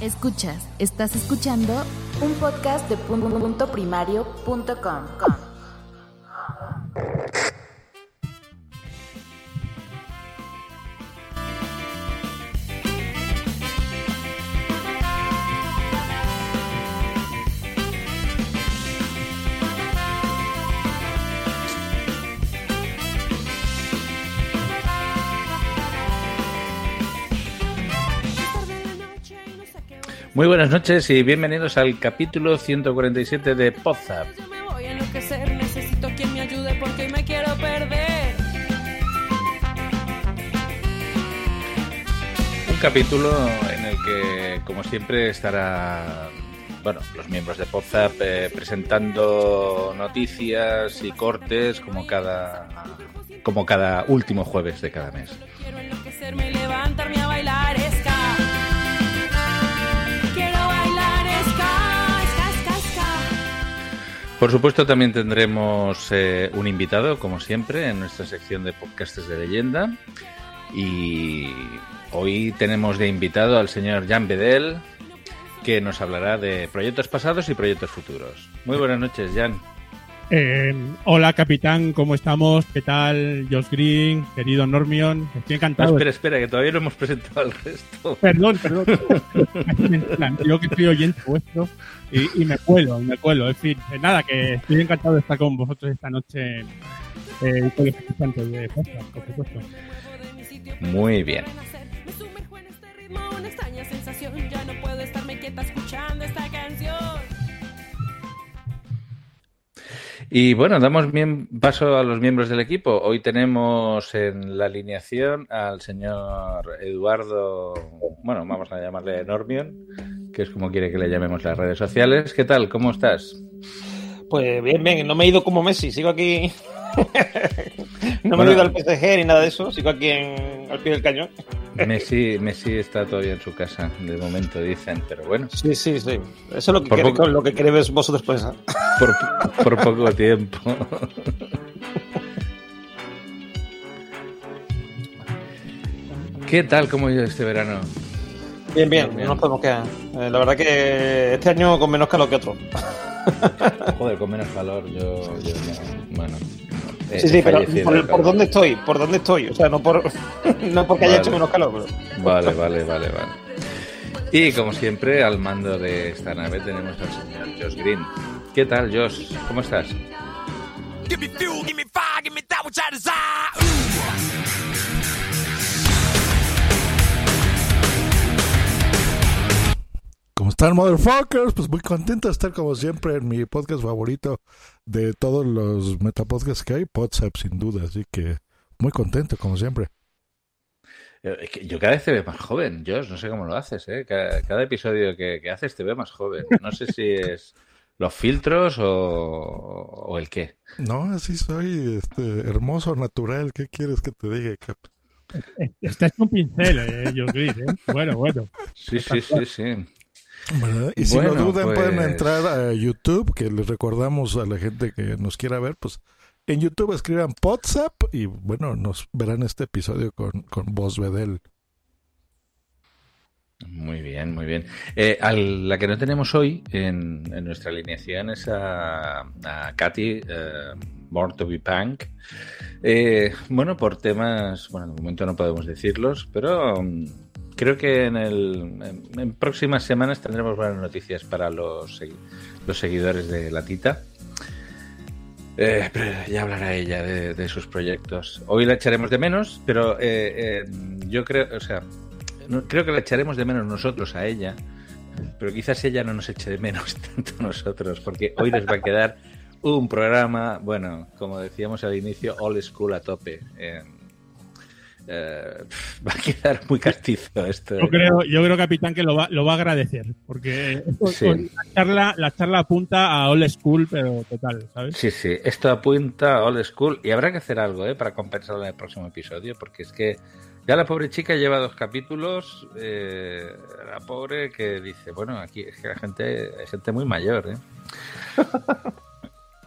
[0.00, 1.72] Escuchas, estás escuchando
[2.22, 2.96] un podcast de
[4.44, 4.80] punto
[30.38, 34.28] Muy buenas noches y bienvenidos al capítulo 147 de Podzap.
[35.58, 38.36] Necesito quien me ayude porque me quiero perder.
[42.70, 43.32] Un capítulo
[43.76, 46.30] en el que, como siempre, estará
[46.84, 52.68] bueno, los miembros de Podzap eh, presentando noticias y cortes como cada
[53.42, 55.36] como cada último jueves de cada mes.
[55.60, 57.17] Quiero enloquecerme y levantarme
[64.38, 69.36] Por supuesto, también tendremos eh, un invitado, como siempre, en nuestra sección de podcasts de
[69.36, 69.92] leyenda.
[70.72, 71.48] Y
[72.12, 74.76] hoy tenemos de invitado al señor Jan Bedel,
[75.64, 78.48] que nos hablará de proyectos pasados y proyectos futuros.
[78.64, 79.60] Muy buenas noches, Jan.
[80.30, 82.66] Eh, hola, capitán, ¿cómo estamos?
[82.66, 83.46] ¿Qué tal?
[83.50, 85.22] Josh Green, querido Normion.
[85.34, 85.90] Estoy No, encantado.
[85.92, 88.14] espera, espera, que todavía no hemos presentado al resto.
[88.20, 88.84] Perdón, perdón.
[90.46, 91.66] Yo que soy oyente vuestro
[92.12, 93.48] y, y me cuelo, me cuelo.
[93.48, 97.86] En fin, eh, nada, que estoy encantado de estar con vosotros esta noche eh, con
[97.86, 99.60] los escuchantes de podcast, por supuesto.
[100.80, 101.44] Muy bien.
[102.04, 104.34] Me sumerjo en este ritmo, una extraña sensación.
[104.50, 104.74] Ya no
[110.30, 112.98] Y bueno, damos bien paso a los miembros del equipo.
[112.98, 117.72] Hoy tenemos en la alineación al señor Eduardo,
[118.22, 119.74] bueno, vamos a llamarle Normion,
[120.32, 122.34] que es como quiere que le llamemos las redes sociales.
[122.34, 122.68] ¿Qué tal?
[122.68, 123.42] ¿Cómo estás?
[124.28, 126.52] Pues bien, bien, no me he ido como Messi, sigo aquí.
[128.24, 128.50] no me Bueno.
[128.50, 131.28] he ido al PSG ni nada de eso, sigo aquí en, al pie del cañón.
[131.86, 136.18] Messi, Messi está todavía en su casa, de momento dicen, pero bueno, Sí, sí, sí.
[136.50, 137.28] Eso es lo que, Por queréis, poco.
[137.28, 138.54] lo que queréis vosotros pensar.
[138.98, 139.14] por,
[139.64, 140.58] por poco tiempo.
[146.46, 146.88] ¿Qué tal?
[146.88, 147.80] ¿Cómo ha ido este verano?
[148.74, 149.22] Bien, bien, Bien.
[149.26, 149.82] no nos podemos quedar.
[150.14, 152.56] Eh, la verdad que este año con menos calor que otro.
[153.98, 156.36] Joder, con menos calor, yo, yo no, bueno.
[157.16, 157.64] Sí, sí, pero
[158.06, 159.48] por, dónde estoy, por dónde estoy.
[159.48, 160.04] O sea, no por
[160.62, 162.22] no porque haya hecho menos calor, pero.
[162.22, 163.48] Vale, vale, vale, vale.
[164.30, 168.04] Y como siempre, al mando de esta nave tenemos al señor Josh Green.
[168.54, 169.34] ¿Qué tal, Josh?
[169.48, 169.88] ¿Cómo estás?
[180.58, 181.54] Están, motherfuckers?
[181.54, 184.40] Pues muy contento de estar como siempre en mi podcast favorito
[184.84, 188.38] de todos los metapodcasts que hay, Podsap sin duda, así que
[188.80, 189.86] muy contento como siempre.
[191.22, 193.08] Eh, Yo cada vez te veo más joven, Josh.
[193.08, 194.04] No sé cómo lo haces, ¿eh?
[194.04, 196.44] Cada, cada episodio que, que haces te veo más joven.
[196.60, 197.54] No sé si es
[197.98, 200.56] los filtros o, o el qué.
[200.78, 204.56] No, así soy, este, hermoso, natural, ¿qué quieres que te diga?
[204.56, 204.78] cap?
[205.80, 207.74] Estás con pincel, eh, Josh Green, ¿eh?
[207.92, 208.48] Bueno, bueno.
[208.74, 209.86] Sí, sí, sí, sí.
[210.60, 210.92] ¿Verdad?
[210.96, 214.92] Y si lo dudan pueden pues- entrar a YouTube, que les recordamos a la gente
[214.92, 216.00] que nos quiera ver, pues
[216.46, 221.40] en YouTube escriban Podsap y bueno, nos verán este episodio con, con voz Bedel.
[223.66, 224.64] Muy bien, muy bien.
[224.94, 230.20] Eh, a la que no tenemos hoy en, en nuestra alineación es a, a Katy,
[230.28, 230.72] eh,
[231.10, 232.04] Born to be Punk.
[232.82, 237.06] Eh, bueno, por temas, bueno, de momento no podemos decirlos, pero mm,
[237.58, 242.00] creo que en, el, en, próximas semanas tendremos buenas noticias para los,
[242.66, 244.02] los seguidores de la Tita.
[245.56, 248.42] Eh, pero ya hablará ella de, sus proyectos.
[248.46, 250.64] Hoy la echaremos de menos, pero eh, eh,
[251.08, 251.82] yo creo, o sea,
[252.68, 254.54] creo que la echaremos de menos nosotros a ella,
[255.40, 258.80] pero quizás ella no nos eche de menos tanto nosotros, porque hoy nos va a
[258.80, 259.16] quedar
[259.62, 263.40] un programa, bueno, como decíamos al inicio, all school a tope.
[265.10, 265.64] Eh, eh,
[266.06, 267.76] va a quedar muy castizo esto.
[267.76, 267.80] ¿eh?
[267.82, 271.26] Yo creo, yo creo, capitán, que lo va, lo va a agradecer, porque Sí.
[271.26, 274.96] la, charla, la charla apunta a old school, pero total, ¿sabes?
[274.96, 277.94] Sí, sí, esto apunta a old school y habrá que hacer algo ¿eh?
[277.94, 280.16] para compensarlo en el próximo episodio, porque es que
[280.66, 283.46] ya la pobre chica lleva dos capítulos, eh,
[283.90, 287.56] la pobre que dice, bueno, aquí es que la gente, hay gente muy mayor, ¿eh?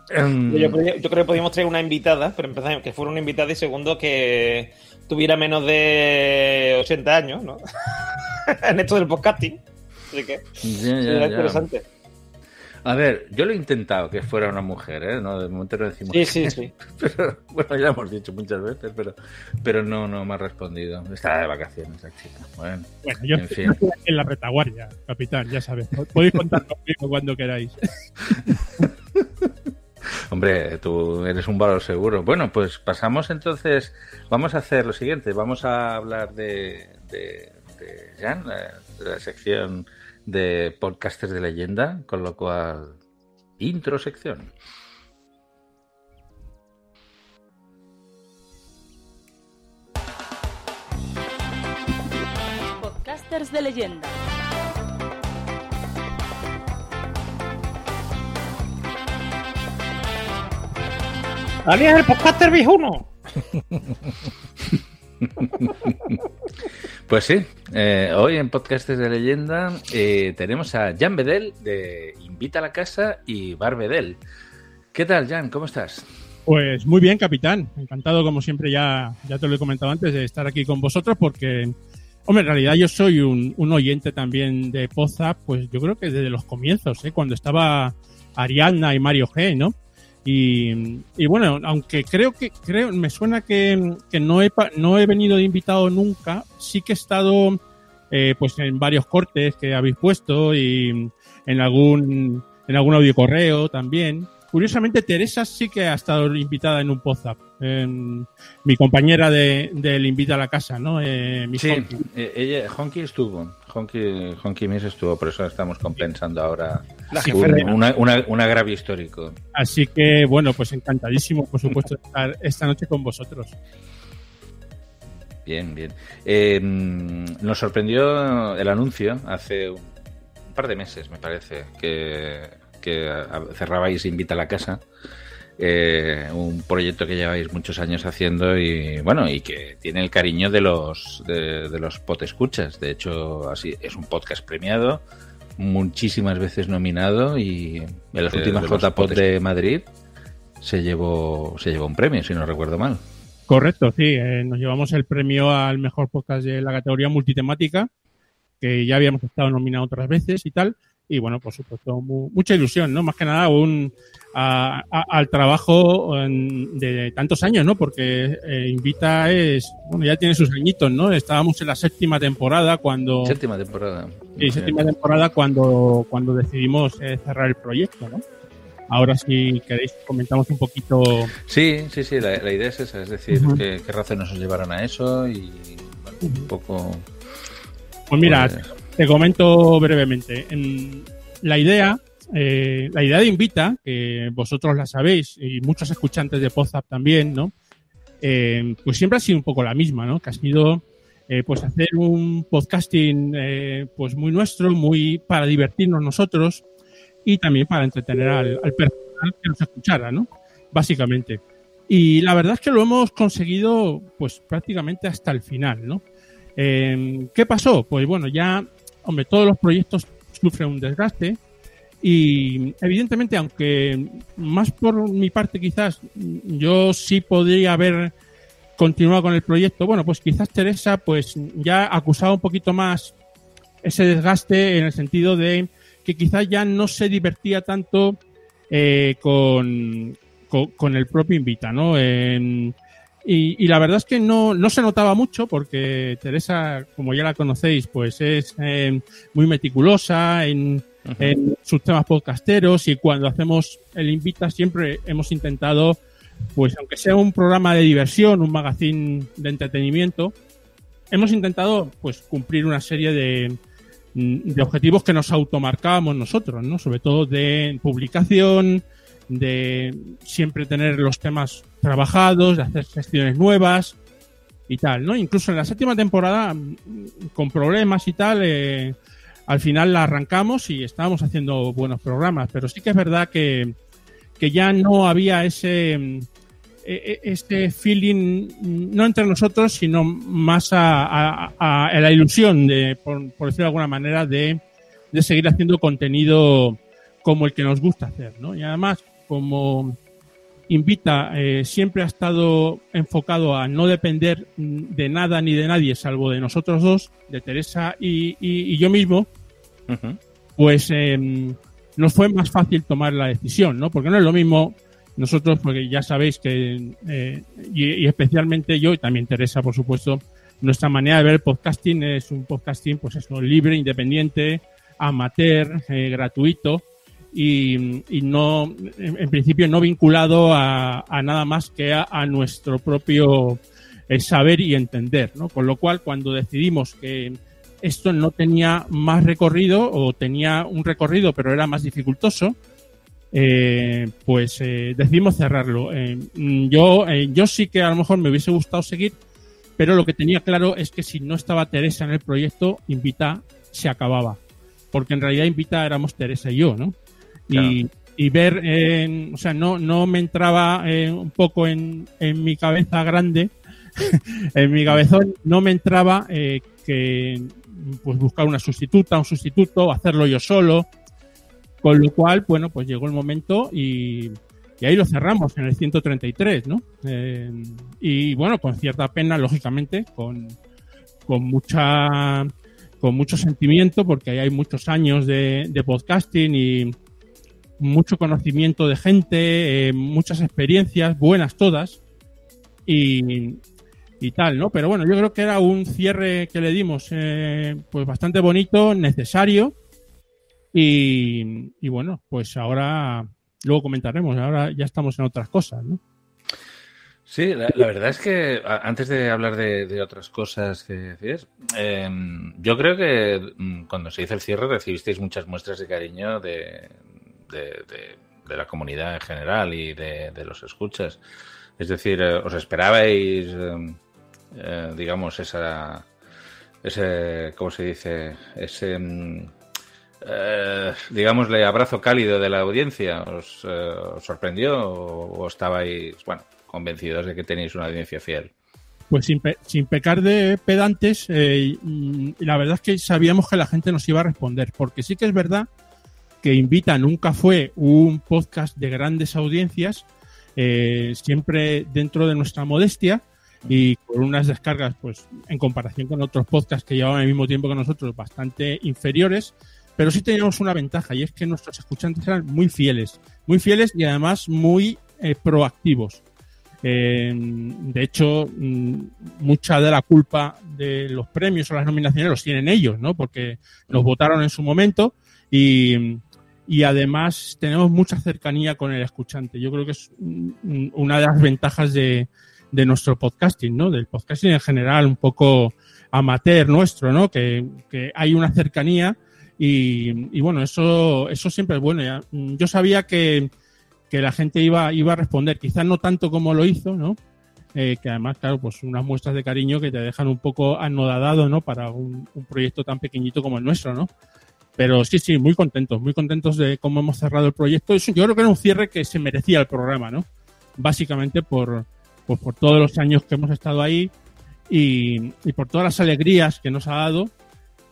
[0.10, 3.20] Em, Yo, creo- yo creo que podíamos traer una invitada, pero empezamos que fuera una
[3.22, 4.74] invitada y segundo que
[5.12, 7.58] tuviera menos de 80 años, ¿no?
[8.64, 9.60] en esto del podcasting.
[10.08, 11.26] Así que ya, sería ya.
[11.28, 11.84] interesante.
[12.86, 15.22] A ver, yo lo he intentado que fuera una mujer, ¿eh?
[15.22, 16.14] No, de momento no decimos.
[16.14, 16.72] Sí, sí, sí.
[17.02, 19.14] Pero, bueno, ya hemos dicho muchas veces, pero,
[19.62, 21.04] pero no, no me ha respondido.
[21.14, 22.40] Está de vacaciones la chica.
[22.56, 23.76] Bueno, Bueno, yo en estoy fin.
[24.06, 25.90] en la retaguardia, capitán, ya sabes.
[26.14, 27.72] Podéis contar conmigo cuando queráis.
[30.30, 32.24] Hombre, tú eres un valor seguro.
[32.24, 33.94] Bueno, pues pasamos entonces.
[34.30, 35.34] Vamos a hacer lo siguiente.
[35.34, 39.86] Vamos a hablar de, de, de Jan, de la sección
[40.26, 42.96] de podcasters de leyenda, con lo cual,
[43.58, 44.52] intro sección.
[52.82, 54.08] Podcasters de leyenda.
[61.66, 63.08] ¡Alias el podcaster viejuno!
[67.08, 67.36] Pues sí,
[67.74, 72.72] eh, hoy en Podcasters de Leyenda eh, tenemos a Jan Bedel de Invita a la
[72.72, 74.16] Casa y Bar Bedel.
[74.94, 75.50] ¿Qué tal, Jan?
[75.50, 76.04] ¿Cómo estás?
[76.46, 77.70] Pues muy bien, capitán.
[77.78, 81.18] Encantado, como siempre, ya, ya te lo he comentado antes, de estar aquí con vosotros
[81.20, 81.72] porque,
[82.26, 86.10] hombre, en realidad yo soy un, un oyente también de Poza, pues yo creo que
[86.10, 87.12] desde los comienzos, ¿eh?
[87.12, 87.94] cuando estaba
[88.36, 89.76] Ariadna y Mario G, ¿no?
[90.24, 95.06] Y, y bueno, aunque creo que, creo, me suena que, que no, he, no he
[95.08, 97.60] venido de invitado nunca, sí que he estado
[98.12, 101.10] eh, pues en varios cortes que habéis puesto y
[101.48, 104.28] en algún, en algún audio correo también.
[104.52, 107.38] Curiosamente, Teresa sí que ha estado invitada en un WhatsApp.
[107.62, 111.00] mi compañera de, del Invita a la Casa, ¿no?
[111.02, 111.96] Eh, Sí, Honky.
[112.18, 113.50] eh, ella, Honky estuvo.
[113.74, 116.82] Honky, Honky Miss estuvo, por eso estamos compensando ahora
[117.12, 119.34] La un- jefe una, una, un agravio histórico.
[119.54, 123.48] Así que, bueno, pues encantadísimo, por supuesto, de estar esta noche con vosotros.
[125.46, 125.92] Bien, bien.
[126.26, 129.80] Eh, mm, nos sorprendió el anuncio hace un
[130.56, 132.42] par de meses, me parece, que,
[132.80, 133.12] que
[133.56, 134.80] cerrabais Invita a la Casa.
[135.58, 140.50] eh, un proyecto que lleváis muchos años haciendo y bueno y que tiene el cariño
[140.50, 145.02] de los de, de los escuchas de hecho así es un podcast premiado
[145.62, 148.64] muchísimas veces nominado y en las De- últimas
[149.14, 149.82] podesc- de Madrid
[150.60, 152.98] se llevó se llevó un premio si no recuerdo mal
[153.46, 154.04] Correcto, sí.
[154.06, 157.90] eh, nos llevamos el premio al mejor podcast de la categoría multitemática,
[158.62, 160.78] que ya habíamos estado nominado otras veces y tal.
[161.14, 163.04] Y bueno, por supuesto, mu- mucha ilusión, ¿no?
[163.04, 163.92] Más que nada un,
[164.34, 167.76] a- a- al trabajo en- de tantos años, ¿no?
[167.76, 171.12] Porque eh, Invita es, bueno, ya tiene sus añitos, ¿no?
[171.12, 173.26] Estábamos en la séptima temporada cuando...
[173.26, 174.08] séptima temporada
[174.40, 178.22] Sí, séptima temporada cuando, cuando decidimos eh, cerrar el proyecto, ¿no?
[178.88, 181.04] Ahora si queréis comentamos un poquito...
[181.46, 183.58] Sí, sí, sí, la, la idea es esa, es decir, Ujú.
[183.58, 185.52] qué, qué razones nos llevaron a eso y
[186.04, 186.92] bueno, un poco...
[188.08, 190.46] Pues mira, pues, te comento brevemente.
[190.52, 191.04] En
[191.42, 191.98] la idea,
[192.36, 197.34] eh, la idea de Invita, que vosotros la sabéis y muchos escuchantes de Podzap también,
[197.34, 197.52] ¿no?
[198.22, 200.20] Eh, pues siempre ha sido un poco la misma, ¿no?
[200.20, 200.84] Que ha sido
[201.28, 203.34] eh, pues hacer un podcasting
[203.98, 206.64] pues muy nuestro, muy para divertirnos nosotros
[207.26, 210.28] y también para entretener al, al personal que nos escuchara, ¿no?
[210.72, 211.40] Básicamente.
[211.88, 216.04] Y la verdad es que lo hemos conseguido pues prácticamente hasta el final, ¿no?
[216.54, 217.88] ¿Qué pasó?
[217.88, 218.64] Pues bueno, ya,
[219.04, 220.08] hombre, todos los proyectos
[220.40, 221.38] sufren un desgaste
[222.02, 228.14] y evidentemente, aunque más por mi parte quizás yo sí podría haber
[228.76, 233.14] continuado con el proyecto, bueno, pues quizás Teresa pues ya acusaba un poquito más
[233.84, 235.68] ese desgaste en el sentido de
[236.04, 238.18] que quizás ya no se divertía tanto
[238.70, 240.18] eh, con,
[240.76, 241.98] con, el propio Invita, ¿no?
[241.98, 242.74] En-
[243.26, 247.24] y, y la verdad es que no, no se notaba mucho porque Teresa, como ya
[247.24, 249.00] la conocéis, pues es eh,
[249.34, 250.84] muy meticulosa en,
[251.20, 255.98] en sus temas podcasteros y cuando hacemos el Invita siempre hemos intentado,
[256.56, 260.34] pues aunque sea un programa de diversión, un magazine de entretenimiento,
[261.12, 263.56] hemos intentado pues cumplir una serie de,
[264.14, 266.80] de objetivos que nos automarcábamos nosotros, ¿no?
[266.80, 268.84] Sobre todo de publicación,
[269.40, 273.96] de siempre tener los temas trabajados, de hacer secciones nuevas
[274.68, 275.16] y tal, ¿no?
[275.16, 276.76] Incluso en la séptima temporada, mm,
[277.34, 278.94] con problemas y tal, eh,
[279.48, 283.74] al final la arrancamos y estábamos haciendo buenos programas, pero sí que es verdad que,
[284.40, 286.20] que ya no había ese, mm,
[286.86, 292.98] e- e- este feeling, mm, no entre nosotros, sino más a- a la ilusión, de,
[293.04, 294.60] por, por decirlo de alguna manera, de,
[295.12, 296.78] de seguir haciendo contenido
[297.24, 298.56] como el que nos gusta hacer, ¿no?
[298.56, 299.96] Y además, como
[300.68, 306.30] Invita eh, siempre ha estado enfocado a no depender de nada ni de nadie, salvo
[306.32, 309.26] de nosotros dos, de Teresa y, y- y yo mismo,
[310.58, 311.18] pues eh,
[311.96, 313.90] nos fue más fácil tomar la decisión, ¿no?
[313.90, 314.76] Porque no es lo mismo
[315.16, 317.42] nosotros, porque ya sabéis que, eh,
[317.74, 320.20] y, y especialmente yo, y también Teresa, por supuesto,
[320.60, 324.60] nuestra manera de ver el podcasting es un podcasting, pues eso, libre, independiente,
[325.00, 326.82] amateur, eh, gratuito,
[327.34, 333.58] y, no, en, principio no vinculado a, nada más que a, nuestro propio
[334.10, 335.48] eh, saber y entender, ¿no?
[335.48, 337.34] Con lo cual, cuando decidimos que
[337.82, 342.56] esto no tenía más recorrido o tenía un recorrido pero era más dificultoso,
[343.32, 345.90] eh, pues eh, decidimos cerrarlo.
[346.36, 349.14] Yo, yo sí que a lo mejor me hubiese gustado seguir,
[349.78, 353.42] pero lo que tenía claro es que si no estaba Teresa en el proyecto, Invita
[353.72, 354.38] se acababa.
[354.92, 356.94] Porque en realidad Invita éramos Teresa y yo, ¿no?
[357.52, 362.44] Y, y ver, eh, o sea, no, no me entraba eh, un poco en, en
[362.44, 363.50] mi cabeza grande,
[364.56, 367.42] en mi cabezón, no me entraba eh, que
[368.04, 370.86] pues buscar una sustituta, un sustituto, hacerlo yo solo.
[371.82, 374.30] Con lo cual, bueno, pues llegó el momento y,
[374.80, 376.80] y ahí lo cerramos en el 133, ¿no?
[377.06, 377.52] Eh,
[378.00, 380.48] y bueno, con cierta pena, lógicamente, con,
[381.26, 382.46] con mucha
[383.00, 386.92] con mucho sentimiento, porque ahí hay muchos años de, de podcasting y
[387.82, 392.02] mucho conocimiento de gente, eh, muchas experiencias, buenas todas,
[392.86, 393.56] y,
[394.20, 394.70] y tal, ¿no?
[394.70, 398.94] Pero bueno, yo creo que era un cierre que le dimos, eh, pues bastante bonito,
[398.94, 399.74] necesario,
[400.74, 403.28] y, y bueno, pues ahora
[403.64, 406.00] luego comentaremos, ahora ya estamos en otras cosas, ¿no?
[407.24, 411.48] Sí, la, verdad es que antes de hablar de, de otras cosas que decías,
[411.78, 412.10] eh,
[412.58, 416.90] yo creo que mm, cuando se hizo el cierre recibisteis muchas muestras de cariño de,
[417.52, 421.20] de- la comunidad en general y de, los escuchas.
[421.80, 423.96] Es decir, eh, os esperabais, eh,
[424.58, 426.06] eh, digamos, esa,
[426.84, 428.36] ese, ¿cómo se dice?
[428.56, 429.50] Ese, mm,
[430.28, 433.24] eh, digámosle, abrazo cálido de la audiencia.
[433.24, 438.52] ¿Os, eh, os sorprendió o, o estabais, bueno, convencidos de que tenéis una audiencia fiel?
[439.10, 443.92] Pues sin, sin pecar de pedantes, mm, la verdad es que sabíamos que la gente
[443.92, 445.68] nos iba a responder, porque sí que es verdad
[446.42, 450.06] que Invita nunca fue un podcast de grandes audiencias,
[450.56, 453.22] eh, siempre dentro de nuestra modestia
[453.70, 457.70] y con unas descargas, pues en comparación con otros podcasts que llevaban el mismo tiempo
[457.70, 459.54] que nosotros, bastante inferiores,
[459.96, 463.92] pero sí teníamos una ventaja y es que nuestros escuchantes eran muy fieles, muy fieles
[463.96, 466.24] y además muy eh, proactivos.
[466.84, 469.02] Eh, de hecho, mm,
[469.40, 473.14] mucha de la culpa de los premios o las nominaciones los tienen ellos, ¿no?
[473.14, 475.14] Porque nos votaron en su momento
[475.52, 476.18] y,
[476.68, 479.60] y además tenemos mucha cercanía con el escuchante.
[479.60, 480.12] Yo creo que es
[480.94, 482.28] una de las ventajas de,
[482.72, 483.92] de nuestro podcasting, ¿no?
[483.92, 485.74] Del podcasting en general, un poco
[486.12, 487.30] amateur nuestro, ¿no?
[487.30, 489.18] Que, que hay una cercanía
[489.58, 492.22] y, y bueno, eso, eso siempre es bueno.
[492.32, 493.50] Mm, Yo sabía que,
[494.10, 497.16] que la gente iba, iba a responder, quizás no tanto como lo hizo, ¿no?
[497.74, 501.48] Eh, que además, claro, pues unas muestras de cariño que te dejan un poco anodadado,
[501.48, 501.62] ¿no?
[501.62, 504.08] Para un, un proyecto tan pequeñito como el nuestro, ¿no?
[504.76, 507.96] Pero sí, sí, muy contentos, muy contentos de cómo hemos cerrado el proyecto.
[507.96, 510.26] Yo creo que era un cierre que se merecía el programa, ¿no?
[510.78, 511.86] Básicamente por,
[512.26, 514.10] pues por todos los años que hemos estado ahí
[514.70, 517.30] y, y por todas las alegrías que nos ha dado.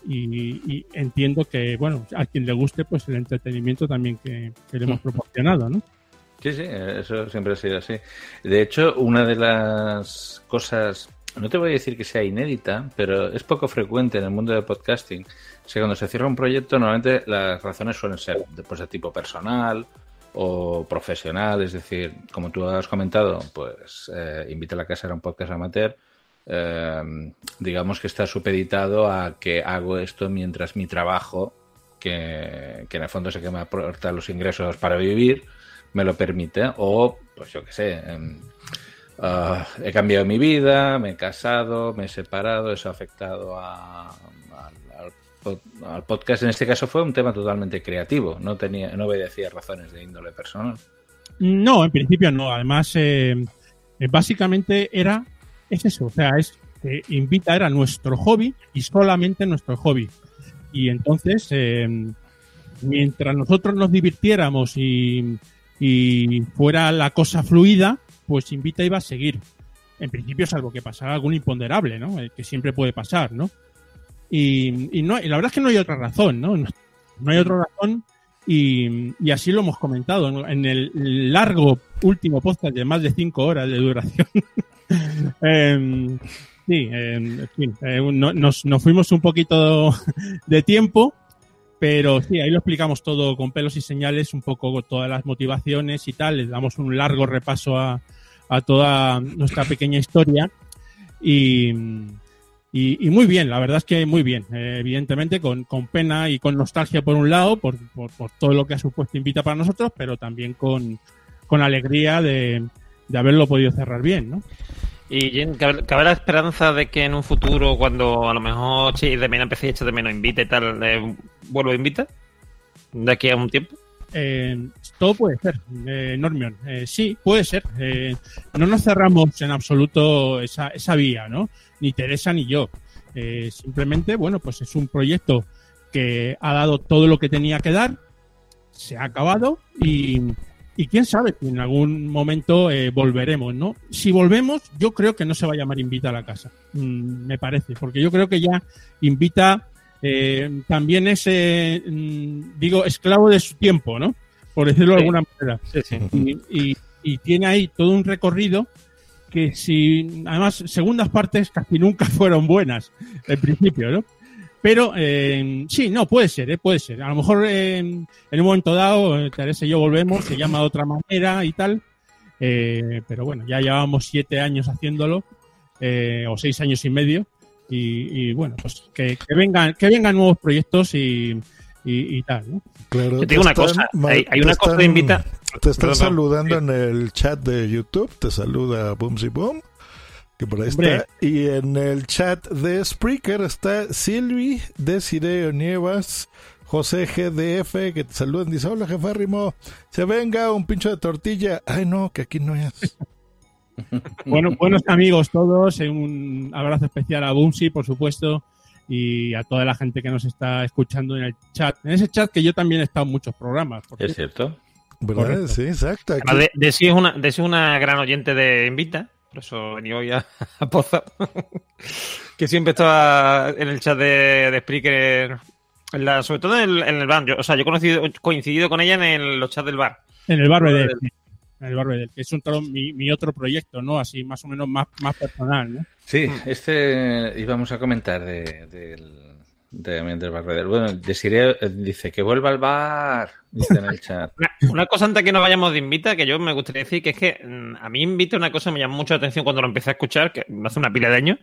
[0.08, 4.80] Y, y entiendo que, bueno, a quien le guste, pues el entretenimiento también que, que
[4.80, 5.82] le hemos proporcionado, ¿no?
[6.42, 7.96] Sí, sí, eso siempre ha sido así.
[8.44, 13.28] De hecho, una de las cosas, no te voy a decir que sea inédita, pero
[13.28, 15.26] es poco frecuente en el mundo del podcasting.
[15.70, 19.86] Es cuando se cierra un proyecto, normalmente las razones suelen ser pues, de tipo personal
[20.34, 21.62] o profesional.
[21.62, 25.52] Es decir, como tú has comentado, pues eh, Invita a la Casa era un podcast
[25.52, 25.96] amateur.
[26.48, 31.54] eh, digamos que está supeditado a que hago esto mientras mi trabajo,
[32.00, 35.44] que, en el fondo sé que me aporta los ingresos para vivir,
[35.94, 36.72] me lo permite.
[36.78, 38.02] O, pues yo qué sé,
[39.20, 44.10] ah, he cambiado mi vida, me he casado, me he separado, eso ha afectado a-
[45.46, 46.44] al, al pod- al podcast.
[46.44, 50.32] En este caso fue un tema totalmente creativo, no, tenía, no obedecía razones de índole
[50.32, 50.78] personal.
[51.40, 52.52] No, en principio no.
[52.52, 53.32] Además, eh,
[54.00, 55.26] eh, básicamente era
[55.70, 56.06] es eso.
[56.06, 60.10] O sea, es que Invita era nuestro hobby y solamente nuestro hobby.
[60.72, 61.88] Y entonces, eh,
[62.82, 65.38] mientras nosotros nos divirtiéramos y,
[65.80, 69.40] y fuera la cosa fluida, pues Invita iba a seguir.
[70.00, 72.20] En principio, salvo que pasara algún imponderable, ¿no?
[72.20, 73.50] Eh, que siempre puede pasar, ¿no?
[74.30, 76.56] Y, y no, y la verdad es que no hay otra razón, ¿no?
[76.56, 76.68] No,
[77.20, 78.04] no hay otra razón
[78.48, 83.46] y, y así lo hemos comentado en el largo último podcast de más de cinco
[83.46, 84.28] horas de duración.
[85.42, 86.18] Em,
[86.66, 89.94] sí, em, en fin, eh, no- nos, nos fuimos un poquito
[90.48, 91.14] de tiempo,
[91.80, 96.08] pero sí, ahí lo explicamos todo con pelos y señales, un poco todas las motivaciones
[96.08, 96.38] y tal.
[96.38, 98.02] Les damos un largo repaso a,
[98.50, 100.50] a toda nuestra pequeña historia.
[101.22, 101.72] Y,
[102.72, 104.46] y, y muy bien, la verdad es que muy bien.
[104.54, 108.68] Eh, evidentemente, con, con pena y con nostalgia por un lado, por, por, todo lo
[108.68, 111.00] que ha supuesto Invita para nosotros, pero también con,
[111.48, 112.64] con alegría de,
[113.08, 114.44] de haberlo podido cerrar bien, ¿no?
[115.10, 119.16] Y Jen, ¿cabe, la esperanza de que en un futuro, cuando a lo mejor sí,
[119.16, 121.16] de menos empecé a de menos invita y tal, eh,
[121.48, 122.08] vuelvo a invita?
[122.92, 123.76] ¿De aquí a un tiempo?
[124.14, 126.56] Eh, todo puede ser, eh, Normion.
[126.66, 127.64] Eh, sí, puede ser.
[127.78, 128.16] Eh,
[128.54, 131.50] no nos cerramos en absoluto esa, esa vía, ¿no?
[131.80, 132.70] Ni Teresa ni yo.
[133.52, 135.44] Simplemente, bueno, pues es un proyecto
[135.92, 137.98] que ha dado todo lo que tenía que dar,
[138.72, 140.22] se ha acabado y,
[140.78, 143.76] y quién sabe si en algún momento volveremos, ¿no?
[143.90, 147.26] Si volvemos, yo creo que no se va a llamar Invita a la casa, Mm,
[147.26, 148.62] me parece, porque yo creo que ya
[149.02, 149.69] Invita
[150.02, 154.16] eh, también es, eh, mm, digo, esclavo de su tiempo, ¿no?
[154.54, 155.60] Por decirlo de alguna manera.
[155.72, 155.98] Sí, sí.
[156.50, 158.68] Y, y- y tiene ahí todo un recorrido
[159.30, 162.92] que si, además, segundas partes casi nunca fueron buenas,
[163.28, 164.04] en principio, ¿no?
[164.62, 167.02] Pero eh, sí, no, puede ser, puede ser.
[167.02, 170.84] A lo mejor en un momento dado, Teresa y yo volvemos, se llama de otra
[170.86, 171.82] manera y tal.
[172.38, 175.24] Pero bueno, ya llevamos siete años haciéndolo,
[176.30, 177.26] o seis años y medio.
[177.70, 181.32] Y, y bueno, pues que, que vengan, que vengan nuevos proyectos y,
[181.86, 182.62] y, y tal, ¿no?
[182.90, 185.24] Claro, Te digo una cosa, ma- hay- hay te una cosa de invita-
[185.62, 186.64] Te están Perdón, saludando sí.
[186.64, 189.62] en el chat de YouTube, te saluda Boomsy Boom,
[190.38, 190.96] que por ahí Hombre.
[190.96, 191.08] está.
[191.22, 196.30] Y en el chat de Spreaker está Silvi, Desiree Nievas,
[196.66, 198.50] José GDF, que te saludan.
[198.52, 199.54] Dice, hola jefárrimo,
[199.92, 201.62] se venga un pincho de tortilla.
[201.68, 202.98] Ay no, que aquí no es.
[204.26, 208.44] Bueno, buenos amigos todos, eh, un abrazo especial a Bumsy, por supuesto,
[208.88, 211.78] y a toda la gente que nos está escuchando en el chat.
[211.84, 213.86] En ese chat que yo también he estado en muchos programas.
[213.88, 214.58] por Es cierto.
[215.02, 215.48] ¿Verdad?
[215.48, 216.16] Sí, exacto.
[216.36, 219.76] De, de sí es una, de sí es una gran oyente de Invita, por eso
[219.76, 220.26] venía hoy a,
[220.60, 221.04] a Poza,
[222.38, 225.38] que siempre estaba en el chat de, de Spreaker,
[225.94, 227.26] en la- sobre todo en el, en el bar.
[227.26, 230.00] Yo- o sea, yo he conocido, coincidido con ella en el- los chats del bar.
[230.28, 230.90] En el Barbe del.
[231.60, 234.00] En el Barbe del, que es un, tro- mi, mi otro proyecto, ¿no?
[234.00, 235.86] Así más o menos más, más personal, ¿no?
[236.06, 239.30] Sí, este íbamos a comentar de, del
[239.72, 240.68] de Barbedel.
[240.68, 244.32] Bueno, Desiree dice que vuelva al bar, dice en el chat.
[244.38, 247.12] Una, una cosa antes que nos vayamos de Invita, que yo me gustaría decir que
[247.12, 249.68] es que mm, a mí Invita una cosa me llamó mucho la atención cuando lo
[249.68, 251.38] empecé a escuchar, que hace una pila de años,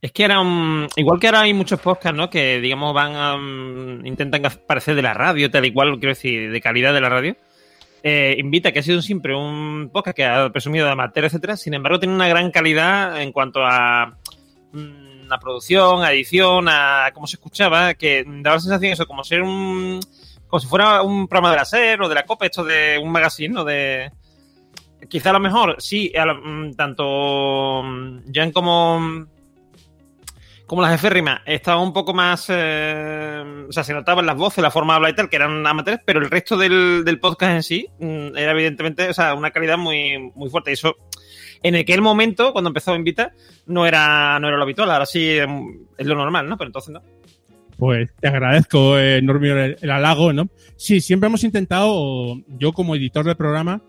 [0.00, 2.30] es que era un, igual que ahora hay muchos podcasts, ¿no?
[2.30, 6.50] Que digamos van a, mm, intentan parecer de la radio, tal y cual, quiero decir,
[6.50, 7.36] de calidad de la radio.
[8.08, 11.74] Eh, Invita, que ha sido siempre un podcast que ha presumido de amateur, etcétera, sin
[11.74, 14.16] embargo tiene una gran calidad en cuanto a
[14.72, 19.24] mm, a producción, a edición, a cómo se escuchaba, que daba la sensación eso, como
[19.24, 19.98] ser un
[20.46, 23.10] como si fuera un programa de la SER o de la COPE, esto de un
[23.10, 23.64] magazine, ¿no?
[23.64, 24.12] De,
[25.08, 29.26] quizá a lo mejor, sí, a lo- mm, tanto mm, Jan como,
[30.66, 34.70] como las eférrimas estaban un poco más, eh, o sea, se notaban las voces, la
[34.70, 37.62] forma de hablar y tal, que eran amateurs, pero el resto del, del podcast en
[37.62, 40.70] sí mm, era evidentemente, o sea, una calidad muy, muy fuerte.
[40.70, 40.96] Y eso,
[41.62, 43.32] en aquel momento, cuando empezó a invitar,
[43.66, 46.58] no era, no era lo habitual, ahora sí mm, es lo normal, ¿no?
[46.58, 47.02] Pero entonces no.
[47.76, 50.48] Pues te agradezco, eh, Normio, el, el halago, ¿no?
[50.76, 53.82] Sí, siempre hemos intentado, yo como editor del programa,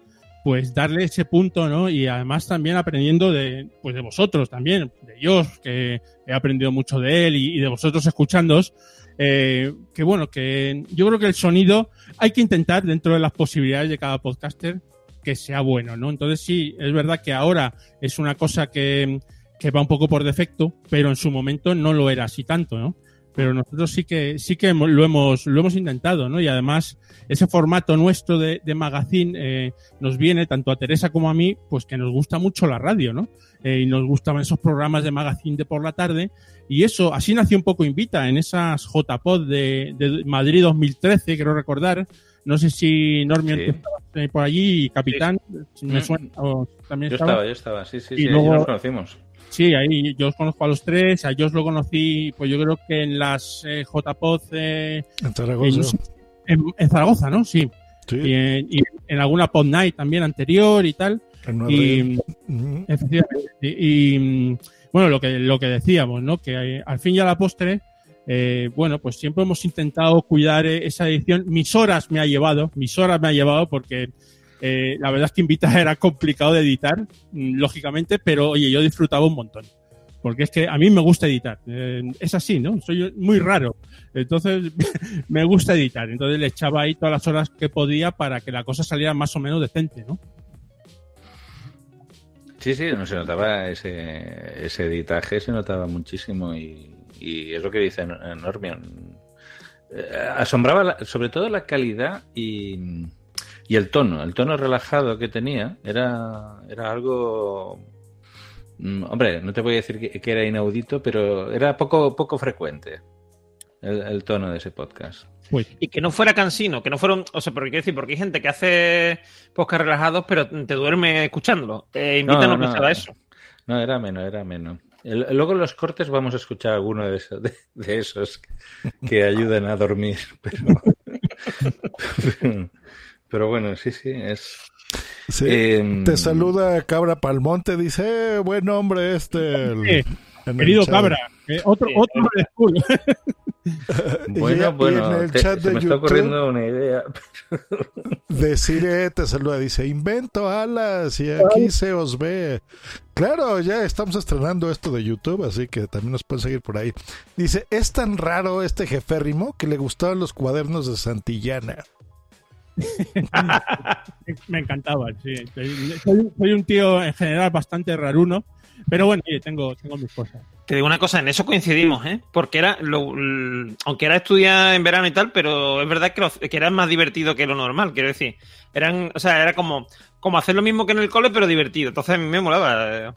[0.48, 1.90] pues darle ese punto, ¿no?
[1.90, 7.28] Y además también aprendiendo de, pues de vosotros también, Dios, que he aprendido mucho de
[7.28, 8.74] él y, de vosotros escuchándoos,
[9.18, 13.32] eh, que bueno, que yo creo que el sonido hay que intentar dentro de las
[13.32, 14.82] posibilidades de cada podcaster
[15.24, 16.10] que sea bueno, ¿no?
[16.10, 19.20] Entonces sí, es verdad que ahora es una cosa que,
[19.60, 22.78] que va un poco por defecto, pero en su momento no lo era así tanto,
[22.78, 22.96] ¿no?
[23.38, 26.42] Pero nosotros sí que sí que lo hemos lo hemos intentado, ¿no?
[26.42, 26.98] Y además
[27.30, 29.72] ese formato nuestro de, de magazine eh,
[30.02, 33.14] nos viene tanto a Teresa como a mí, pues que nos gusta mucho la radio,
[33.14, 33.30] ¿no?
[33.64, 36.32] Eh, y nos gustan esos programas de magazine de por la tarde
[36.68, 41.54] y eso así nació un poco Invita en esas JPod de, de Madrid 2013, quiero
[41.54, 42.08] recordar.
[42.44, 43.66] No sé si Normio Sí.
[43.66, 45.38] tú estabas eh, por allí y Capitán,
[45.76, 46.04] si me Mm.
[46.04, 47.32] suena, o también Yo estaba.
[47.34, 49.18] estaba, yo estaba, sí, sí, Y sí, luego- allí nos conocimos.
[49.50, 52.78] Sí, ahí yo os conozco a los tres, a ellos lo conocí, pues yo creo
[52.88, 55.98] que en las eh, JPOD eh, En Zaragoza.
[56.46, 57.44] en, en Zaragoza, ¿no?
[57.44, 57.70] Sí.
[58.08, 58.18] Sí.
[58.18, 61.22] Y, en, y en alguna Pod Night también anterior y tal.
[61.46, 62.18] En Y.
[62.48, 62.86] Ujú.
[62.88, 63.52] Efectivamente.
[63.62, 64.58] Y, y, mm,
[64.94, 66.38] bueno, lo que, lo que decíamos, ¿no?
[66.38, 67.82] Que eh, al fin y a la postre,
[68.28, 71.46] eh, bueno, pues siempre hemos intentado cuidar eh, esa edición.
[71.48, 74.10] Mis horas me ha llevado, mis horas me ha llevado porque
[74.62, 77.00] eh, la verdad es que Invita era complicado de editar,
[77.32, 79.66] mm, lógicamente, pero oye, yo disfrutaba un montón.
[80.22, 81.60] Porque es que a mí me gusta editar.
[81.68, 82.82] Eh, es así, ¿no?
[82.82, 83.78] Soy muy raro.
[84.14, 84.74] Entonces,
[85.30, 86.10] me gusta editar.
[86.10, 89.36] Entonces le echaba ahí todas las horas que podía para que la cosa saliera más
[89.36, 90.20] o menos decente, ¿no?
[92.60, 97.70] Sí, sí, no se notaba ese, ese editaje, se notaba muchísimo y, y es lo
[97.72, 99.16] que dice Nor- Normion.
[99.96, 100.04] Eh,
[100.36, 103.06] asombraba sobre todo la calidad y,
[103.68, 107.80] y el tono, el tono relajado que tenía era, era algo...
[108.80, 112.38] mm, Hombre, no te voy a decir que, que era inaudito, pero era poco, poco
[112.38, 113.02] frecuente
[113.82, 115.26] el, el tono de ese podcast.
[115.80, 117.24] Y que no fuera cansino, que no fueron.
[117.32, 119.20] O sea, porque quiero decir, porque hay gente que hace
[119.54, 121.88] podcast relajados, pero te duerme escuchándolo.
[121.94, 123.16] Eh, invita no, pensaba eso.
[123.66, 124.80] No, era menos, era menos.
[125.06, 128.42] El- luego en los cortes vamos a escuchar alguno de esos, de, de esos
[129.08, 130.18] que ayuden a dormir.
[130.42, 130.82] Pero,
[132.42, 132.70] pero
[133.32, 134.56] bueno, sí, sí, es.
[135.30, 135.46] Sí.
[135.48, 139.66] Em, Te saluda Cabra Palmonte, dice, eh, buen hombre este.
[139.72, 140.06] el-
[140.58, 140.94] querido chat.
[140.94, 141.18] Cabra,
[141.50, 142.74] eh, otro, otro del school.
[144.30, 147.04] Bueno, Y- y bueno, en el te- chat se de me está ocurriendo una idea.
[148.30, 152.62] Deciré, te saluda, dice, invento alas y aquí se os ve.
[153.14, 156.94] Claro, ya estamos estrenando esto de YouTube, así que también nos pueden seguir por ahí.
[157.36, 161.84] Dice, es tan raro este jeférrimo que le gustaban los cuadernos de Santillana.
[164.48, 165.34] Me encantaban, sí.
[166.04, 168.44] Soy, soy un tío en general bastante raruno,
[168.90, 170.42] pero bueno, oye, tengo, tengo mis cosas.
[170.66, 172.20] Te digo una cosa, en eso coincidimos, ¿eh?
[172.34, 173.14] Porque era, lo-
[173.86, 176.90] aunque era estudiar en verano y tal, pero es verdad que, lo- que era más
[176.90, 178.36] divertido que lo normal, quiero decir.
[178.74, 179.88] Eran, o sea, era como,
[180.20, 181.90] como hacer lo mismo que en el cole, pero divertido.
[181.90, 182.98] Entonces a mí me molaba.
[182.98, 183.12] eh.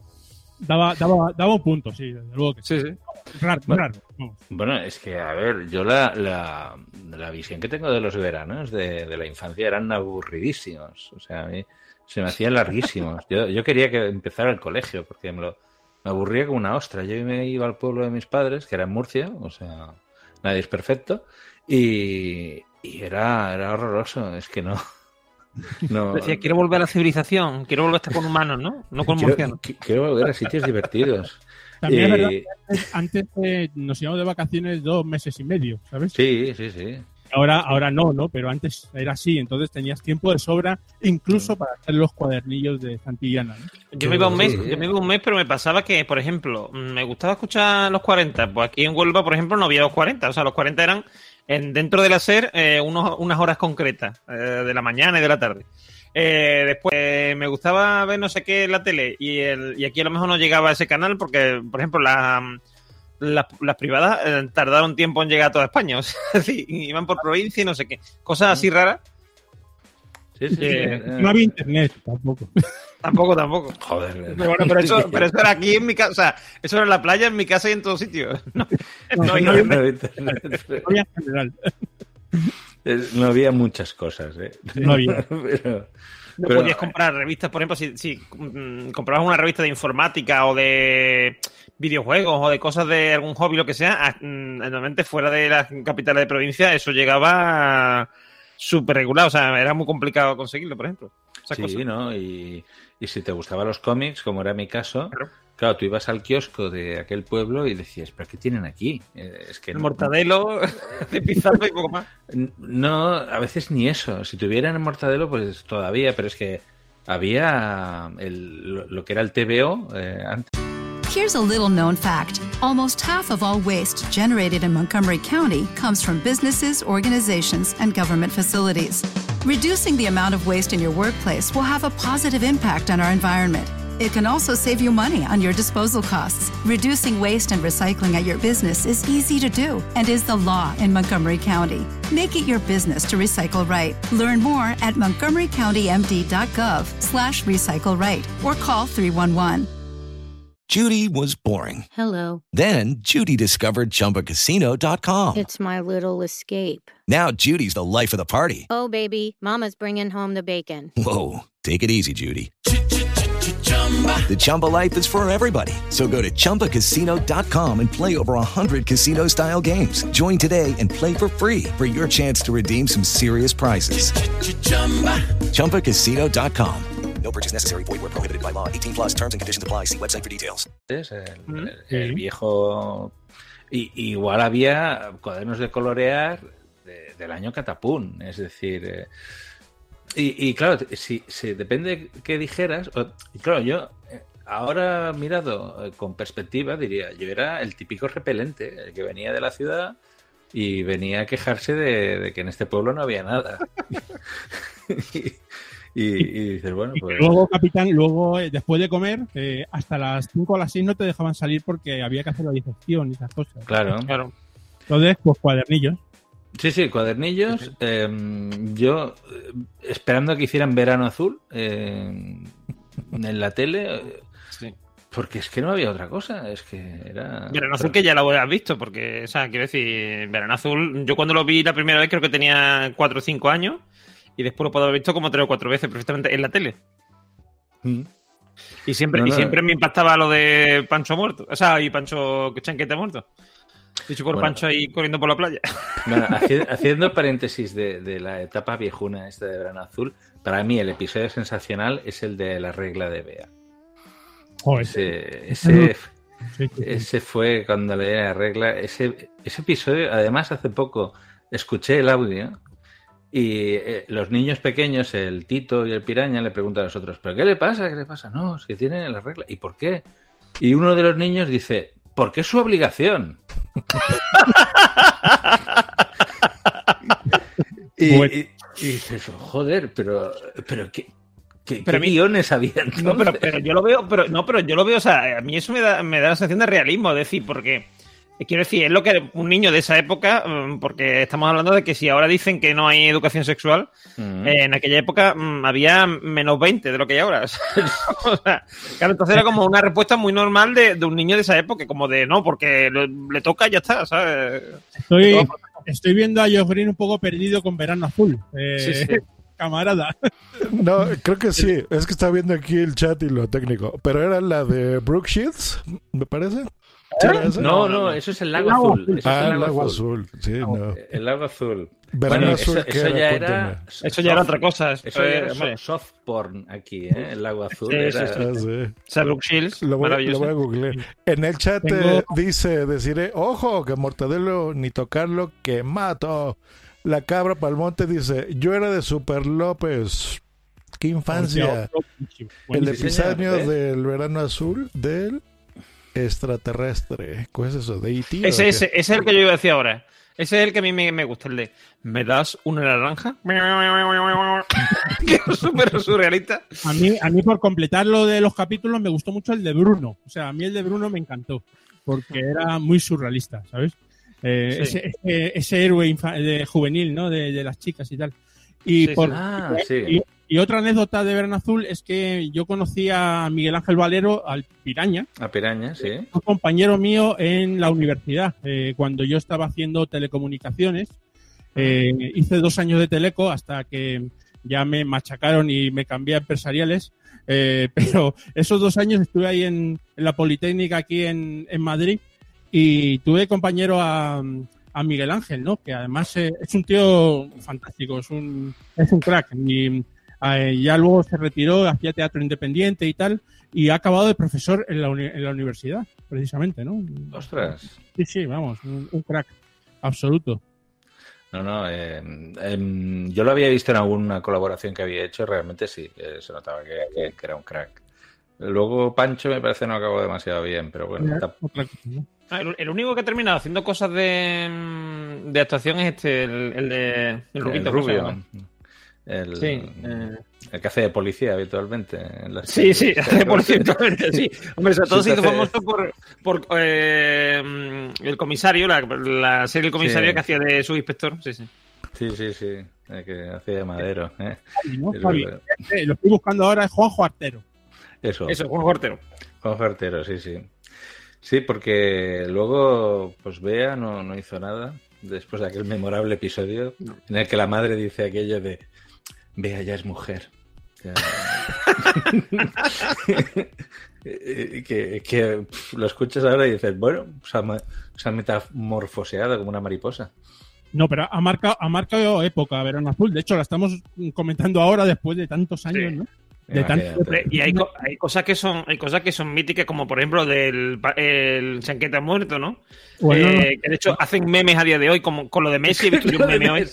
[0.60, 2.80] Daba, daba, daba un punto, sí, desde luego que sí.
[2.80, 2.94] Sí, sí.
[3.40, 3.82] Raro, Bueno.
[3.82, 3.94] raro.
[4.18, 4.36] vamos.
[4.48, 6.76] Bueno, es que, a ver, yo la, la,
[7.10, 11.12] la visión que tengo de los veranos de, de la infancia eran aburridísimos.
[11.14, 11.64] O sea, a mí
[12.06, 13.24] se me hacían larguísimos.
[13.30, 15.56] Yo, yo quería que empezara el colegio, porque me, lo,
[16.04, 17.04] me aburría como una ostra.
[17.04, 19.94] Yo me iba al pueblo de mis padres, que era en Murcia, o sea,
[20.42, 21.24] nadie es perfecto,
[21.68, 24.34] y, y era, era horroroso.
[24.36, 24.74] Es que no.
[25.90, 28.84] no Decía, quiero volver a la civilización, quiero volver a estar con humanos, ¿no?
[28.90, 29.58] No con quiero, murcianos.
[29.60, 31.38] qui- quiero volver a sitios divertidos.
[31.80, 35.44] También es Eh, verdad que antes, antes, eh, nos íbamos de vacaciones dos meses y
[35.44, 36.12] medio, ¿sabes?
[36.12, 36.98] Sí, sí, sí.
[37.32, 38.28] Ahora, ahora no, ¿no?
[38.28, 42.98] Pero antes era así, entonces tenías tiempo de sobra incluso para hacer los cuadernillos de
[42.98, 43.56] Santillana.
[43.56, 43.98] ¿no?
[43.98, 46.18] Yo me iba un mes, yo me iba un mes, pero me pasaba que, por
[46.18, 48.52] ejemplo, mm, me gustaba escuchar los 40.
[48.52, 50.28] Pues aquí en Huelva, por ejemplo, no había los 40.
[50.28, 51.04] O sea, los 40 eran
[51.46, 55.28] en, dentro del hacer eh, unos, unas horas concretas, eh, de la mañana y de
[55.28, 55.64] la tarde.
[56.14, 59.84] Eh, después eh, me gustaba ver no sé qué en la tele y, el, y
[59.84, 62.58] aquí a lo mejor no llegaba a ese canal porque, por ejemplo, la-
[63.20, 65.98] las, las privadas eh, tardaron tiempo en llegar a toda España.
[66.00, 68.00] O sea, sí, iban por provincia y no sé qué.
[68.22, 69.00] Cosas así raras.
[70.38, 70.62] Sí, sí, sí.
[70.64, 72.48] Eh, No había internet tampoco.
[73.02, 73.72] Tampoco, tampoco.
[73.80, 74.12] Joder.
[74.36, 76.82] Pero, bueno, pero, eso, pero eso era aquí en mi casa, o sea, eso era
[76.84, 78.38] en la playa, en mi casa y en todos sitios.
[78.52, 78.66] No,
[79.16, 80.42] no, no, no, no, no, No, internet.
[80.68, 81.52] No había en general.
[82.84, 84.52] No había muchas cosas, ¿eh?
[84.74, 85.24] No había.
[85.28, 85.88] Pero,
[86.38, 90.46] no pero- podías comprar revistas, por ejemplo, si, si mm, comprabas una revista de informática
[90.46, 91.38] o de
[91.76, 95.48] videojuegos o de cosas de algún hobby, lo que sea, ah, mm, normalmente fuera de
[95.50, 98.08] las capitales de provincia, eso llegaba
[98.56, 101.12] súper regular, o sea, era muy complicado conseguirlo, por ejemplo.
[101.44, 101.84] Esas sí, cosas.
[101.84, 102.14] ¿no?
[102.14, 102.64] Y,
[102.98, 105.30] y si te gustaban los cómics, como era mi caso, Claro.
[105.60, 109.00] Claro, tú ibas al kiosco de aquel pueblo y decías, ¿pero qué tienen aquí?
[109.14, 110.58] Eh, Es que El no- mortadelo
[111.10, 112.06] de pizarro y poco más.
[112.58, 114.24] No, a veces ni eso.
[114.24, 116.62] Si tuvieran el mortadelo, pues todavía, pero es que
[117.06, 120.50] había el- lo, lo que era el TVO eh, antes.
[121.14, 126.02] Here's a little known fact almost half of all waste generated in Montgomery County comes
[126.02, 129.02] from businesses, organizations, and government facilities.
[129.44, 133.10] Reducing the amount of waste in your workplace will have a positive impact on our
[133.12, 133.68] environment.
[134.00, 136.50] It can also save you money on your disposal costs.
[136.64, 140.74] Reducing waste and recycling at your business is easy to do and is the law
[140.78, 141.86] in Montgomery County.
[142.10, 143.94] Make it your business to recycle right.
[144.10, 149.66] Learn more at montgomerycountymd.gov slash recycle right or call 311.
[150.66, 151.84] Judy was boring.
[151.90, 152.42] Hello.
[152.52, 155.36] Then Judy discovered ChumbaCasino.com.
[155.36, 156.90] It's my little escape.
[157.08, 158.66] Now Judy's the life of the party.
[158.70, 160.92] Oh, baby, Mama's bringing home the bacon.
[160.96, 162.52] Whoa, take it easy, Judy.
[163.90, 165.72] The Chumba life is for everybody.
[165.88, 170.04] So go to ChumbaCasino.com and play over 100 casino style games.
[170.12, 174.12] Join today and play for free for your chance to redeem some serious prizes.
[175.52, 176.82] ChumbaCasino.com.
[177.22, 177.84] No purchase necessary.
[177.84, 178.66] Void where prohibited by law.
[178.68, 179.84] 18 plus terms and conditions apply.
[179.84, 180.68] See website for details.
[180.88, 183.12] Es el, el- el viejo.
[183.70, 186.40] Y, y igual había cuadernos de colorear
[186.84, 188.20] de- del año Catapún.
[188.22, 188.84] Es decir.
[188.86, 189.06] eh,
[190.16, 192.90] y, y claro, si, si depende qué dijeras.
[192.96, 193.88] o- y claro, yo.
[194.10, 199.32] eh, Ahora mirado eh, con perspectiva, diría, yo era el típico repelente, el que venía
[199.32, 199.96] de la ciudad
[200.52, 203.58] y venía a quejarse de, de que en este pueblo no había nada.
[205.94, 207.18] y, y dices, bueno, Y pues.
[207.18, 210.94] luego, capitán, luego, eh, después de comer, eh, hasta las 5 o las 6 no
[210.96, 213.64] te dejaban salir porque había que hacer la digestión y esas cosas.
[213.64, 213.98] Claro.
[214.06, 214.32] Claro.
[214.80, 215.94] Entonces, pues cuadernillos.
[216.58, 217.72] Sí, sí, cuadernillos.
[217.80, 218.08] eh,
[218.74, 222.10] yo eh, esperando a que hicieran verano azul eh,
[223.12, 224.74] en la tele, eh, Sí.
[225.10, 226.50] porque es que no había otra cosa.
[226.50, 227.48] Es que era.
[227.52, 231.16] Verano Azul que ya lo has visto, porque, o sea, quiero decir, Verano Azul, yo
[231.16, 233.76] cuando lo vi la primera vez creo que tenía 4 o 5 años
[234.36, 236.76] y después lo puedo haber visto como 3 o 4 veces perfectamente en la tele.
[237.82, 238.02] Mm.
[238.86, 239.36] Y siempre, No, y no.
[239.36, 243.26] siempre me impactaba lo de Pancho muerto, o sea, y Pancho Chanquete muerto.
[244.08, 244.46] Dicho por Bueno.
[244.48, 245.60] Pancho ahí corriendo por la playa.
[246.06, 250.80] Bueno, haci- haciendo paréntesis de, de la etapa viejuna esta de verano azul, para mí
[250.80, 253.48] el episodio sensacional es el de la regla de Bea.
[254.62, 254.82] Joder.
[254.82, 256.00] Ese, ese, Sí,
[256.56, 256.82] sí, sí.
[256.86, 258.70] ese fue cuando leí la regla.
[258.78, 261.12] Ese, ese episodio, además, hace poco
[261.50, 262.58] escuché el audio
[263.30, 267.18] y eh, los niños pequeños, el Tito y el Piraña, le preguntan a los otros:
[267.22, 267.88] ¿Pero qué le pasa?
[267.90, 268.30] ¿Qué le pasa?
[268.30, 269.44] No, es que tienen la regla.
[269.48, 270.02] ¿Y por qué?
[270.60, 273.38] Y uno de los niños dice: Porque es su obligación.
[277.96, 278.34] Y, Bueno.
[278.34, 278.48] y-
[278.82, 280.32] y dices: "Joder, pero,
[280.66, 281.06] pero ¿qué,
[281.64, 283.38] qué, Pero qué mí- guiones había No, pero, entonces?".
[283.40, 285.72] pero yo lo veo, pero no, pero yo lo veo, o sea, a mí eso
[285.72, 287.86] me da, me da la sensación de realismo, es decir, porque
[288.46, 291.84] quiero decir, es lo que un niño de esa época, mm, porque estamos hablando de
[291.84, 294.46] que si ahora dicen que no hay educación sexual, Mm.
[294.48, 297.44] eh, en aquella época mm, había menos 20 de lo que hay ahora.
[298.24, 298.64] O sea,
[298.98, 301.86] claro, entonces era como una respuesta muy normal de, de un niño de esa época,
[301.86, 304.62] como de no, porque le toca y ya está, ¿sabes?
[304.96, 305.46] Estoy,
[305.86, 308.38] estoy viendo a Josh Green un poco perdido con Verano Azul.
[308.58, 309.06] Eh, Sí, sí.
[309.56, 310.16] Camarada.
[310.70, 311.84] No, creo que sí.
[311.90, 314.00] Es que está viendo aquí el chat y lo técnico.
[314.02, 316.64] Pero era la de Brooke Shields, me parece.
[317.20, 317.60] ¿Sí era esa?
[317.60, 319.00] No, no, eso es el lago El lago azul.
[319.02, 319.18] azul.
[319.18, 320.20] Eso es Ah, el el lago azul.
[320.30, 320.40] azul.
[320.40, 320.94] Sí, no.
[321.10, 321.88] El lago azul.
[322.12, 323.18] Verano Bueno, azul, eso, ¿qué eso era?
[323.18, 323.84] ya era.
[324.02, 324.92] Eso ya era otra cosa.
[324.94, 327.28] Eso era soft porn aquí, ¿eh?
[327.32, 327.88] El lago azul.
[327.88, 329.34] Sí, era- sí, Ah, sí.
[329.48, 330.94] Shields, Lo voy, lo voy a googlear.
[331.26, 336.56] En el chat Tengo- eh, dice, deciré, ojo, que Mortadelo ni tocarlo, que mato.
[337.04, 340.42] La cabra Palmonte dice, yo era de Super López.
[340.98, 341.88] Qué infancia.
[342.68, 345.42] El episodio del verano azul del
[346.14, 347.48] extraterrestre.
[347.52, 348.00] ¿Cuál es eso?
[348.00, 348.40] ¿De E.T.
[348.44, 350.06] o Ese, ese, ese es el que yo iba a decir ahora.
[350.36, 353.36] Ese es el que a mí me, me gusta, el de ¿me das una naranja?
[355.26, 356.62] que es súper surrealista.
[356.84, 359.72] A mí, a mí, por completar lo de los capítulos, me gustó mucho el de
[359.72, 360.16] Bruno.
[360.24, 361.62] O sea, a mí el de Bruno me encantó.
[362.04, 363.92] Porque era muy surrealista, ¿sabes?
[364.42, 364.98] Eh, Sí.
[364.98, 366.06] ese, ese- ese héroe
[366.38, 367.28] de juvenil, ¿no?
[367.28, 368.32] De, de las chicas y tal.
[368.86, 369.34] Y, Sí, por, sí.
[369.36, 369.94] Ah, sí.
[370.08, 374.48] y, y otra anécdota de Verano Azul es que yo conocí a Miguel Ángel Valero,
[374.48, 376.08] al Piraña, A piraña, sí.
[376.32, 381.08] un compañero mío en la universidad, eh, cuando yo estaba haciendo telecomunicaciones.
[381.76, 384.26] Eh, hice dos años de teleco hasta que
[384.64, 387.12] ya me machacaron y me cambié a empresariales.
[387.46, 392.18] Eh, pero esos dos años estuve ahí en, en la Politécnica aquí en, en Madrid
[392.72, 394.42] y tuve compañero a,
[394.92, 395.76] a Miguel Ángel, ¿no?
[395.76, 399.54] Que además eh, es un tío fantástico, es un, es un crack.
[399.54, 400.04] Y
[400.42, 403.40] eh, ya luego se retiró, hacía teatro independiente y tal,
[403.72, 407.02] y ha acabado de profesor en la, uni- en la universidad, precisamente, ¿no?
[407.32, 407.98] Ostras.
[408.16, 409.46] Sí, sí, vamos, un, un crack
[410.02, 410.60] absoluto.
[411.52, 411.88] No, no.
[411.90, 412.18] eh,
[412.62, 415.44] em, yo lo había visto en alguna colaboración que había hecho.
[415.44, 416.08] Realmente sí.
[416.16, 417.90] eh, se notaba que, que- que era un crack.
[418.60, 421.38] Luego Pancho me parece no acabó demasiado bien, pero bueno.
[422.50, 426.44] Ah, El, el único que ha terminado haciendo cosas de, mm, de actuación es este,
[426.44, 427.90] el, el de el rubito.
[427.90, 428.44] ¿cómo se rubio.
[429.30, 430.36] El, Sí, eh.
[430.72, 432.18] el que hace de policía habitualmente.
[432.44, 433.96] en las Sí, sí, hace por cierto,
[434.32, 434.50] sí.
[434.76, 436.12] Hombre, sobre todo se hizo famoso por,
[436.42, 440.34] por eh, el comisario, la, la serie El comisario Sí.
[440.34, 441.42] que hacía de subinspector.
[441.42, 441.68] Sí, sí.
[442.12, 442.66] Sí, sí, sí.
[443.08, 444.32] el que hacía de madero.
[444.40, 444.56] ¿eh?
[444.84, 447.62] Eh, Lo estoy buscando ahora, es Juanjo Artero.
[448.22, 448.48] Eso.
[448.48, 449.18] Eso, Juan Cortero.
[449.60, 450.58] Juan Fertero, sí, sí.
[451.40, 456.94] Sí, porque luego, pues Bea no, no hizo nada después de aquel memorable episodio
[457.28, 458.78] en el que la madre dice aquello de
[459.62, 460.48] Bea ya es mujer.
[461.02, 461.12] Que,
[464.86, 467.62] que, que, pf, lo escuchas ahora y dices, bueno, se ha,
[468.16, 470.30] se ha metamorfoseado como una mariposa.
[470.92, 473.32] No, pero ha marcado, ha marcado época Verano Azul.
[473.32, 473.92] De hecho, la estamos
[474.34, 476.26] comentando ahora después de tantos años, ¿no?
[476.66, 480.06] De tanto- Y hay, co- hay cosas que son hay cosas que son míticas, como
[480.06, 482.78] por ejemplo del pa- el Chanqueta muerto, ¿no?
[483.20, 483.60] Bueno, Eh, no.
[483.82, 486.10] que de hecho hacen memes a día de hoy, como con lo de Messi, he
[486.10, 486.86] visto yo un meme hoy.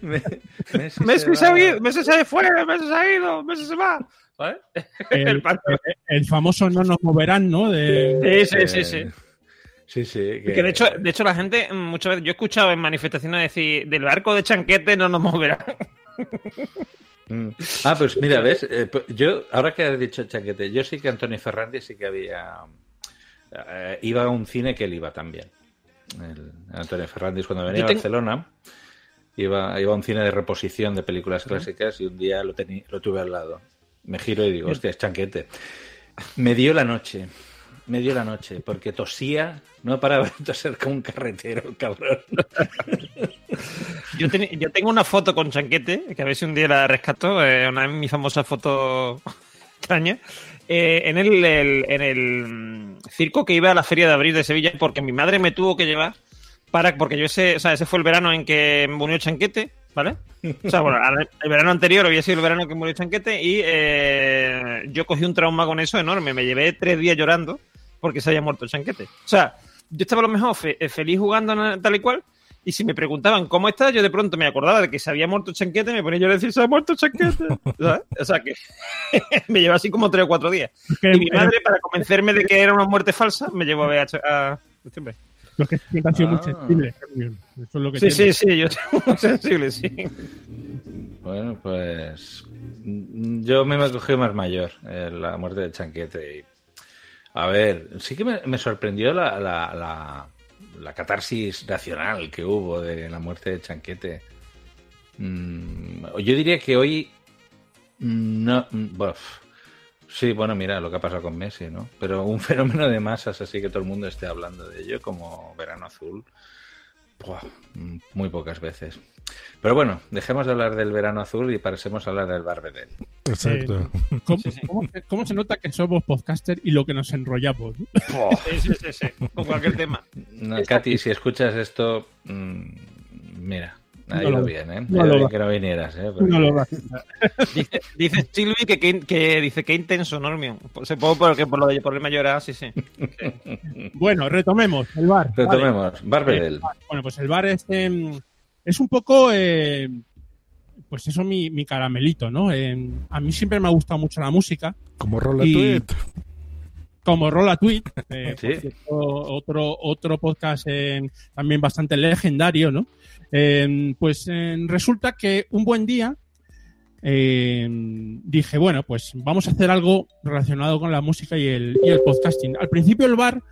[0.00, 0.40] Messi.
[0.72, 1.58] Me- Messi Messi se va.
[1.58, 4.06] ido, Messi se fue, Messi se ha ido, Messi se va.
[5.10, 5.78] El, El partido.
[6.08, 7.70] el famoso no nos moverán, ¿no?
[7.70, 9.04] De, Sí, sí, sí, sí.
[9.86, 10.18] Sí, sí.
[10.44, 13.86] Que de hecho, de hecho la gente muchas veces, yo he escuchado en manifestaciones decir,
[13.88, 15.58] del barco de Chanquete no nos moverá.
[17.28, 17.48] Mm.
[17.84, 18.66] Ah, pues mira, ¿ves?
[18.68, 22.06] Eh, pues yo, ahora que has dicho chaquete, yo sí que Antonio Ferrandi sí que
[22.06, 22.56] había...
[23.52, 25.50] eh, iba a un cine que él iba también.
[26.20, 28.46] El, Antonio Ferrandis cuando venía a Barcelona
[29.36, 32.54] iba, iba a un cine de reposición de películas clásicas y un día lo,
[32.88, 33.60] lo tuve al lado.
[34.04, 35.46] Me giro y digo, hostia, es chanquete.
[36.36, 37.26] Me dio la noche.
[37.86, 42.18] Me dio la noche, porque tosía, no paraba de toser como un carretero, cabrón.
[44.18, 46.86] Yo, teni- yo tengo una foto con Chanquete, que a ver si un día la
[46.86, 49.20] rescato, eh, una de mis famosas fotos
[49.78, 50.18] extrañas,
[50.68, 52.18] eh, en, el, el- en el
[52.48, 55.50] mm, circo que iba a la Feria de Abril de Sevilla, porque mi madre me
[55.50, 56.14] tuvo que llevar
[56.74, 60.16] para, porque yo ese, o sea, ese fue el verano en que murió Chanquete, ¿vale?
[60.64, 60.98] O sea, bueno,
[61.40, 65.34] el verano anterior había sido el verano que murió Chanquete y eh, yo cogí un
[65.34, 66.34] trauma con eso enorme.
[66.34, 67.60] Me llevé tres días llorando
[68.00, 69.04] porque se haya muerto Chanquete.
[69.04, 69.54] O sea,
[69.88, 72.24] yo estaba a lo mejor fe- eh, feliz jugando tal y cual.
[72.64, 75.28] Y si me preguntaban cómo está, yo de pronto me acordaba de que se había
[75.28, 77.44] muerto Chanquete, me ponía yo a decir, se ha muerto Chanquete.
[77.78, 78.02] ¿sabes?
[78.18, 78.52] O sea que
[79.48, 80.72] me llevó así como tres o cuatro días.
[81.02, 83.98] y mi madre, para convencerme de que era una muerte falsa, me llevó a ver
[84.24, 85.00] a, a este.
[85.56, 86.42] Los que siempre han sido muy Ah.
[86.42, 86.94] sensibles.
[87.56, 88.32] Eso es lo que Sí, tiene.
[88.32, 89.90] sí, sí, yo soy muy sensible, sí.
[91.22, 92.44] Bueno, pues
[92.84, 96.38] yo me he cogido más mayor, eh, la muerte de Chanquete.
[96.38, 96.44] Y,
[97.34, 100.26] a ver, sí que me, me sorprendió la, la, la,
[100.80, 104.22] la catarsis nacional que hubo de la muerte de Chanquete.
[105.18, 107.10] Mm, yo diría que hoy
[108.00, 108.66] mm, no...
[108.70, 109.38] mm, buf.
[110.16, 111.88] Sí, bueno, mira lo que ha pasado con Messi, ¿no?
[111.98, 115.54] Pero un fenómeno de masas así que todo el mundo esté hablando de ello, como
[115.58, 116.22] Verano Azul,
[117.18, 117.40] buah,
[118.14, 119.00] muy pocas veces.
[119.60, 122.88] Pero bueno, dejemos de hablar del verano azul y pasemos a hablar del Barbedel.
[123.24, 123.80] Exacto.
[123.80, 127.74] Eh, ¿Cómo, cómo se- cómo se nota que somos podcaster y lo que nos enrollamos?
[127.76, 130.04] Sí, sí, sí, sí, con cualquier tema.
[130.32, 132.62] No, Katy, si escuchas esto, mm,
[133.38, 133.78] mira,
[134.10, 134.86] ha No ido lo- bien, ¿eh?
[134.88, 136.10] no lo bien va- que no vinieras, ¿eh?
[136.12, 136.66] Porque- No lo va-
[137.54, 140.58] Dice, dice Silvi que, que, que dice que intenso, Normion.
[140.82, 142.66] Se puede porque por lo de por el mayor sí, sí.
[143.94, 145.28] Bueno, retomemos el bar.
[145.34, 145.48] Vale.
[145.50, 146.56] Retomemos, Barbedel.
[146.56, 148.18] Eh, bueno, pues el bar es, em,
[148.64, 149.88] es un poco, eh,
[150.88, 152.52] pues eso, mi, mi caramelito, ¿no?
[152.52, 154.74] Em, a mí siempre me ha gustado mucho la música.
[154.98, 155.82] Como Rola Y- Tweet.
[157.04, 158.54] Como Rola Tweet, eh, Sí.
[158.54, 161.02] cierto, otro, otro podcast eh,
[161.34, 162.86] también bastante legendario, ¿no?
[163.36, 166.16] Eh, pues eh, resulta que un buen día
[167.02, 171.88] eh, dije, bueno, pues vamos a hacer algo relacionado con la música y el, y
[171.88, 172.56] el podcasting.
[172.60, 173.42] Al principio el bar,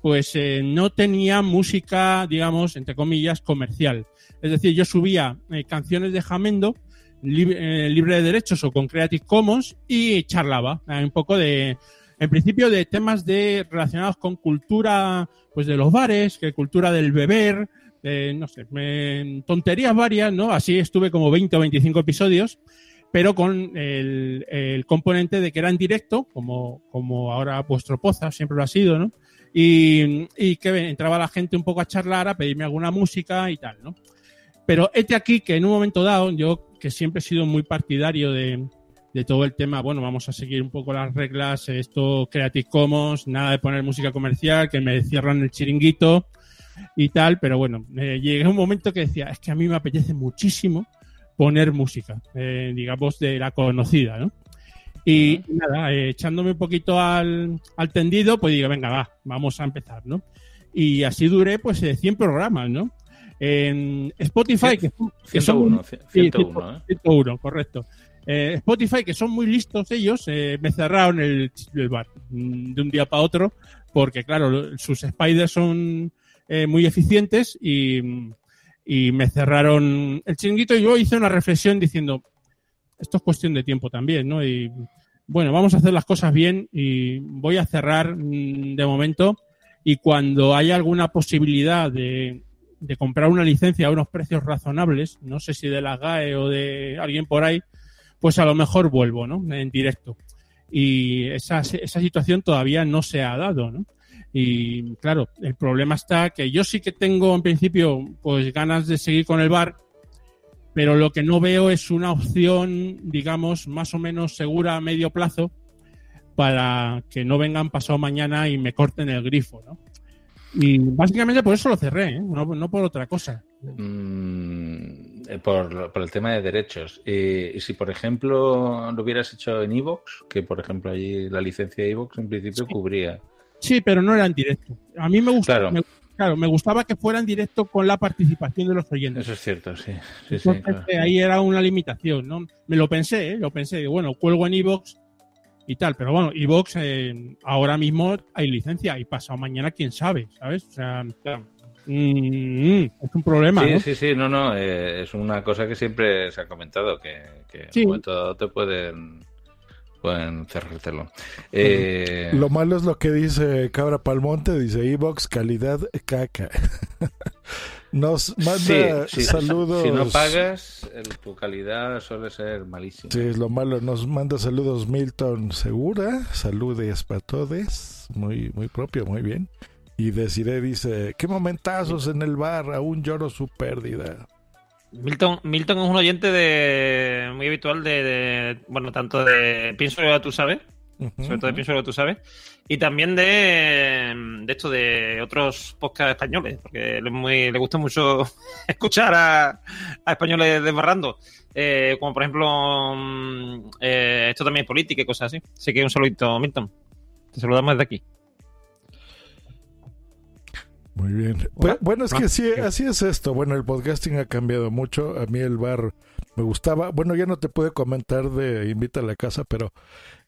[0.00, 4.06] pues eh, no tenía música, digamos, entre comillas, comercial.
[4.40, 6.76] Es decir, yo subía eh, canciones de Jamendo
[7.24, 11.76] lib- eh, libre de derechos o con Creative Commons y charlaba un poco de,
[12.20, 17.10] en principio, de temas de relacionados con cultura, pues de los bares, que cultura del
[17.10, 17.68] beber,
[18.04, 20.52] eh, no sé, me- tonterías varias, ¿no?
[20.52, 22.58] Así estuve como 20 o 25 episodios,
[23.10, 28.56] pero con el, componente de que era en directo, como, como ahora vuestro Poza siempre
[28.56, 29.10] lo ha sido, ¿no?
[29.54, 33.56] Y, y que entraba la gente un poco a charlar, a pedirme alguna música y
[33.56, 33.94] tal, ¿no?
[34.66, 38.32] Pero este aquí que en un momento dado, yo que siempre he sido muy partidario
[38.32, 38.66] de,
[39.14, 43.26] de todo el tema, bueno, vamos a seguir un poco las reglas, esto Creative Commons,
[43.26, 46.26] nada de poner música comercial, que me cierran el chiringuito
[46.96, 49.68] y tal, pero bueno, eh, llegué a un momento que decía, es que a mí
[49.68, 50.86] me apetece muchísimo
[51.36, 54.32] poner música, eh, digamos, de la conocida, ¿no?
[55.04, 59.64] Y nada, eh, echándome un poquito al, al tendido, pues digo, venga, va, vamos a
[59.64, 60.22] empezar, ¿no?
[60.72, 62.90] Y así duré, pues, eh, 100 programas, ¿no?
[63.38, 64.90] En Spotify, que,
[65.30, 65.82] que son...
[65.82, 66.80] 101, sí, 101, ¿eh?
[66.86, 67.86] 101, correcto.
[68.26, 72.82] Eh, Spotify, que son muy listos ellos, eh, me cerraron el, el bar mm, de
[72.82, 73.52] un día para otro,
[73.92, 76.10] porque claro, sus spiders son
[76.48, 78.00] eh, muy eficientes y,
[78.84, 82.22] y me cerraron el chiringuito y yo hice una reflexión diciendo,
[82.98, 84.44] esto es cuestión de tiempo también, ¿no?
[84.44, 84.70] Y
[85.26, 89.36] bueno, vamos a hacer las cosas bien y voy a cerrar mm, de momento
[89.82, 92.42] y cuando haya alguna posibilidad de,
[92.80, 96.48] de comprar una licencia a unos precios razonables, no sé si de la GAE o
[96.48, 97.60] de alguien por ahí,
[98.20, 99.42] pues a lo mejor vuelvo, ¿no?
[99.54, 100.16] En directo.
[100.70, 103.86] Y esa, esa situación todavía no se ha dado, ¿no?
[104.36, 108.98] Y claro, el problema está que yo sí que tengo en principio pues ganas de
[108.98, 109.76] seguir con el bar,
[110.74, 115.10] pero lo que no veo es una opción, digamos, más o menos segura a medio
[115.10, 115.52] plazo
[116.34, 119.78] para que no vengan pasado mañana y me corten el grifo, ¿no?
[120.54, 122.20] Y básicamente por eso lo cerré, ¿eh?
[122.20, 123.44] no, no por otra cosa.
[123.62, 127.00] Mm, eh, por, por el tema de derechos.
[127.06, 131.40] Y, y si, por ejemplo, lo hubieras hecho en Evox, que por ejemplo allí la
[131.40, 133.20] licencia de Evox en principio cubría.
[133.64, 134.76] Sí, pero no era en directo.
[134.98, 135.72] A mí me gusta, Claro.
[135.72, 135.82] me,
[136.16, 139.24] claro, me gustaba que fuera en directo con la participación de los oyentes.
[139.24, 139.92] Eso es cierto, sí.
[140.28, 140.84] sí, claro.
[141.00, 142.46] ahí era una limitación, ¿no?
[142.66, 143.36] Me lo pensé, ¿eh?
[143.38, 143.78] Lo pensé.
[143.78, 144.96] Digo, bueno, cuelgo en Evox
[145.66, 145.94] y tal.
[145.94, 150.64] Pero bueno, Evox eh, ahora mismo hay licencia y pasado mañana quién sabe, ¿sabes?
[150.68, 151.10] O sea, mm,
[151.86, 153.80] mm, es un problema, Sí, ¿no?
[153.80, 157.62] sí, sí, no, no, eh, es una cosa que siempre se ha comentado, que, que
[157.64, 157.80] en Sí.
[157.80, 159.20] un momento dado te pueden,
[160.04, 161.10] pueden cerrártelo.
[161.50, 166.50] Eh, Lo malo es lo que dice Cabra Palmonte, dice Evox, calidad caca.
[167.90, 169.82] Nos manda sí, sí, saludos.
[169.84, 173.10] Si no pagas, el- tu calidad suele ser malísima.
[173.10, 173.80] Sí, es lo malo.
[173.80, 176.24] Nos manda saludos Milton Segura.
[176.32, 178.06] Saludes para todos.
[178.12, 179.48] Muy, muy propio, muy bien.
[179.96, 184.26] Y Desiree dice, qué momentazos en el bar, aún lloro su pérdida.
[185.02, 190.20] Milton, Milton es un oyente de muy habitual de, de- bueno, tanto de Pienso que
[190.20, 190.58] tú sabes,
[191.18, 192.18] sobre todo de Pienso que tú sabes,
[192.68, 194.14] y también de,
[194.44, 198.22] de esto de otros podcasts españoles, porque le, muy- le gusta mucho
[198.68, 199.60] escuchar a,
[200.04, 201.18] a españoles desbarrando,
[201.56, 205.40] Eh, como por ejemplo, mm, eh, esto también es política y cosas así.
[205.56, 206.68] Así que un saludito, Milton.
[207.32, 208.02] Te saludamos desde aquí.
[210.94, 211.48] Muy bien.
[211.80, 212.60] Bueno, es que Ah, sí, sí.
[212.60, 213.34] así es esto.
[213.34, 215.18] Bueno, el podcasting ha cambiado mucho.
[215.18, 215.92] A mí el bar
[216.36, 216.90] me gustaba.
[216.90, 219.72] Bueno, ya no te pude comentar de Invita a la Casa, pero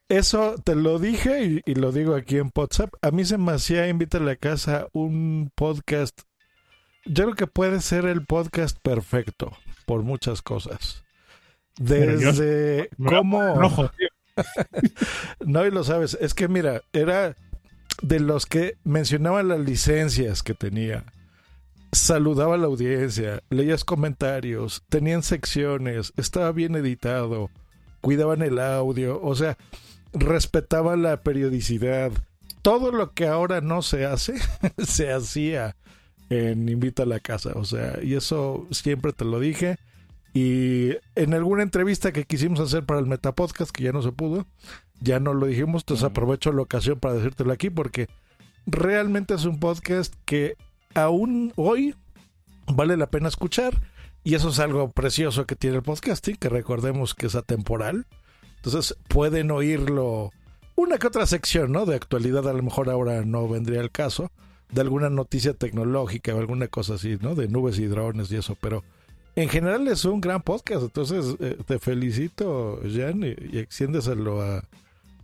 [0.08, 2.92] eso te lo dije y, y lo digo aquí en WhatsApp.
[3.02, 6.22] A mí se me hacía Invita a la Casa un podcast.
[7.04, 9.52] Yo creo que puede ser el podcast perfecto
[9.86, 11.04] por muchas cosas.
[11.78, 13.54] Desde cómo...
[15.46, 16.18] no, y lo sabes.
[16.20, 17.36] Es que mira, era
[18.02, 21.04] de los que mencionaba las licencias que tenía.
[21.92, 27.50] Saludaba a la audiencia, leías comentarios, tenían secciones, estaba bien editado,
[28.00, 29.56] cuidaban el audio, o sea,
[30.12, 32.12] respetaban la periodicidad.
[32.62, 34.34] Todo lo que ahora no se hace,
[34.78, 35.76] se hacía
[36.28, 39.78] en Invita a la Casa, o sea, y eso siempre te lo dije.
[40.34, 44.46] Y en alguna entrevista que quisimos hacer para el Metapodcast, que ya no se pudo,
[45.00, 48.08] ya no lo dijimos, entonces aprovecho la ocasión para decírtelo aquí porque
[48.66, 50.56] realmente es un podcast que
[50.94, 51.94] aún hoy
[52.66, 53.80] vale la pena escuchar
[54.24, 58.06] y eso es algo precioso que tiene el podcasting, que recordemos que es atemporal.
[58.56, 60.32] Entonces pueden oírlo
[60.74, 61.86] una que otra sección, ¿no?
[61.86, 64.32] De actualidad, a lo mejor ahora no vendría el caso,
[64.72, 67.34] de alguna noticia tecnológica o alguna cosa así, ¿no?
[67.34, 68.82] De nubes y drones y eso, pero
[69.36, 74.64] en general es un gran podcast, entonces eh, te felicito, Jan, y, y extiéndeselo a,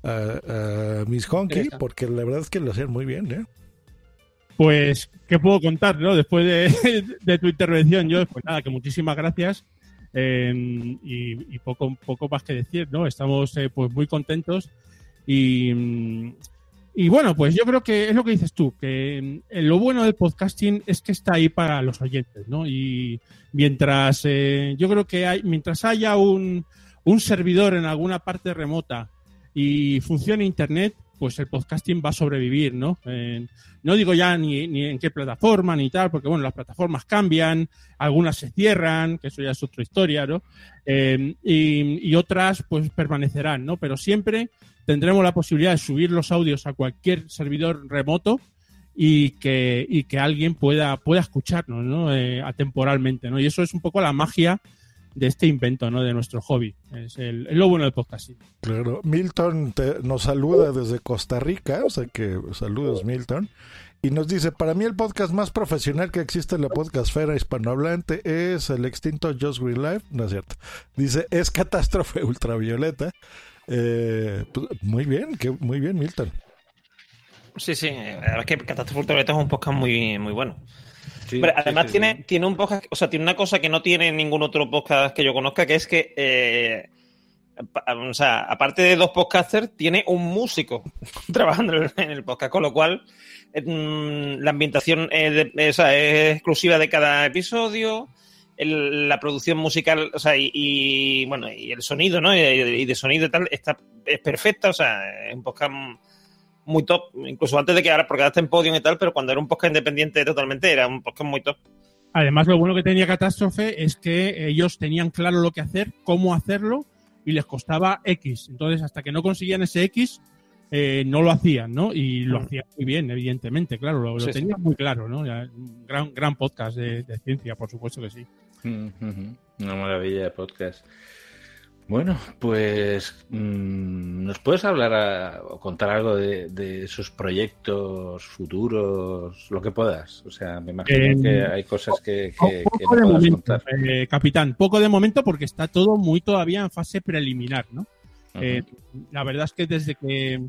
[0.02, 1.78] a, a Miss Honky, Teresa.
[1.78, 3.44] porque la verdad es que lo hacían muy bien, ¿eh?
[4.56, 6.14] Pues, ¿qué puedo contar, no?
[6.14, 9.64] Después de, de tu intervención, yo, pues nada, que muchísimas gracias.
[10.14, 10.52] eh,
[11.02, 13.06] y, y poco, poco más que decir, ¿no?
[13.06, 14.70] Estamos eh, pues muy contentos.
[15.26, 15.72] Y,
[16.94, 20.04] y bueno, pues yo creo que es lo que dices tú, que mm, lo bueno
[20.04, 22.66] del podcasting es que está ahí para los oyentes, ¿no?
[22.66, 23.20] Y
[23.52, 26.66] mientras eh, yo creo que hay, mientras haya un,
[27.04, 29.10] un servidor en alguna parte remota
[29.54, 32.98] y funcione internet, pues el podcasting va a sobrevivir, ¿no?
[33.82, 37.68] No digo ya ni, ni en qué plataforma ni tal, porque bueno, las plataformas cambian,
[37.98, 40.42] algunas se cierran, que eso ya es otra historia, ¿no?
[40.84, 43.76] Eh, y, y otras pues permanecerán, ¿no?
[43.76, 44.50] Pero siempre
[44.84, 48.40] tendremos la posibilidad de subir los audios a cualquier servidor remoto
[48.94, 52.14] y que, y que alguien pueda, pueda escucharnos, ¿no?
[52.14, 53.40] Eh, atemporalmente, ¿no?
[53.40, 54.60] Y eso es un poco la magia
[55.14, 56.02] de este invento, ¿no?
[56.02, 56.74] De nuestro hobby.
[56.94, 58.36] Es, el, es lo bueno del podcasting.
[58.60, 63.48] Claro, Milton te- nos saluda desde Costa Rica, o sea que saludos Milton,
[64.02, 68.22] y nos dice, para mí el podcast más profesional que existe en la podcastfera hispanohablante
[68.54, 70.56] es el extinto Just Green Life, no es cierto,
[70.96, 73.10] dice, es Catástrofe Ultravioleta.
[73.68, 76.32] Eh, pues, muy bien, que, muy bien Milton.
[77.56, 80.56] Sí, sí, la verdad es que Catástrofe Ultravioleta es un podcast muy, muy bueno.
[81.32, 84.12] Sí, además sí, tiene, tiene un podcast, o sea, tiene una cosa que no tiene
[84.12, 86.88] ningún otro podcast que yo conozca, que es que, eh,
[87.86, 90.82] o sea, aparte de dos podcasters, tiene un músico
[91.32, 93.02] trabajando en el- podcast, con lo cual
[93.52, 98.08] eh, mm, la ambientación es, de- o sea, es exclusiva de cada episodio.
[98.56, 102.36] el- la producción musical, o sea, y, y, bueno, y el sonido, ¿no?
[102.36, 105.72] Y, y de sonido y tal, está, es perfecta, o sea, es un podcast
[106.64, 109.12] muy top, incluso antes de que ahora, porque ahora está en podium y tal, pero
[109.12, 111.56] cuando era un podcast independiente totalmente, era un podcast muy top.
[112.12, 116.34] Además, lo bueno que tenía Catástrofe es que ellos tenían claro lo que hacer, cómo
[116.34, 116.84] hacerlo,
[117.24, 118.48] y les costaba X.
[118.50, 120.20] Entonces, hasta que no conseguían ese X,
[120.70, 121.92] eh, no lo hacían, ¿no?
[121.92, 122.42] Y lo Mm.
[122.44, 124.40] hacían muy bien, evidentemente, claro, lo, lo Sí, sí.
[124.40, 125.22] tenían muy claro, ¿no?
[125.86, 128.26] Gran, gran podcast de, de ciencia, por supuesto que sí.
[128.64, 128.88] Mm.
[129.60, 130.84] Una maravilla de podcast.
[131.88, 139.46] Bueno, pues mm, ¿nos puedes hablar a- o contar algo de, de esos proyectos futuros,
[139.50, 140.24] lo que puedas?
[140.24, 143.12] O sea, me imagino Eh, que hay cosas que, que, que Poco no de puedas
[143.22, 143.62] momento, contar.
[143.84, 147.86] eh, capitán, poco de momento porque está todo muy todavía en fase preliminar, ¿no?
[148.40, 148.62] Eh,
[149.10, 150.40] la verdad es que desde que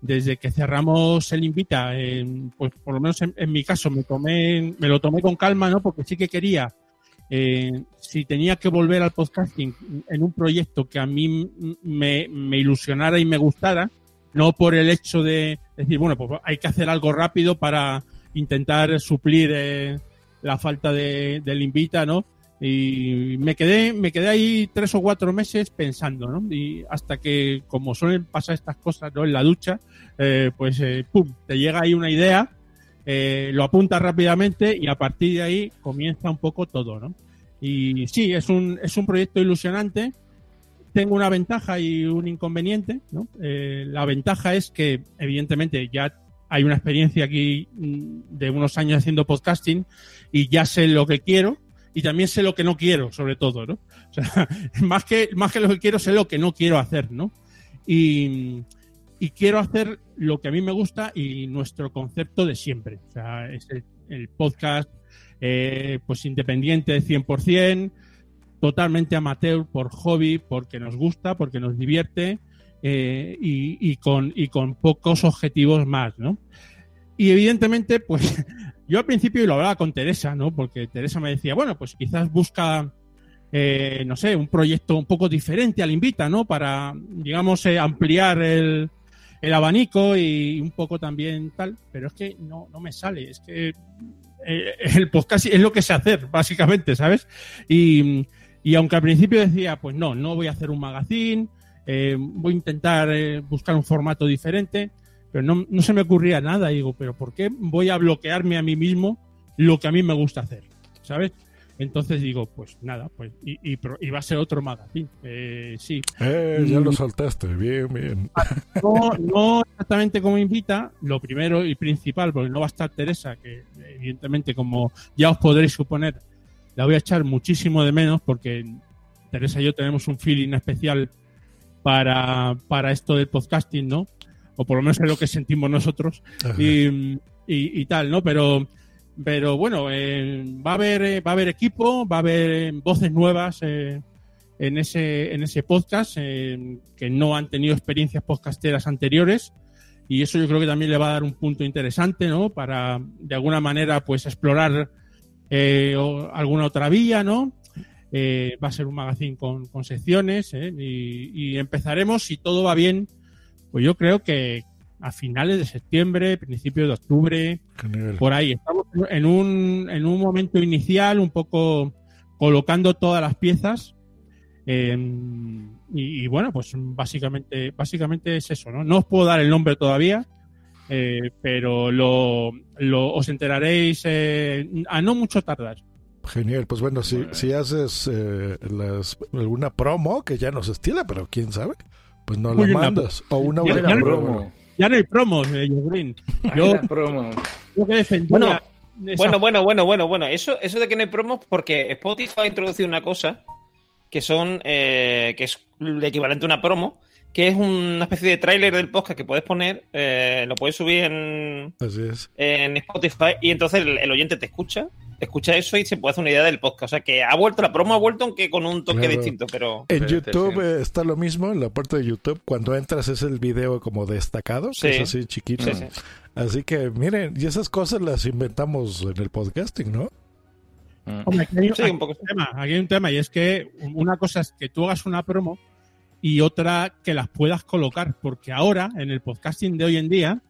[0.00, 2.24] desde que cerramos el Invita, eh,
[2.56, 5.70] pues por lo menos en, en mi caso me tomé me lo tomé con calma,
[5.70, 5.80] ¿no?
[5.80, 6.72] Porque sí que quería
[7.30, 9.74] eh, si tenía que volver al podcasting
[10.08, 11.50] en un proyecto que a mí
[11.82, 13.90] me, me ilusionara y me gustara,
[14.32, 18.04] no por el hecho de decir, bueno, pues hay que hacer algo rápido para
[18.34, 19.98] intentar suplir eh,
[20.42, 22.24] la falta de, del Invita, ¿no?
[22.60, 26.42] Y me quedé, me quedé ahí tres o cuatro meses pensando, ¿no?
[26.52, 29.24] Y hasta que, como suelen pasar estas cosas, ¿no?
[29.24, 29.80] En la ducha,
[30.18, 32.50] eh, pues, eh, pum, te llega ahí una idea,
[33.10, 37.14] eh, lo apuntas rápidamente y a partir de ahí comienza un poco todo, ¿no?
[37.58, 40.12] Y sí, es un, es un proyecto ilusionante.
[40.92, 43.00] Tengo una ventaja y un inconveniente.
[43.40, 48.98] Eh, la ventaja es que, evidentemente, ya hay una experiencia aquí mm, de unos años
[48.98, 49.86] haciendo podcasting
[50.30, 51.56] y ya sé lo que quiero
[51.94, 53.78] y también sé lo que no quiero, sobre todo, ¿no?
[54.10, 54.46] O sea,
[54.82, 57.32] más que, más que lo que quiero, sé lo que no quiero hacer, ¿no?
[57.86, 58.64] Y,
[59.18, 62.98] y quiero hacer lo que a mí me gusta y nuestro concepto de siempre.
[63.08, 63.68] O sea, es
[64.08, 64.90] el, podcast
[65.40, 67.90] eh, pues independiente de 100%,
[68.60, 72.38] totalmente amateur por hobby, porque nos gusta, porque nos divierte
[72.82, 76.38] eh, y, con, y con pocos objetivos más, ¿no?
[77.16, 78.44] Y evidentemente, pues
[78.88, 80.50] yo al principio lo hablaba con Teresa, ¿no?
[80.50, 82.92] Porque Teresa me decía, bueno, pues quizás busca,
[83.52, 86.44] eh, no sé, un proyecto un poco diferente al Invita, ¿no?
[86.44, 88.90] Para, digamos, ampliar el,
[89.40, 93.40] el abanico y un poco también tal, pero es que no, no me sale, es
[93.40, 93.72] que
[94.46, 97.26] eh, el podcast es lo que sé hacer, básicamente, ¿sabes?
[97.68, 98.26] Y,
[98.62, 101.48] y aunque al principio decía, pues no, no voy a hacer un magazine,
[101.90, 104.90] eh, voy a intentar eh, buscar un formato diferente,
[105.32, 106.68] pero no, no se me ocurría nada.
[106.68, 109.18] Digo, pero ¿por qué voy a bloquearme a mí mismo
[109.56, 110.64] lo que a mí me gusta hacer?
[111.00, 111.32] ¿Sabes?
[111.78, 115.08] Entonces digo, pues nada, pues y, y, pro- y va a ser otro magazine.
[115.22, 116.02] Eh, sí.
[116.18, 118.30] Eh, ya lo soltaste, bien, bien.
[118.82, 123.36] no, no exactamente como invita, lo primero y principal, porque no va a estar Teresa,
[123.36, 123.62] que
[123.94, 126.16] evidentemente, como ya os podréis suponer,
[126.74, 128.64] la voy a echar muchísimo de menos, porque
[129.30, 131.08] Teresa y yo tenemos un feeling especial
[131.82, 134.06] para, para esto del podcasting, ¿no?
[134.56, 136.22] O por lo menos es lo que sentimos nosotros.
[136.44, 136.60] Ajá.
[136.60, 138.22] Y, y, y tal, ¿no?
[138.22, 138.66] Pero,
[139.24, 142.72] pero bueno, eh, va a haber, eh, va a haber equipo, va a haber eh,
[142.72, 149.52] voces nuevas en ese, en ese podcast que no han tenido experiencias podcasteras anteriores.
[150.08, 152.50] Y eso yo creo que también le va a dar un punto interesante, ¿no?
[152.50, 154.90] Para, de alguna manera, pues explorar
[155.50, 157.52] o- alguna otra vía, ¿no?
[158.10, 160.72] Eh, va a ser un magazine con, con secciones ¿eh?
[160.78, 163.06] y empezaremos, si todo va bien,
[163.70, 164.62] pues yo creo que
[165.00, 168.16] a finales de septiembre, principios de octubre, Genial.
[168.16, 168.52] por ahí.
[168.52, 171.94] Estamos en un, en un momento inicial, un poco
[172.38, 173.94] colocando todas las piezas.
[174.66, 174.96] eh,
[175.94, 178.84] y, y bueno, pues básicamente, básicamente es eso, ¿no?
[178.84, 180.26] No os puedo dar el nombre todavía,
[180.90, 185.78] eh, pero lo, lo- os enteraréis eh, a no mucho tardar.
[186.24, 191.26] Genial, pues bueno, si, si haces eh, las- alguna promo, que ya nos estila, pero
[191.30, 191.72] quién sabe,
[192.26, 193.24] pues no la una- mandas.
[193.30, 194.52] O una buena promo.
[194.78, 196.14] Ya no hay promos, eh, Green.
[196.56, 197.30] Yo, promo.
[197.76, 198.62] yo que defendía Bueno, esa-
[199.16, 200.26] Bueno, bueno, bueno, bueno, bueno.
[200.26, 203.42] Eso, eso de que no hay promos, porque Spotify ha introducido una cosa
[204.10, 206.98] que son, eh, que es el equivalente a una promo,
[207.32, 211.04] que es una especie de tráiler del podcast que puedes poner, eh, lo puedes subir
[211.04, 212.30] en, Así es.
[212.36, 214.88] en Spotify y entonces el, el oyente te escucha,
[215.20, 216.84] escucha eso y se puede hacer una idea del podcast.
[216.84, 219.14] O sea que ha vuelto, la promo ha vuelto, aunque con un toque Claro.
[219.16, 219.84] distinto, pero...
[219.88, 223.38] En YouTube eh, está lo mismo, en la parte de YouTube, cuando entras es el
[223.38, 225.64] video como destacado, que es así chiquito.
[225.64, 225.84] Sí, sí.
[226.34, 230.08] Así que miren, y esas cosas las inventamos en el podcasting, ¿no?
[231.24, 233.30] Hombre, aquí hay, Sí, aquí un poco un tema, aquí hay un tema, y es
[233.30, 235.58] que una cosa es que tú hagas una promo
[236.20, 240.42] y otra que las puedas colocar, porque ahora, en el podcasting de hoy en día,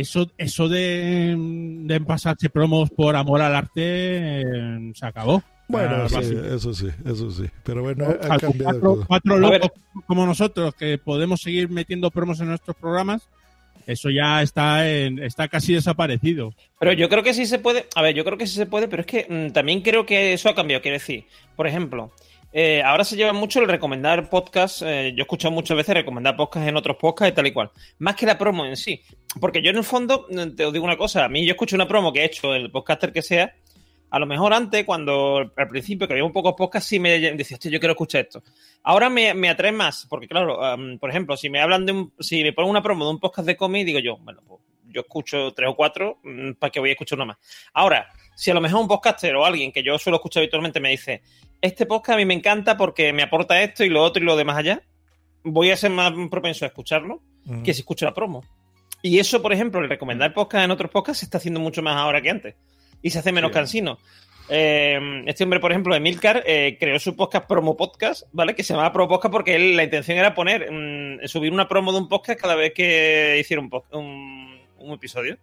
[0.00, 3.72] eso, eso de, de pasarse promos por amor al arte
[4.40, 5.42] eh, se acabó.
[5.68, 7.44] Bueno, Ah, sí, eso sí, eso sí.
[7.64, 9.06] Pero bueno, ha cambiado cuatro, todo.
[9.06, 9.70] cuatro locos
[10.06, 13.28] como nosotros que podemos seguir metiendo promos en nuestros programas,
[13.86, 16.52] eso ya está en, está casi desaparecido.
[16.78, 17.86] Pero yo creo que sí se puede.
[17.96, 20.32] A ver, yo creo que sí se puede, pero es que mm, también creo que
[20.34, 20.82] eso ha cambiado.
[20.82, 21.24] Quiero decir,
[21.56, 22.12] por ejemplo,
[22.58, 24.80] eh, ahora se lleva mucho el recomendar podcasts.
[24.80, 27.70] eh, yo he escuchado muchas veces recomendar podcasts en otros podcasts y tal y cual.
[27.98, 29.02] Más que la promo en sí.
[29.38, 31.86] Porque yo en el fondo, mm, te digo una cosa, a mí yo escucho una
[31.86, 33.54] promo que he hecho, el podcaster que sea.
[34.08, 37.56] A lo mejor antes, cuando al principio que había un pocos podcasts, sí me decía,
[37.56, 38.42] hostia, yo quiero escuchar esto.
[38.84, 40.58] Ahora me, me atrae más, porque claro,
[40.98, 43.46] por ejemplo, si me hablan de un, si me ponen una promo de un podcast
[43.46, 44.62] de cómic, digo yo, bueno, pues
[44.96, 47.36] yo escucho tres o cuatro, mm, ¿para qué voy a escuchar una más?
[47.74, 50.90] Ahora, si a lo mejor un podcaster o alguien que yo suelo escuchar habitualmente me
[50.90, 51.22] dice,
[51.60, 54.36] este podcast a mí me encanta porque me aporta esto y lo otro y lo
[54.36, 54.82] demás allá,
[55.42, 57.22] voy a ser más propenso a escucharlo
[57.64, 58.42] que si escucho la promo.
[59.02, 61.96] Y eso, por ejemplo, el recomendar podcast en otros podcasts se está haciendo mucho más
[61.96, 62.56] ahora que antes.
[63.02, 63.98] Y se hace menos cansino.
[64.48, 68.56] Eh, este hombre, por ejemplo, Emilcar, eh, creó su podcast Promo Podcast, ¿vale?
[68.56, 71.92] Que se llamaba Promo Podcast porque él, la intención era poner, mm, subir una promo
[71.92, 75.38] de un podcast cada vez que hiciera un, un episodio.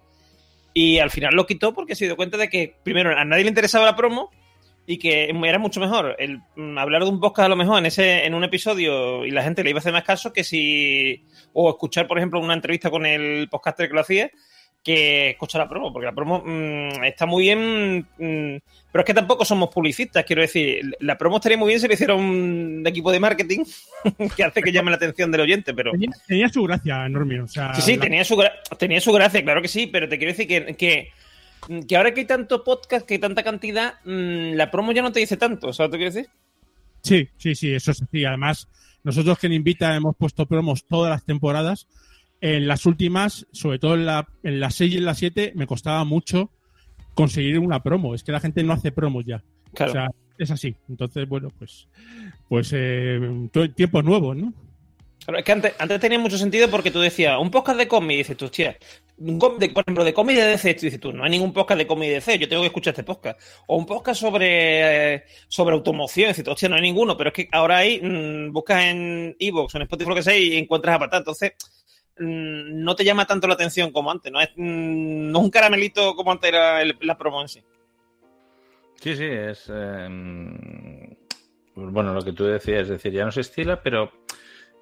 [0.73, 3.49] Y al final lo quitó porque se dio cuenta de que, primero, a nadie le
[3.49, 4.29] interesaba la promo
[4.85, 7.85] y que era mucho mejor el mm, hablar de un podcast a lo mejor en
[7.85, 11.23] ese en un episodio y la gente le iba a hacer más caso que si
[11.53, 14.29] o escuchar por ejemplo una entrevista con el podcaster que lo hacía
[14.83, 18.57] que escuchar la promo porque la promo mm, está muy bien mm,
[18.91, 21.93] pero es que tampoco somos publicistas quiero decir la promo estaría muy bien si lo
[21.93, 23.63] hiciera un equipo de marketing
[24.35, 27.45] que hace que llame la atención del oyente pero Tenía, tenía su gracia, Normio.
[27.45, 28.43] O sea, Sí, sí, la- tenía su,
[28.77, 31.11] tenía su gracia, claro que sí, pero te quiero decir que, que,
[31.87, 35.11] que ahora que hay tanto podcast, que hay tanta cantidad, mm, la promo ya no
[35.11, 36.29] te dice tanto, ¿sabes lo que quiero decir?
[37.01, 38.23] Sí, sí, sí, eso es así.
[38.25, 38.69] Además,
[39.03, 41.87] nosotros que en Invita hemos puesto promos todas las temporadas.
[42.39, 45.67] En las últimas, sobre todo en la, en las 6 y en las 7, me
[45.67, 46.49] costaba mucho
[47.13, 48.15] conseguir una promo.
[48.15, 49.43] Es que la gente no hace promos ya.
[49.73, 49.91] Claro.
[49.91, 50.07] O sea,
[50.37, 50.75] es así.
[50.89, 51.87] Entonces, bueno, pues,
[52.49, 53.19] pues eh,
[53.51, 54.53] todo el tiempo nuevo, ¿no?
[55.25, 58.35] Es que antes, antes tenía mucho sentido porque tú decías, un podcast de cómic, dices
[58.35, 58.77] tú, hostia,
[59.17, 61.87] un de- por ejemplo, de cómic de DC, dices tú, no hay ningún podcast de
[61.87, 63.39] cómic de DC, yo tengo que escuchar este podcast.
[63.67, 67.47] O un podcast sobre, sobre automoción, dices tú, hostia, no hay ninguno, pero es que
[67.53, 71.21] ahora hay, mm, buscas en Evox en Spotify, lo que sea, y encuentras apartado.
[71.21, 71.53] Entonces,
[72.19, 75.51] mm, no te llama tanto la atención como antes, no es, mm, no es un
[75.51, 77.61] caramelito como antes era la promo en sí.
[79.01, 79.69] Sí, es.
[79.73, 81.17] eh,
[81.75, 84.11] bueno, lo que tú decías, es decir, ya no se estila, pero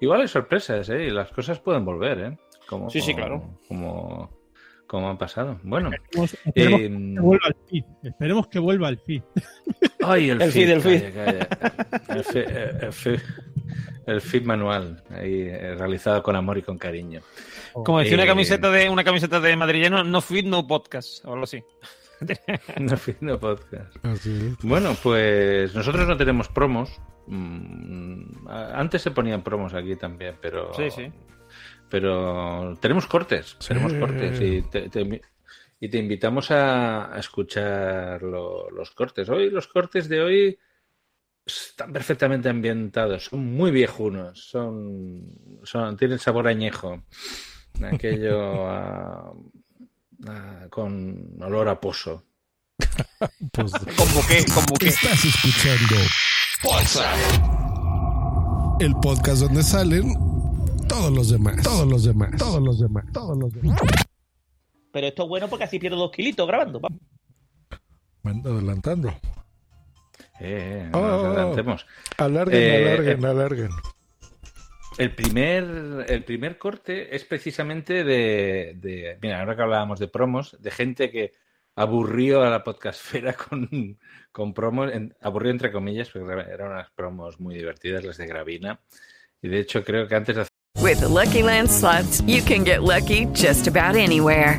[0.02, 1.04] igual hay sorpresas, ¿eh?
[1.06, 2.38] Y las cosas pueden volver, ¿eh?
[2.66, 3.58] Como, Sí, sí, claro.
[3.68, 4.30] Como,
[4.86, 5.58] como han pasado.
[5.62, 5.90] Bueno.
[5.92, 7.84] Esperemos, esperemos eh, que vuelva al feed.
[8.02, 9.22] Esperemos que vuelva al feed.
[10.04, 11.14] Ay, el, El feed, feed, el feed.
[11.14, 12.14] calla, calla.
[12.18, 13.22] El feed, eh, el feed-
[14.04, 17.20] el feed manual, ahí, eh, realizado con amor y con cariño.
[17.72, 21.32] Como decía una Eh, camiseta de una camiseta de madrillano, no feed, no podcast, o
[21.32, 21.62] algo así.
[23.20, 23.96] No podcast.
[24.04, 24.58] Así es.
[24.62, 27.00] Bueno, pues nosotros no tenemos promos.
[27.26, 30.72] Mm, Antes se ponían promos aquí también, pero.
[30.74, 31.10] Sí, sí.
[31.90, 35.20] Pero tenemos cortes, tenemos cortes y te, te invi-
[35.78, 39.28] y te invitamos a, a escuchar lo- los cortes.
[39.28, 40.58] Hoy los cortes de hoy
[41.44, 45.26] están perfectamente ambientados, son muy viejunos, son,
[45.64, 47.02] son tienen sabor añejo,
[47.82, 49.32] aquello a-
[50.28, 52.24] a- con olor a pozo.
[53.52, 54.88] Pues, que, como que.
[54.88, 55.96] Estás escuchando
[58.80, 60.12] el podcast donde salen
[60.88, 63.80] todos los demás, todos los demás, todos los demás, todos los demás.
[64.92, 66.80] Pero esto es bueno porque así pierdo dos kilitos grabando.
[66.80, 66.88] va.
[68.24, 69.08] ando adelantando.
[70.40, 71.86] Eh, eh, Oh, nos oh, adelantemos.
[72.18, 73.70] Alarguen, Eh, alarguen, eh, alarguen.
[74.98, 80.56] El primer, el primer corte es precisamente de, de- Mira, ahora que hablábamos de promos,
[80.60, 81.32] de gente que
[81.74, 83.98] aburrió a la podcastfera con,
[84.30, 88.80] con promos, en- aburrió entre comillas, porque eran unas promos muy divertidas las de Gravina.
[89.40, 90.46] Y de hecho creo que antes de
[90.80, 94.58] With the Lucky Land slots, you can get lucky just about anywhere.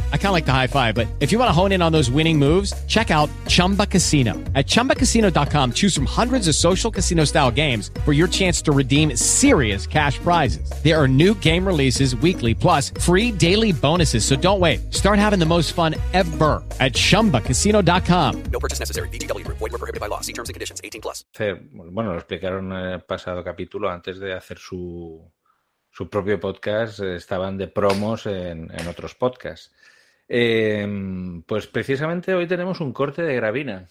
[0.13, 1.91] I kind of like the high five, but if you want to hone in on
[1.91, 4.35] those winning moves, check out Chumba Casino.
[4.55, 9.17] At chumbacasino.com, choose from hundreds of social casino style games for your chance to redeem
[9.17, 10.71] serious cash prizes.
[10.81, 14.23] There are new game releases weekly, plus free daily bonuses.
[14.23, 14.93] So don't wait.
[14.93, 18.43] Start having the most fun ever at chumbacasino.com.
[18.43, 19.09] No purchase necessary.
[19.09, 19.57] VGW Group.
[19.57, 20.21] Void were prohibited by law.
[20.21, 20.79] See terms and conditions.
[20.81, 21.25] 18 plus.
[21.73, 25.31] bueno, lo explicaron en el pasado capítulo, antes de hacer su,
[25.91, 29.71] su propio podcast, estaban de promos en, en otros podcasts.
[30.33, 30.87] Eh,
[31.45, 33.85] pues precisamente hoy tenemos un corte de Gravina.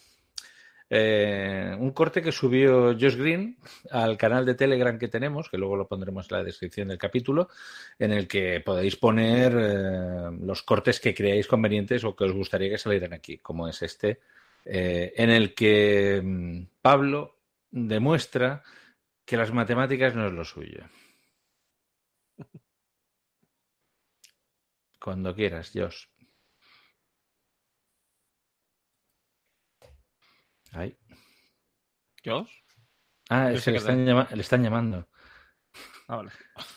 [0.89, 3.59] Eh, un corte que subió Josh Green
[3.91, 7.51] al canal de Telegram que tenemos, que luego lo pondremos en la descripción del capítulo,
[7.99, 12.71] en el que podéis poner eh, los cortes que creáis convenientes o que os gustaría
[12.71, 14.21] que salieran aquí, como es este,
[14.65, 17.37] eh, en el que mm, Pablo
[17.71, 18.63] demuestra
[19.27, 20.85] que las matemáticas no es lo suyo.
[24.99, 26.07] Cuando quieras, Josh.
[30.73, 30.97] Ay.
[32.25, 32.49] ¿Josh?
[33.29, 35.09] Ah, Yo es que le están, llama- le están llamando.
[36.09, 36.31] Ah, vale.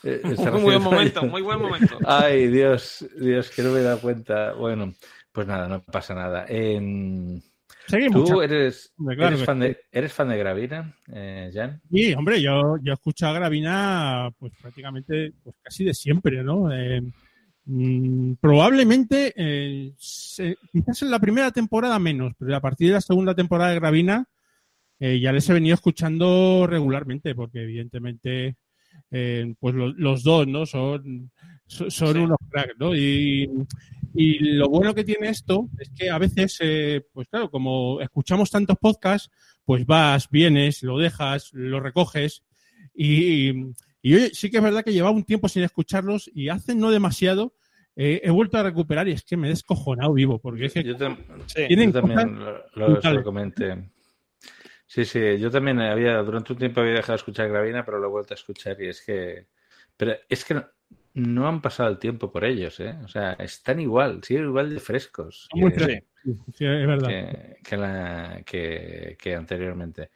[0.03, 1.97] Eh, está Muy buen momento, muy buen momento.
[2.05, 4.53] Ay, Dios, Dios, que no me he dado cuenta.
[4.53, 4.93] Bueno,
[5.31, 6.45] pues nada, no pasa nada.
[6.47, 7.41] Em,
[7.87, 11.81] Seguimos, ¿Tú eres, claro fan, de, eres fan de Gravina, eh, Jan?
[11.91, 16.69] Sí, hombre, yo, yo escucho a Gravina pues prácticamente pues casi de siempre, ¿no?
[17.65, 23.01] Mm, probablemente, eh, se- quizás en la primera temporada menos, pero a partir de la
[23.01, 24.25] segunda temporada de Gravina
[24.99, 28.57] eh, ya les he venido escuchando regularmente, porque evidentemente
[29.11, 30.65] eh, pues lo- los dos, ¿no?
[30.65, 31.31] Son,
[31.67, 32.95] so- son unos cracks, ¿no?
[32.95, 33.49] Y,
[34.15, 36.59] y lo bueno que tiene esto es que a veces,
[37.13, 39.31] pues claro, como escuchamos tantos podcasts,
[39.65, 42.43] pues vas, vienes, lo dejas, lo recoges.
[42.95, 43.73] Y, y
[44.15, 47.53] oye, sí que es verdad que llevaba un tiempo sin escucharlos y hace no demasiado
[47.95, 50.83] eh, he vuelto a recuperar y es que me he descojonado vivo, porque es que
[50.83, 52.39] Yo, yo también
[52.75, 53.89] lo, lo- comenté.
[54.87, 58.07] Sí, sí, yo también había, durante un tiempo había dejado de escuchar Gravina, pero lo
[58.07, 59.47] he vuelto a escuchar y es que,
[59.95, 60.65] pero es que no,
[61.13, 62.95] no han pasado el tiempo por ellos, ¿eh?
[63.03, 65.47] O sea, están igual, siguen igual de frescos.
[65.53, 66.03] Muy que-.
[66.23, 67.07] Sí, sí, es verdad.
[67.09, 70.09] que, que la- que- que anteriormente.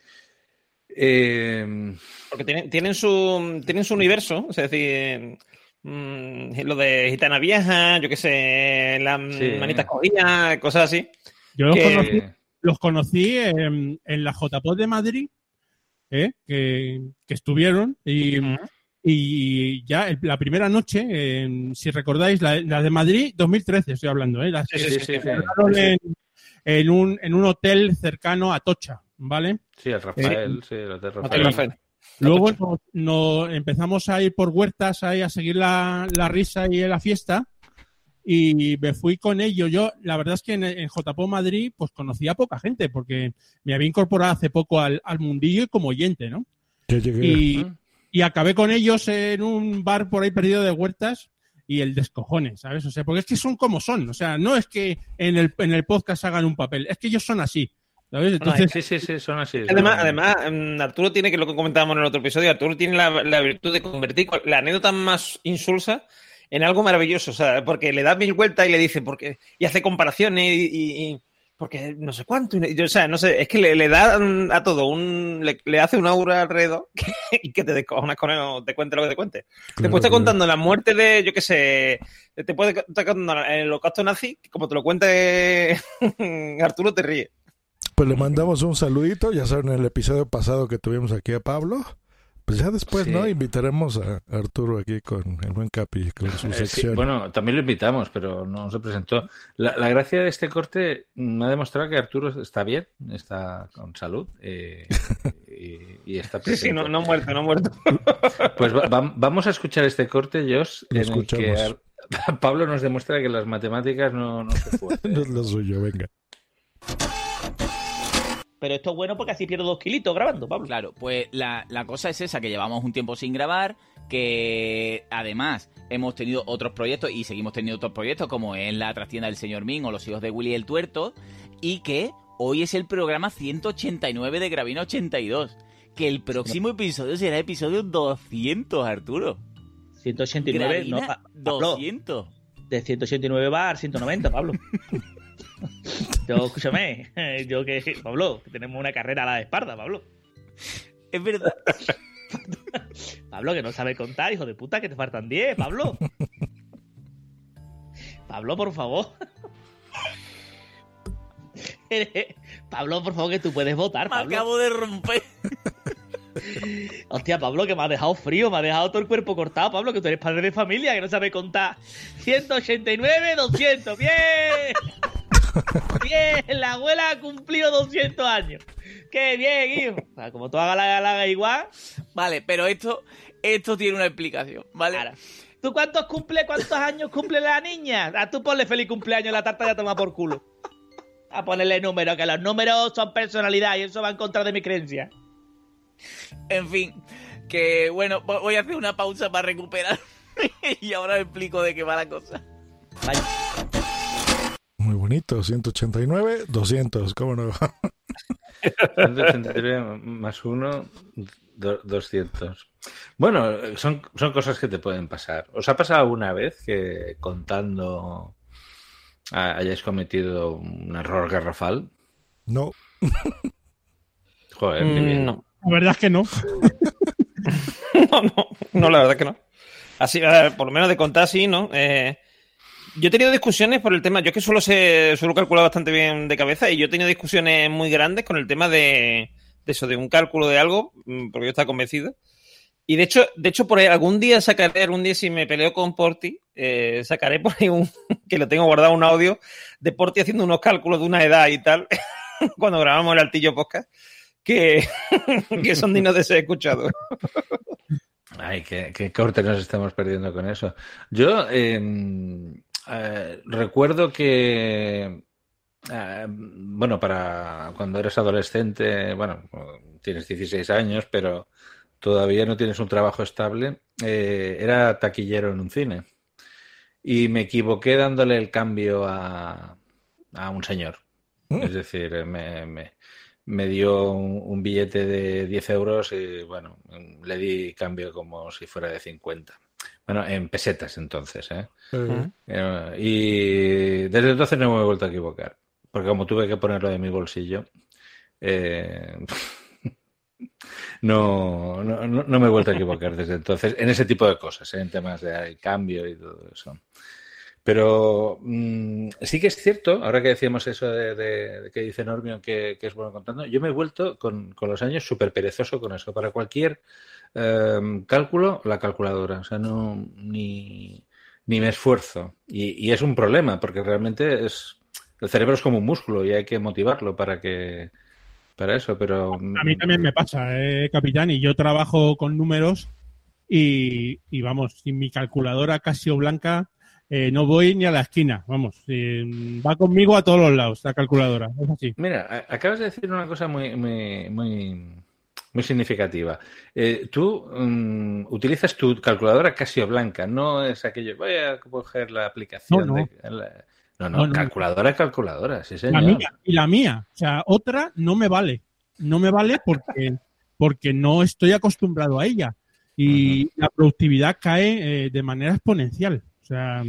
[0.99, 1.93] Eh,
[2.29, 5.37] Porque tienen, tienen su tienen su universo, es decir,
[5.83, 9.51] mm, lo de gitana vieja, yo qué sé, las Sí.
[9.59, 11.07] manitas cogidas, cosas así.
[11.55, 12.21] Yo los conocí,
[12.61, 15.29] los conocí en, en la JPod de Madrid,
[16.09, 16.31] ¿eh?
[16.47, 18.37] que, que estuvieron y,
[19.03, 24.09] y ya el- la primera noche, en- si recordáis, la, la de Madrid 2013 estoy
[24.09, 24.49] hablando, ¿eh?
[24.51, 25.19] las Sí, que sí, se sí, sí.
[25.19, 25.87] celebraron Sí, sí.
[26.65, 29.59] En, en un, en un hotel cercano a Tocha, ¿vale?
[29.75, 31.43] sí, el Rafael, sí, el Hotel Rafael.
[31.43, 31.73] Rafael.
[32.19, 36.79] Luego nos, nos empezamos a ir por huertas ahí a seguir la, la risa y
[36.87, 37.47] la fiesta
[38.29, 39.67] y me fui con ello.
[39.67, 43.31] Yo, la verdad es que en, en JPO Madrid, pues conocía a poca gente porque
[43.63, 46.45] me había incorporado hace poco al, al mundillo y como oyente, ¿no?
[46.89, 47.25] Yo llegué.
[47.25, 47.65] Y,
[48.11, 51.29] y acabé con ellos en un bar por ahí perdido de huertas
[51.67, 52.85] y el descojone, ¿sabes?
[52.85, 54.09] O sea, porque es que son como son.
[54.09, 57.07] O sea, no es que en el, en el podcast hagan un papel, es que
[57.07, 57.71] ellos son así.
[58.09, 58.33] ¿Sabes?
[58.33, 59.59] Entonces, sí, sí, sí, son así.
[59.67, 62.77] Además, son- además, mm, Arturo tiene, que lo que comentábamos en el otro episodio, Arturo
[62.77, 66.05] tiene la, la virtud de convertir la anécdota más insulsa
[66.49, 69.65] en algo maravilloso, o sea, porque le da mil vueltas y le dice, porque, y
[69.65, 71.21] hace comparaciones y, y- y-
[71.57, 74.19] porque no sé cuánto, y, yo, o sea, no sé, es que le, le da
[74.19, 76.89] mm, a todo un, le, le hace un aura alrededor
[77.31, 79.45] y que te descojonas con él o te cuente lo que te cuente.
[79.75, 81.99] Después está contando la muerte de, yo qué sé,
[82.35, 85.77] te puede estar contando el holocausto nazi, que como te lo cuente
[86.61, 87.31] Arturo te ríe.
[87.97, 91.39] Pues le mandamos un saludito, ya saben, en el episodio pasado que tuvimos aquí a
[91.39, 91.83] Pablo.
[92.45, 93.09] Pues ya después, Sí.
[93.11, 93.27] ¿no?
[93.27, 96.93] Invitaremos a Arturo aquí con el buen Capi, con su Eh, sí, sección.
[96.95, 99.27] bueno, también lo invitamos, pero no se presentó.
[99.55, 103.95] La, la gracia de este corte me ha demostrado que Arturo está bien, está con
[103.95, 104.87] salud eh,
[105.47, 106.89] y, y está Sí, sí, no, presente.
[106.91, 107.71] no ha muerto, no ha muerto.
[108.59, 111.59] Pues va- va- vamos a escuchar este corte, Josh, Lo en el que escuchamos.
[112.19, 114.99] Ar- Pablo nos demuestra que las matemáticas no, no se pueden.
[115.13, 116.05] no es lo suyo, venga.
[118.67, 120.67] Pero esto es bueno porque así pierdo dos kilitos grabando, Pablo.
[120.67, 123.77] Claro, pues la, la cosa es esa, que llevamos un tiempo sin grabar,
[124.09, 129.27] que además hemos tenido otros proyectos y seguimos teniendo otros proyectos, como es la trastienda
[129.27, 131.13] del señor Min o los hijos de Willy el Tuerto,
[131.61, 135.55] y que hoy es el programa 189 de Gravina 82,
[135.95, 139.37] que el próximo episodio será episodio 200, Arturo.
[140.03, 141.59] 189, no, Gravina, Pa- Pablo.
[141.71, 142.27] 200.
[142.67, 144.51] De 189 va al 190, Pablo.
[146.27, 147.11] yo, escúchame,
[147.47, 150.03] yo que, Pablo, que tenemos una carrera a la espalda, Pablo.
[151.11, 151.53] Es verdad.
[153.29, 155.97] Pablo, que no sabe contar, hijo de puta, que te faltan 10, Pablo.
[158.27, 159.13] Pablo, por favor.
[162.69, 164.07] Pablo, por favor, que tú puedes votar.
[164.07, 164.35] Me Pablo.
[164.35, 165.23] acabo de romper.
[167.09, 169.71] Hostia, Pablo, que me ha dejado frío, me ha dejado todo el cuerpo cortado.
[169.71, 171.77] Pablo, que tú eres padre de familia, que no sabe contar.
[172.19, 173.97] 189, 200.
[173.97, 174.11] ¡Bien!
[176.03, 178.63] Bien, la abuela ha cumplido 200 años.
[179.11, 180.07] ¡Qué bien, hijo!
[180.11, 181.67] O sea, como tú hagas la galaga igual.
[182.13, 183.03] Vale, pero esto,
[183.41, 184.97] esto tiene una explicación, ¿vale?
[184.97, 185.13] Ahora,
[185.61, 188.11] ¿Tú cuántos cumple, cuántos años cumple la niña?
[188.15, 190.43] A tú ponle feliz cumpleaños, la tarta ya toma por culo.
[191.31, 194.61] A ponerle números, que los números son personalidad y eso va en contra de mi
[194.61, 195.09] creencia.
[196.49, 196.93] En fin,
[197.49, 199.99] que bueno, vo- voy a hacer una pausa para recuperar
[200.81, 202.43] y ahora explico de qué va la cosa.
[204.87, 207.51] Muy bonito, 189, 200, ¿cómo no?
[208.95, 210.85] 183 más 1,
[211.83, 212.69] 200.
[213.17, 215.45] Bueno, son, son cosas que te pueden pasar.
[215.51, 218.37] ¿Os ha pasado alguna vez que contando
[219.33, 221.89] hayáis cometido un error garrafal?
[222.45, 222.71] No.
[224.53, 225.25] Joder, qué Mm, bien.
[225.25, 225.43] no.
[225.65, 226.23] La verdad es que no.
[228.09, 229.37] no, no, no, la verdad que no.
[229.99, 231.69] Así, a ver, por lo menos de contar, sí, ¿no?
[231.73, 232.17] Eh,
[232.99, 235.91] yo he tenido discusiones por el tema, yo es que suelo, ser, suelo calcular bastante
[235.91, 239.31] bien de cabeza y yo he tenido discusiones muy grandes con el tema de,
[239.65, 242.15] eso, de un cálculo de algo, mm, porque yo estaba convencido.
[242.87, 245.73] Y de hecho, de hecho, por ahí algún día sacaré, algún día si me peleo
[245.73, 247.87] con Porti, eh, sacaré por ahí un,
[248.29, 249.39] que lo tengo guardado un audio
[249.79, 251.87] de Porti haciendo unos cálculos de una edad y tal,
[252.57, 253.91] cuando grabamos el Altillo Podcast,
[254.43, 254.87] que,
[255.63, 256.91] que son dignos de ser escuchados.
[258.39, 260.75] Ay, qué, qué corte nos estamos perdiendo con eso.
[261.09, 261.79] Yo eh,
[262.89, 265.23] eh, recuerdo que,
[265.91, 269.49] eh, bueno, para cuando eres adolescente, bueno,
[270.01, 271.49] tienes 16 años, pero
[271.99, 276.03] todavía no tienes un trabajo estable, eh, era taquillero en un cine.
[277.03, 279.77] Y me equivoqué dándole el cambio a,
[280.33, 280.99] a un señor.
[281.59, 282.93] Es decir, me, me-
[283.45, 286.79] me dio un, un billete de 10 euros y bueno,
[287.23, 289.59] le di cambio como si fuera de 50.
[290.07, 291.67] Bueno, en pesetas entonces, ¿eh?
[292.07, 295.57] Eh, Eh, Y desde entonces no me he vuelto a equivocar.
[295.91, 297.65] Porque como tuve que ponerlo de mi bolsillo,
[298.41, 299.17] eh,
[301.01, 304.73] no, no, no- me he vuelto a equivocar desde entonces en ese tipo de cosas,
[304.73, 304.81] ¿eh?
[304.81, 306.73] en temas de cambio y todo eso.
[307.63, 312.05] Pero mm, sí que es cierto, ahora que decíamos eso de, de- de que dice
[312.05, 315.33] Normio que, que es bueno contando, yo me he vuelto con, con los años súper
[315.33, 316.13] perezoso con eso.
[316.13, 316.81] Para cualquier
[317.35, 319.39] eh, cálculo, la calculadora.
[319.39, 321.03] O sea, no ni,
[321.45, 322.35] ni me esfuerzo.
[322.47, 324.77] Y, y es un problema, porque realmente es
[325.21, 327.89] el cerebro es como un músculo y hay que motivarlo para que
[328.55, 332.89] para eso, pero A mí también me pasa, eh, capitán, y yo trabajo con números
[333.47, 336.69] y, y vamos, sin mi calculadora Casio Blanca
[337.09, 339.23] eh, no voy ni a la esquina, vamos, eh,
[339.65, 341.93] va conmigo a todos los lados la calculadora, es así.
[341.97, 344.85] Mira, acabas de decir una cosa muy, muy, muy,
[345.57, 346.39] muy significativa.
[346.75, 352.27] Eh, tú mm, utilizas tu calculadora Casio Blanca, no es aquello, voy a coger la
[352.27, 352.95] aplicación No, no.
[352.95, 353.31] de...
[353.31, 353.65] la-
[353.99, 356.03] no, no, calculadora, calculadora, sí La señor.
[356.03, 358.61] mía y la mía, o sea, otra no me vale,
[358.99, 360.15] no me vale porque,
[360.57, 362.55] porque no estoy acostumbrado a ella
[362.95, 366.83] y la productividad cae eh, de manera exponencial, o sea,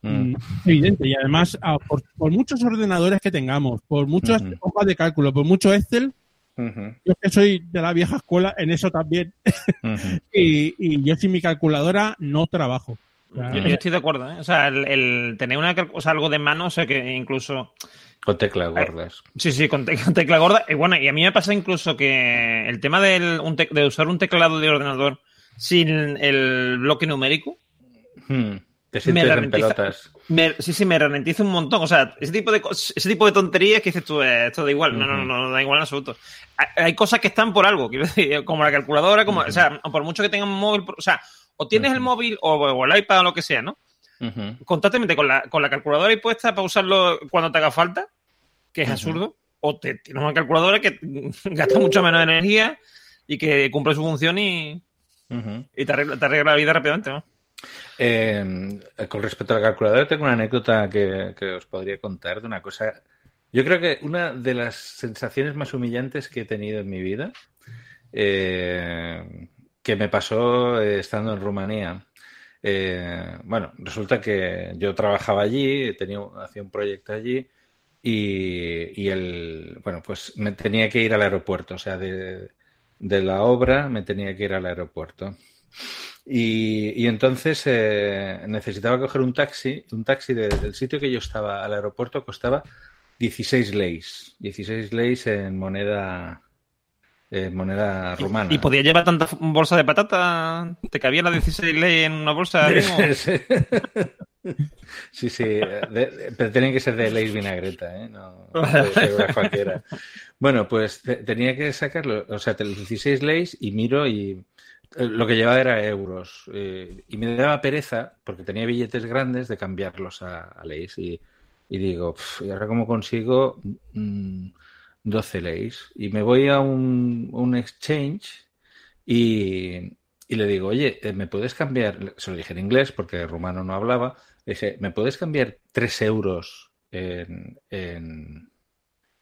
[0.00, 0.08] Mm.
[0.30, 1.08] Mm, es evidente.
[1.08, 5.44] Y además, ah, por, por muchos ordenadores que tengamos, por muchas hojas de cálculo, por
[5.44, 6.12] mucho Excel,
[6.58, 9.32] Ujú, yo que soy de la vieja escuela, en eso también.
[10.32, 12.98] y, y yo sin mi calculadora no trabajo.
[13.30, 14.36] O sea, Yo, yo estoy de acuerdo, ¿eh?
[14.40, 17.72] O sea, el, el tener una, o sea, algo de mano, o sea, que incluso...
[18.24, 19.22] Con teclas gordas.
[19.36, 20.64] Sí, sí, con, te- con tecla gorda.
[20.68, 24.08] Y bueno, y a mí me pasa incluso que el tema del, un de usar
[24.08, 25.20] un teclado de ordenador
[25.56, 27.56] sin el bloque numérico,
[28.26, 28.56] Hmm,
[28.90, 30.12] Te me sientes en ralentiza, pelotas.
[30.28, 31.82] me- sí, sí, me ralentiza un montón.
[31.82, 34.70] O sea, ese tipo de, ese tipo de tonterías que dices tú, eh, esto da
[34.70, 34.98] igual.
[34.98, 36.16] No, no, no, no da igual en absoluto.
[36.56, 39.78] Hay, hay cosas que están por algo, quiero decir, como la calculadora, como, o sea,
[39.80, 41.20] por mucho que tengan un móvil, o sea,
[41.56, 43.78] o tienes el móvil o, o el iPad o lo que sea, ¿no?
[44.64, 48.06] Constantemente con la, con la calculadora ahí puesta para usarlo cuando te haga falta,
[48.72, 50.98] que es absurdo, o te tienes una calculadora que
[51.44, 52.78] gasta mucho menos energía
[53.26, 54.82] y que cumple su función y,
[55.76, 57.22] y te, arregla, te arregla la vida rápidamente, ¿no?
[57.98, 62.62] Eh, con respecto a la calculadora, tengo una anécdota que, os podría contar de una
[62.62, 63.02] cosa.
[63.52, 67.32] Yo creo que una de las sensaciones más humillantes que he tenido en mi vida,
[68.12, 69.48] eh,
[69.82, 72.06] que me pasó eh, estando en Rumanía.
[72.62, 77.48] Eh, bueno, resulta que yo trabajaba allí, tenía, hacía un proyecto allí
[78.02, 82.50] y, y el, bueno, pues me tenía que ir al aeropuerto, o sea, de
[82.98, 85.36] la obra me tenía que ir al aeropuerto.
[86.30, 89.84] Y, y entonces eh, necesitaba coger un taxi.
[89.92, 92.62] Un taxi de- del sitio que yo estaba al aeropuerto costaba
[93.18, 94.36] 16 leis.
[94.38, 96.42] 16 leis en moneda,
[97.52, 98.52] moneda rumana.
[98.52, 100.76] ¿Y podía llevar tanta bolsa de patata?
[100.90, 102.68] ¿Te cabía la 16 ley en una bolsa?
[105.10, 108.08] Sí, sí, sí, de- de- pero tienen que ser de Leis Vinagreta, ¿eh?
[108.08, 109.82] No, una cualquiera.
[110.38, 114.42] Bueno, pues te- tenía que sacarlo, o sea, te- 16 Leis y miro y
[114.96, 116.44] lo que llevaba era euros.
[116.52, 120.98] eh, y me daba pereza, porque tenía billetes grandes, de cambiarlos a, a Leis.
[120.98, 121.20] Y,
[121.68, 123.60] y digo, "Pf, ¿y ahora cómo consigo
[123.92, 124.48] mm,
[125.04, 125.90] 12 Leis?
[125.94, 128.46] Y me voy a un, un exchange
[129.06, 129.76] y,
[130.28, 132.14] y le digo, oye, eh, ¿me puedes cambiar?
[132.18, 134.16] Se lo dije en inglés porque rumano no hablaba.
[134.44, 138.50] Le dije, ¿me puedes cambiar 3 euros en, en,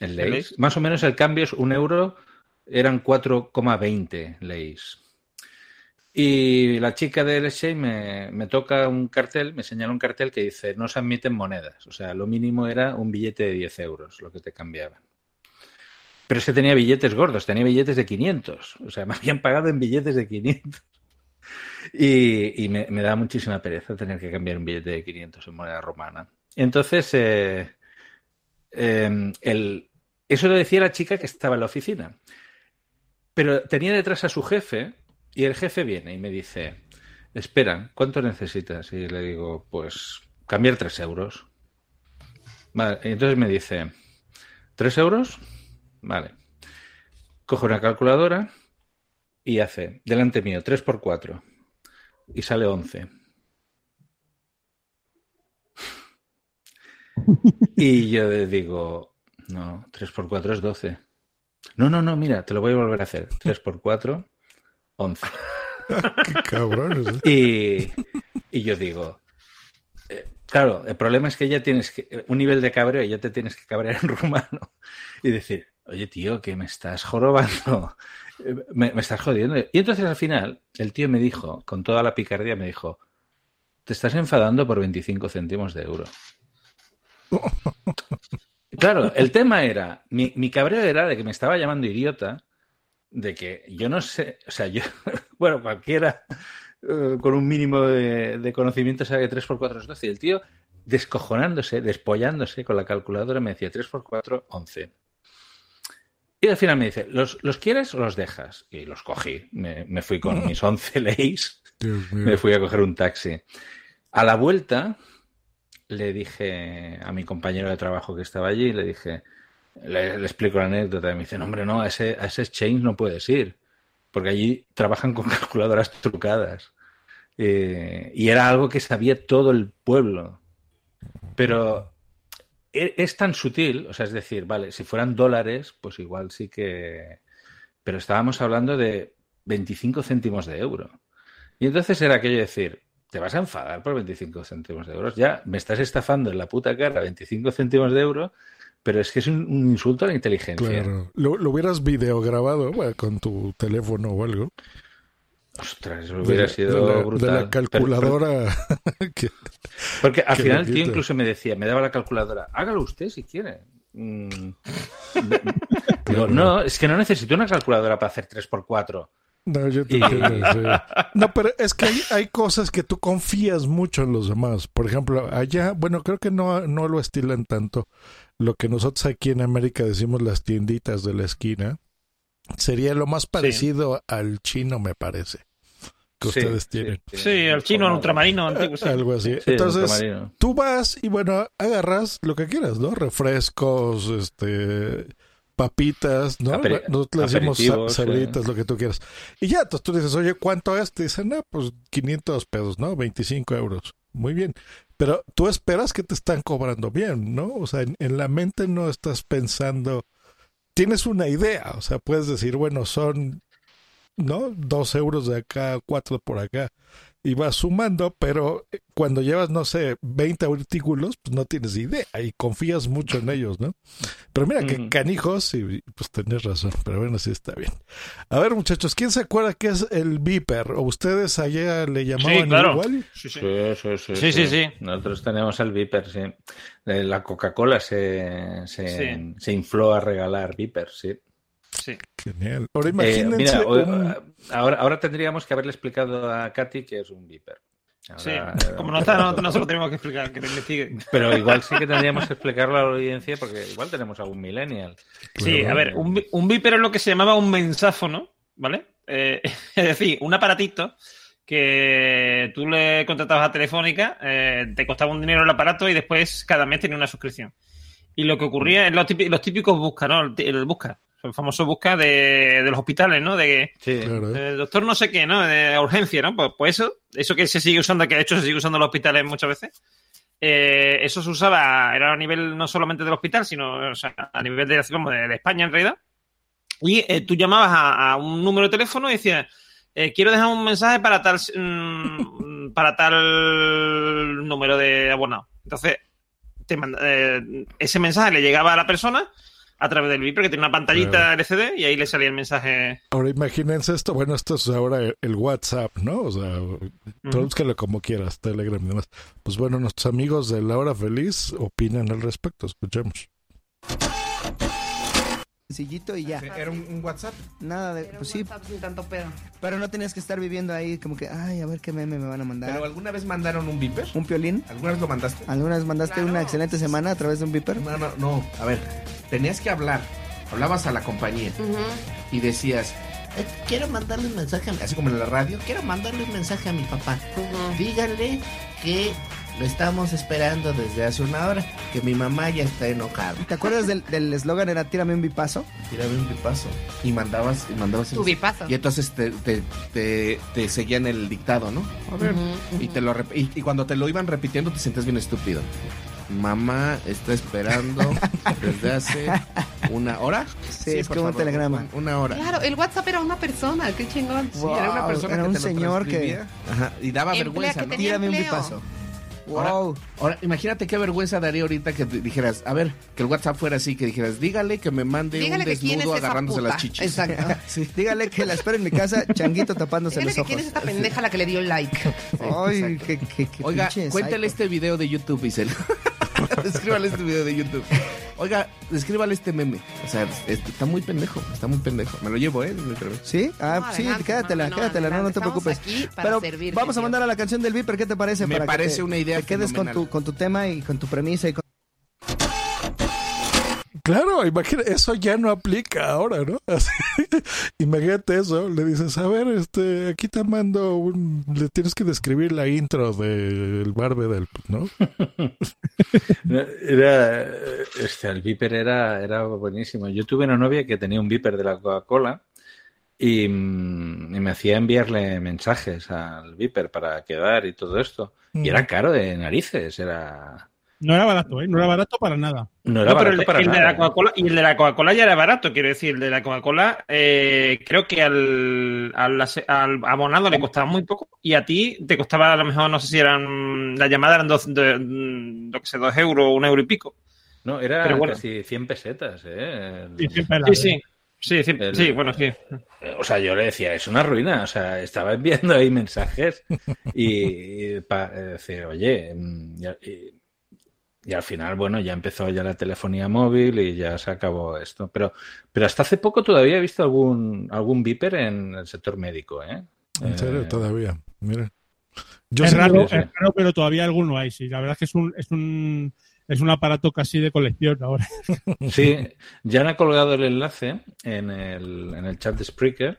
[0.01, 0.47] en.
[0.57, 2.17] Más o menos el cambio es un euro,
[2.67, 5.03] eran 4,20 leis.
[6.19, 10.45] Y la chica del exchange me, me toca un cartel, me señala un cartel que
[10.45, 11.87] dice, no se admiten monedas.
[11.87, 15.03] O sea, lo mínimo era un billete de 10 euros, lo que te cambiaban.
[16.27, 18.77] Pero es que tenía billetes gordos, tenía billetes de 500.
[18.87, 20.83] O sea, me habían pagado en billetes de 500.
[21.93, 25.83] Y, me, me da muchísima pereza tener que cambiar un billete de 500 en moneda
[25.83, 26.27] romana.
[26.57, 27.73] Entonces, eh,
[28.71, 29.91] eh, el,
[30.31, 32.17] eso lo decía la chica que estaba en la oficina.
[33.35, 34.95] Pero tenía detrás a su jefe
[35.37, 36.81] y el jefe viene y me dice,
[37.35, 38.91] espera, ¿cuánto necesitas?
[38.95, 41.47] Y le digo, pues cambiar 3 euros.
[42.73, 43.93] Vale, y entonces me dice,
[44.79, 45.39] ¿3 euros?
[46.01, 46.35] Vale.
[47.45, 48.51] Coge una calculadora
[49.45, 51.43] y hace, delante mío, 3 por 4
[52.35, 53.07] y sale 11.
[57.77, 59.17] Y yo le digo,
[59.49, 60.99] no, 3 por 4 es 12.
[61.77, 63.29] No, no, no, mira, te lo voy a volver a hacer.
[63.39, 64.27] 3 por 4,
[64.97, 65.27] 11.
[66.25, 67.21] Qué cabrones.
[67.25, 67.91] Y,
[68.51, 69.21] y yo digo,
[70.09, 73.19] eh, claro, el problema es que ya tienes que, un nivel de cabreo y ya
[73.19, 74.73] te tienes que cabrear en rumano
[75.23, 77.97] y decir, oye tío, que me estás jorobando,
[78.45, 79.57] eh, me, me estás jodiendo.
[79.59, 82.99] Y entonces al final el tío me dijo, con toda la picardía, me dijo,
[83.85, 86.05] te estás enfadando por 25 céntimos de euro.
[88.79, 92.45] Claro, el tema era, mi, mi cabreo era de que me estaba llamando idiota,
[93.17, 94.83] de que yo no sé, o sea, yo,
[95.39, 96.25] bueno, cualquiera
[96.83, 100.07] eh, con un mínimo de, de conocimiento sabe que 3 por 4 es 12.
[100.07, 100.43] Y el tío,
[100.85, 104.93] descojonándose, despollándose con la calculadora, me decía 3 por 4, 11.
[106.43, 108.67] Y al final me dice, ¿los, ¿los quieres o los dejas?
[108.71, 109.49] Y los cogí.
[109.51, 112.27] Me, me fui con mis 11 leis, Dios mío.
[112.27, 113.41] me fui a coger un taxi.
[114.13, 114.99] A la vuelta,
[115.89, 119.23] le dije a mi compañero de trabajo que estaba allí, le dije,
[119.85, 122.83] le, explico la anécdota y me dice, no, hombre, no, a ese, a ese exchange
[122.83, 123.57] no puedes ir,
[124.11, 126.73] porque allí trabajan con calculadoras trucadas.
[127.39, 130.41] Eh, y era algo que sabía todo el pueblo.
[131.37, 131.93] Pero
[132.73, 136.49] e- es tan sutil, o sea, es decir, vale, si fueran dólares, pues igual sí
[136.49, 137.21] que...
[137.83, 139.15] Pero estábamos hablando de
[139.45, 141.01] 25 céntimos de euro.
[141.59, 145.17] Y entonces era aquello de decir, te vas a enfadar por 25 céntimos de euros.
[145.17, 148.33] Ya me estás estafando en la puta cara 25 céntimos de euro,
[148.87, 150.69] pero es que es un, un insulto a la inteligencia.
[150.85, 151.11] Claro.
[151.15, 154.49] Lo, lo hubieras videograbado bueno, con tu teléfono o algo.
[155.59, 157.29] Ostras, eso hubiera de, sido de la, brutal.
[157.29, 158.57] De la calculadora.
[159.15, 159.31] que-
[160.01, 163.09] Porque al final lo el tío incluso me decía, me daba la calculadora, hágalo usted
[163.09, 163.61] si quiere.
[163.93, 164.51] Mm.
[166.07, 169.09] Digo, no, es que no necesito una calculadora para hacer 3x4.
[169.47, 170.59] No, yo te Y- entiendo, sí.
[171.15, 174.67] No, pero es que hay, hay cosas que tú confías mucho en los demás.
[174.69, 177.89] Por ejemplo, allá, bueno, creo que no, no lo estilan tanto.
[178.39, 181.79] Lo que nosotros aquí en América decimos las tienditas de la esquina.
[182.59, 185.39] Sería lo más parecido al chino, me parece.
[186.19, 187.03] Que Sí, ustedes sí, tienen.
[187.13, 188.77] Sí, el chino, el ultramarino antiguo.
[188.77, 188.89] sí.
[188.89, 189.35] Algo así.
[189.37, 190.03] Sí, Entonces,
[190.39, 192.95] tú vas y bueno, agarras lo que quieras, ¿no?
[192.95, 195.07] Refrescos, este,
[195.57, 196.53] papitas, ¿no?
[196.53, 198.49] Aperi- Nosotros le decimos sa- aperitivos, sabritas, sí.
[198.49, 199.01] lo que tú quieras.
[199.41, 200.93] Y ya, entonces tú dices, oye, ¿cuánto es?
[200.93, 202.95] Te dicen, no, pues 500 pesos, ¿no?
[202.97, 203.95] 25 euros.
[204.13, 204.55] Muy bien.
[204.97, 207.55] Pero tú esperas que te están cobrando bien, ¿no?
[207.55, 210.05] O sea, en, en la mente no estás pensando,
[210.75, 213.43] tienes una idea, o sea, puedes decir, bueno, son
[214.17, 214.51] ¿no?
[214.57, 216.69] Dos euros de acá, cuatro por acá.
[217.27, 222.05] Y vas sumando, pero eh, cuando llevas, no sé, 20 artículos, pues no tienes idea
[222.23, 223.75] y confías mucho en ellos, ¿no?
[224.33, 227.73] Pero mira, que canijos, y pues tenés razón, pero bueno, sí está bien.
[228.29, 230.71] A ver, muchachos, ¿quién se acuerda qué es el Viper?
[230.73, 232.73] ¿O ustedes allá le llamaban claro.
[232.75, 233.05] igual?
[233.13, 233.41] Sí, sí.
[233.41, 234.65] Sí, sí, sí, Sí, sí, sí.
[234.79, 236.21] Nosotros tenemos el Viper, sí.
[236.87, 239.35] Eh, La Coca-Cola se, se, Sí.
[239.39, 241.13] se infló a regalar Viper, sí.
[241.87, 241.99] Sí.
[242.23, 242.67] Genial.
[242.75, 243.37] Ahora Eh, imagínense.
[243.37, 244.15] mira, un-
[244.51, 247.59] ahora, ahora tendríamos que haberle explicado a Katy que es un Viper.
[248.09, 250.97] Ahora, Sí, eh, como no está, no, no se lo tenemos que explicar, que investigue.
[251.13, 254.97] Pero igual sí que tendríamos que explicarlo a la audiencia porque igual tenemos algún millennial.
[255.37, 258.87] Sí, a ver, un, un Viper es lo que se llamaba un mensáfono, ¿vale?
[259.07, 259.41] Eh,
[259.77, 260.97] es decir, un aparatito
[261.45, 266.45] que tú le contratabas a Telefónica, eh, te costaba un dinero el aparato y después
[266.45, 267.55] cada mes tenía una suscripción.
[268.17, 270.35] Y lo que ocurría es los típicos, los típicos busca, ¿no?
[270.37, 273.37] El busca, el famoso busca de, de los hospitales, ¿no?
[273.37, 273.73] De que
[274.37, 275.43] eh, doctor no sé qué, ¿no?
[275.43, 276.37] De urgencia, ¿no?
[276.37, 278.81] Pues, pues eso, eso que se sigue usando, que de hecho se sigue usando en
[278.81, 279.83] los hospitales muchas veces.
[280.41, 284.43] eh, eso se usaba, era a nivel no solamente del hospital, sino o sea, a
[284.43, 285.97] nivel de, como de, de España en realidad.
[286.83, 289.47] Y eh, tú llamabas a, a un número de teléfono y decías,
[289.95, 295.49] eh, quiero dejar un mensaje para tal, mm, para tal número de abonado.
[295.65, 295.97] Entonces,
[296.67, 299.27] te manda- eh, ese mensaje le llegaba a la persona
[299.79, 301.35] a través del Viper, que tiene una pantallita.
[301.35, 303.03] LCD, y ahí le salía el mensaje.
[303.11, 306.23] Ahora imagínense esto, bueno, esto es ahora el, WhatsApp, ¿no?
[306.23, 306.59] O sea,
[307.31, 309.09] tradúzcalo como quieras, Telegram y demás.
[309.43, 313.29] Pues bueno, nuestros amigos de La Hora Feliz opinan al respecto, escuchemos.
[315.77, 316.39] Sencillito y ya.
[316.39, 317.35] ¿Era un, un WhatsApp?
[317.59, 318.45] Nada de, pues sí.
[318.69, 319.25] sin tanto pedo.
[319.61, 322.27] Pero no tenías que estar viviendo ahí como que, ay, a ver qué meme me
[322.29, 322.71] van a mandar.
[322.73, 324.07] ¿Pero alguna vez mandaron un Viper?
[324.15, 324.63] ¿Un piolín?
[324.69, 325.45] ¿Alguna vez lo mandaste?
[325.49, 327.79] ¿Alguna vez mandaste una excelente semana a través de un Viper?
[327.79, 328.47] No, no, no.
[328.61, 328.79] A ver,
[329.29, 330.01] tenías que hablar.
[330.53, 331.51] Hablabas a la compañía
[332.31, 332.93] y decías,
[333.37, 336.69] "Eh, quiero mandarle un mensaje, a- así como en la radio, quiero mandarle un mensaje
[336.69, 337.19] a mi papá.
[337.77, 338.41] Díganle
[338.85, 339.11] que
[339.59, 343.35] lo estamos esperando desde hace una hora, que mi mamá ya está enojada.
[343.49, 345.65] ¿Te acuerdas del del eslogan era tírame un bipazo?
[345.91, 346.69] Tírame un bipazo.
[347.05, 348.67] Y mandabas, y mandabas Tu el- bipazo.
[348.69, 351.83] Y entonces te, te, te, te seguían el dictado, ¿no?
[352.13, 352.35] A ver.
[352.81, 355.63] Y te lo y, y cuando te lo iban repitiendo te sentías bien estúpido.
[356.29, 358.03] Mamá está esperando
[358.61, 359.27] desde hace
[359.91, 360.45] una hora.
[360.69, 361.87] Sí, es como un telegrama.
[361.93, 362.35] un- Una hora.
[362.37, 364.51] Claro, el WhatsApp era una persona, qué chingón.
[364.53, 366.41] Sí, era una persona era que un te lo señor que-.
[366.71, 367.97] Ajá, y daba Emplea- vergüenza, que ¿no?
[367.97, 368.55] Tírame un empleo.
[368.57, 368.81] Ahora-
[369.47, 369.97] Wow.
[370.21, 373.95] Ahora, imagínate qué vergüenza daría ahorita que dijeras, a ver, que el WhatsApp fuera así,
[373.97, 377.03] que dijeras, dígale que me mande Dígale un desnudo es agarrándose las chichis.
[377.03, 377.45] Exacto.
[377.67, 380.67] Sí, Dígale que la espero en mi casa, changuito tapándose Dígale los que quién es
[380.67, 381.97] esta pendeja la que le dio like.
[382.41, 384.65] Ay, qué, qué, qué Oiga, cuéntale psycho.
[384.65, 385.69] este video de YouTube, Isel.
[386.63, 387.85] Descríbale este video de YouTube.
[388.39, 389.81] Oiga, descríbale este meme.
[390.05, 392.19] O sea, es- está muy pendejo, está muy pendejo.
[392.23, 392.75] Me lo llevo, ¿eh?
[392.75, 393.51] Me lo- ¿Sí?
[393.59, 395.79] Ah, No, sí, adelante, quédatela, quédatela, no, no te preocupes.
[395.79, 398.47] aquí para Pero servirte, vamos a mandar a la canción del Viper, ¿qué te parece?
[398.47, 400.83] Me Para que parece te- una idea Te quedes con tu, con tu tema y
[400.83, 401.63] con tu premisa y con...
[404.07, 406.61] Claro, imagina, eso ya no aplica ahora, ¿no?
[406.69, 406.93] Así,
[407.81, 412.53] imagínate eso, le dices, a ver, este, aquí te mando un, le tienes que describir
[412.53, 414.89] la intro del barbe del, ¿no?
[416.89, 417.47] Era,
[418.01, 420.09] este, el Viper era, era buenísimo.
[420.09, 422.45] Yo tuve una novia que tenía un Viper de la Coca-Cola
[423.19, 428.35] y, mm, y me hacía enviarle mensajes al Viper para quedar y todo esto.
[428.53, 430.71] Y era caro de narices, era...
[431.01, 431.69] No era barato, ¿eh?
[431.69, 432.71] No era barato para nada.
[432.85, 433.81] No era No, pero barato el, de- para el de nada.
[433.81, 436.43] la Coca-Cola y el de la Coca-Cola ya era barato, quiero decir, el de la
[436.43, 441.99] Coca-Cola eh, creo que al, al, al abonado le costaba muy poco y a ti
[442.07, 445.71] te costaba a lo mejor, no sé si eran, la llamada eran dos, de, mm,
[445.73, 447.15] lo que sé, dos euros, un euro y pico.
[447.65, 448.35] No, era Pero bueno.
[448.35, 450.09] casi 100 pesetas, ¿eh?
[450.19, 450.73] Sí, siempre era.
[450.73, 451.01] Sí, sí,
[451.41, 452.53] sí, sí, El- sí, bueno, sí.
[453.19, 454.63] O sea, yo le decía, es una ruina.
[454.65, 456.65] O sea, estaba enviando ahí mensajes
[457.13, 460.36] y, para decir, oye, mm, y, y-
[461.27, 465.09] y al final, bueno, ya empezó ya la telefonía móvil y ya se acabó esto.
[465.09, 465.33] Pero,
[465.73, 469.83] pero hasta hace poco todavía he visto algún, algún viper en el sector médico, ¿eh?
[470.23, 471.21] En serio, Eh, todavía.
[471.41, 471.71] Mira.
[472.49, 474.69] Yo es, raro, es raro, pero todavía alguno hay, sí.
[474.69, 476.15] La verdad es que es un, es un,
[476.47, 478.27] es un aparato casi de colección ahora.
[478.91, 479.19] Sí,
[479.65, 483.19] ya han colgado el enlace en el, en el chat de Spreaker.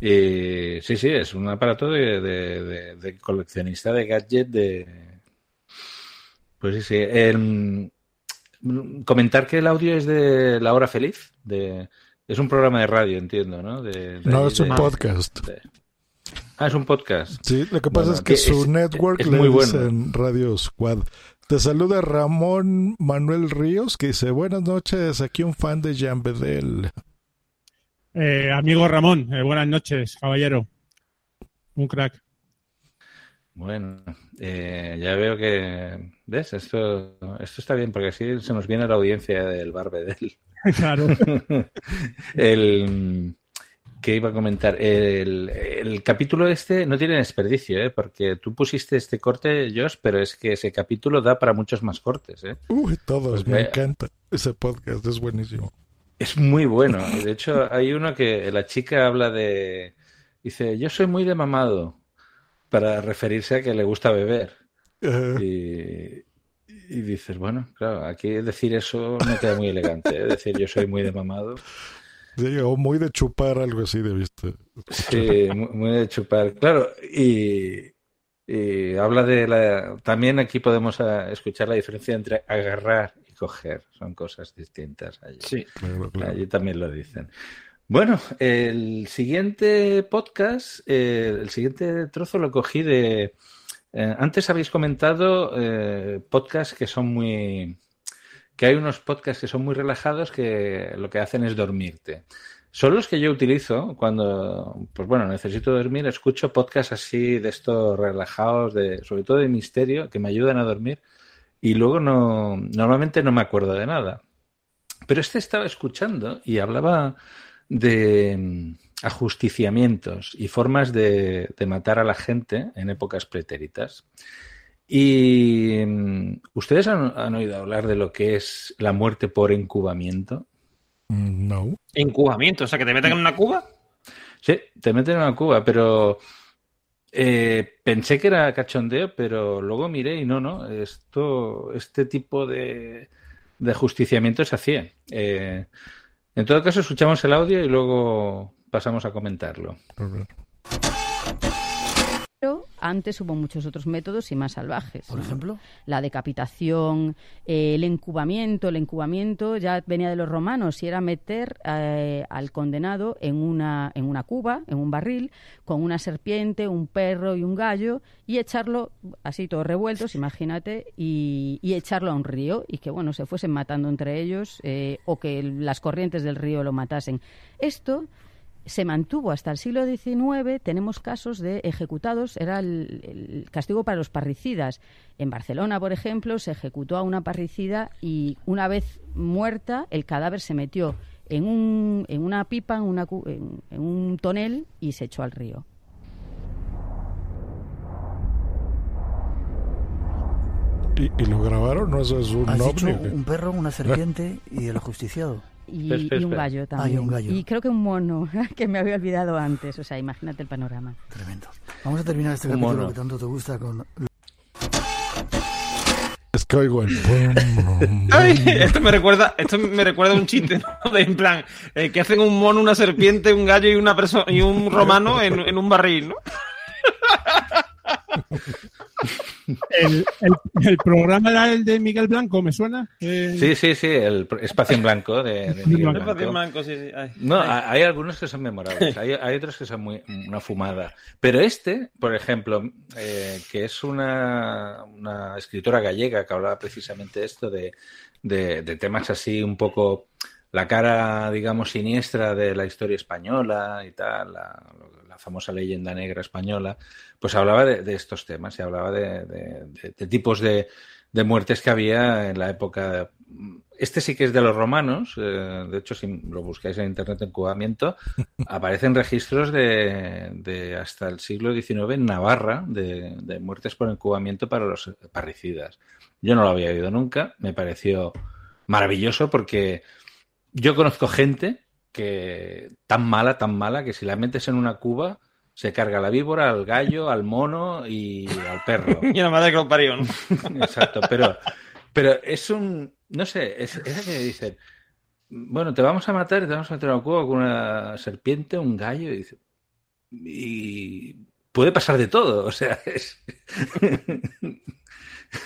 [0.00, 5.11] Y sí, sí, es un aparato de, de- de- de coleccionista de gadget de...
[6.62, 6.96] Pues sí, sí.
[6.96, 7.92] El-
[9.04, 11.32] comentar que el audio es de La Hora Feliz.
[11.42, 11.88] De,
[12.28, 13.82] es un programa de radio, entiendo, ¿no?
[13.82, 15.44] De- de- No, es un de- podcast.
[15.44, 15.60] de-
[16.58, 17.40] ah, es un podcast.
[17.44, 19.72] Sí, lo que pasa Bueno, es que que su es- network es le muy bueno.
[19.72, 20.98] dicen Radio Squad.
[21.48, 26.92] Te saluda Ramón Manuel Ríos, que dice, buenas noches, aquí un fan de Jean Bedel.
[28.14, 30.68] Eh, amigo Ramón, eh, buenas noches, caballero.
[31.74, 32.22] Un crack.
[33.54, 34.02] Bueno,
[34.40, 36.12] eh, ya veo que...
[36.26, 36.52] ¿Ves?
[36.54, 40.16] Esto, esto está bien, porque así se nos viene la audiencia del Barbedel.
[40.76, 41.08] Claro.
[42.34, 43.34] el,
[44.00, 44.80] ¿Qué iba a comentar?
[44.80, 47.90] El, el capítulo este no tiene desperdicio, ¿eh?
[47.90, 52.00] porque tú pusiste este corte, Josh, pero es que ese capítulo da para muchos más
[52.00, 52.42] cortes.
[52.44, 52.56] ¿eh?
[52.68, 55.72] Uy, todos, Porque- me encanta ese podcast, es buenísimo.
[56.18, 56.98] Es muy bueno.
[57.24, 59.94] De hecho, hay uno que la chica habla de.
[60.44, 61.98] Dice, yo soy muy de mamado.
[62.72, 64.56] Para referirse a que le gusta beber.
[65.02, 66.24] Y,
[66.88, 70.16] y dices, bueno, claro, aquí decir eso no queda muy elegante.
[70.16, 70.24] ¿eh?
[70.24, 71.56] Decir yo soy muy de mamado.
[72.38, 74.54] Sí, o muy de chupar, algo así debiste.
[74.88, 76.54] Sí, muy, muy de chupar.
[76.54, 77.92] Claro, y,
[78.46, 79.96] y habla de la.
[80.02, 83.82] También aquí podemos ah, escuchar la diferencia entre agarrar y coger.
[83.90, 85.40] Son cosas distintas allí.
[85.42, 85.66] Sí.
[86.26, 87.30] Allí también lo dicen.
[87.92, 93.34] Bueno, el siguiente podcast, eh, el siguiente trozo lo cogí de.
[93.92, 97.78] eh, antes habéis comentado eh, podcasts que son muy.
[98.56, 102.24] que hay unos podcasts que son muy relajados que lo que hacen es dormirte.
[102.70, 107.98] Son los que yo utilizo cuando, pues bueno, necesito dormir, escucho podcasts así de estos
[107.98, 111.02] relajados, de, sobre todo de misterio, que me ayudan a dormir
[111.60, 114.22] y luego no, normalmente no me acuerdo de nada.
[115.06, 117.16] Pero este estaba escuchando y hablaba
[117.68, 124.04] de mm, ajusticiamientos y formas de, de matar a la gente en épocas pretéritas.
[124.86, 130.46] Y mm, ustedes han, han oído hablar de lo que es la muerte por encubamiento.
[131.08, 131.74] No.
[131.94, 133.66] Incubamiento, o sea, que te meten en una cuba.
[134.40, 136.18] Sí, te meten en una cuba, pero
[137.12, 143.10] eh, pensé que era cachondeo, pero luego miré y no, no, esto, este tipo de,
[143.58, 144.92] de ajusticiamiento se hacía.
[145.10, 145.66] Eh,
[146.34, 149.76] en todo caso, escuchamos el audio y luego pasamos a comentarlo.
[152.82, 155.06] Antes hubo muchos otros métodos y más salvajes.
[155.06, 155.58] ¿Por ejemplo?
[155.86, 158.68] La decapitación, eh, el incubamiento.
[158.68, 163.92] El incubamiento ya venía de los romanos y era meter eh, al condenado en una,
[163.94, 165.30] en una cuba, en un barril,
[165.64, 168.90] con una serpiente, un perro y un gallo y echarlo
[169.22, 173.50] así todos revueltos, imagínate, y, y echarlo a un río y que, bueno, se fuesen
[173.50, 177.20] matando entre ellos eh, o que las corrientes del río lo matasen.
[177.58, 178.04] Esto
[178.66, 180.60] se mantuvo hasta el siglo XIX.
[180.62, 184.80] Tenemos casos de ejecutados, era el, el, castigo para los parricidas.
[185.18, 190.40] En Barcelona, por ejemplo, se ejecutó a una parricida y una vez muerta, el cadáver
[190.40, 190.94] se metió
[191.28, 195.32] en, un, en una pipa, en, una, en, en un tonel y se echó al
[195.32, 195.64] río.
[200.96, 201.90] ¿Y, y lo grabaron?
[201.90, 205.42] ¿No eso es un Has dicho un perro, una serpiente y el ajusticiado.
[205.66, 206.98] Y, un gallo también.
[207.00, 207.32] un gallo.
[207.32, 209.78] Y creo que un mono, que me había olvidado antes.
[209.78, 210.94] O sea, imagínate el panorama.
[211.08, 211.48] Tremendo.
[211.84, 212.88] Vamos a terminar este Un capítulo mono.
[212.88, 213.84] que tanto te gusta con...
[216.32, 216.88] Es que oigo el...
[218.10, 220.90] Ay, esto me recuerda, esto me recuerda a un chiste, ¿no?
[220.90, 221.44] De en plan,
[221.74, 225.20] eh, que hacen un mono, una serpiente, un gallo y una persona y un romano
[225.20, 226.14] en, en un barril, ¿no?
[229.70, 232.88] El, el- el programa era el de Miguel Blanco, ¿me suena?
[233.00, 236.00] Eh, Sí, sí, sí, el espacio en blanco de, de Miguel Blanco.
[236.00, 236.90] Espacio en blanco, sí, sí.
[236.94, 237.10] Ay.
[237.16, 237.48] No, Ay.
[237.50, 240.94] ha- hay algunos que son memorables, hay, hay otros que son muy una fumada.
[241.20, 242.62] Pero este, por ejemplo,
[242.96, 247.72] eh, que es una, una escritora gallega que hablaba precisamente de esto, de,
[248.22, 250.06] de, de temas así un poco
[250.52, 254.62] la cara, digamos, siniestra de la historia española y tal, la
[255.22, 256.76] famosa leyenda negra española,
[257.18, 260.68] pues hablaba de, de estos temas y hablaba de, de- de- de tipos de,
[261.24, 263.10] muertes que había en la época.
[263.78, 267.22] Este sí que es de los romanos, eh, de hecho, si lo buscáis en internet,
[267.22, 267.96] encubamiento,
[268.46, 274.48] aparecen registros de, de hasta el siglo XIX en Navarra de, de muertes por encubamiento
[274.48, 275.78] para los parricidas.
[276.20, 278.12] Yo no lo había oído nunca, me pareció
[278.66, 279.82] maravilloso porque
[280.52, 281.61] yo conozco gente
[281.92, 285.18] que tan mala, tan mala, que si la metes en una cuba
[285.54, 289.00] se carga la víbora, al gallo, al mono y al perro.
[289.14, 290.00] Y la madre que lo.
[290.60, 291.36] Exacto, pero,
[291.92, 294.56] pero es un, no sé, es, es que dicen,
[295.30, 297.98] bueno, te vamos a matar y te vamos a meter en una cuba con una
[297.98, 299.38] serpiente, un gallo, y, dice-
[300.12, 301.14] y
[301.52, 303.22] puede pasar de todo, o sea, es...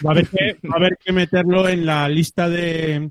[0.04, 3.10] Va a haber que, va a haber que meterlo en la lista de.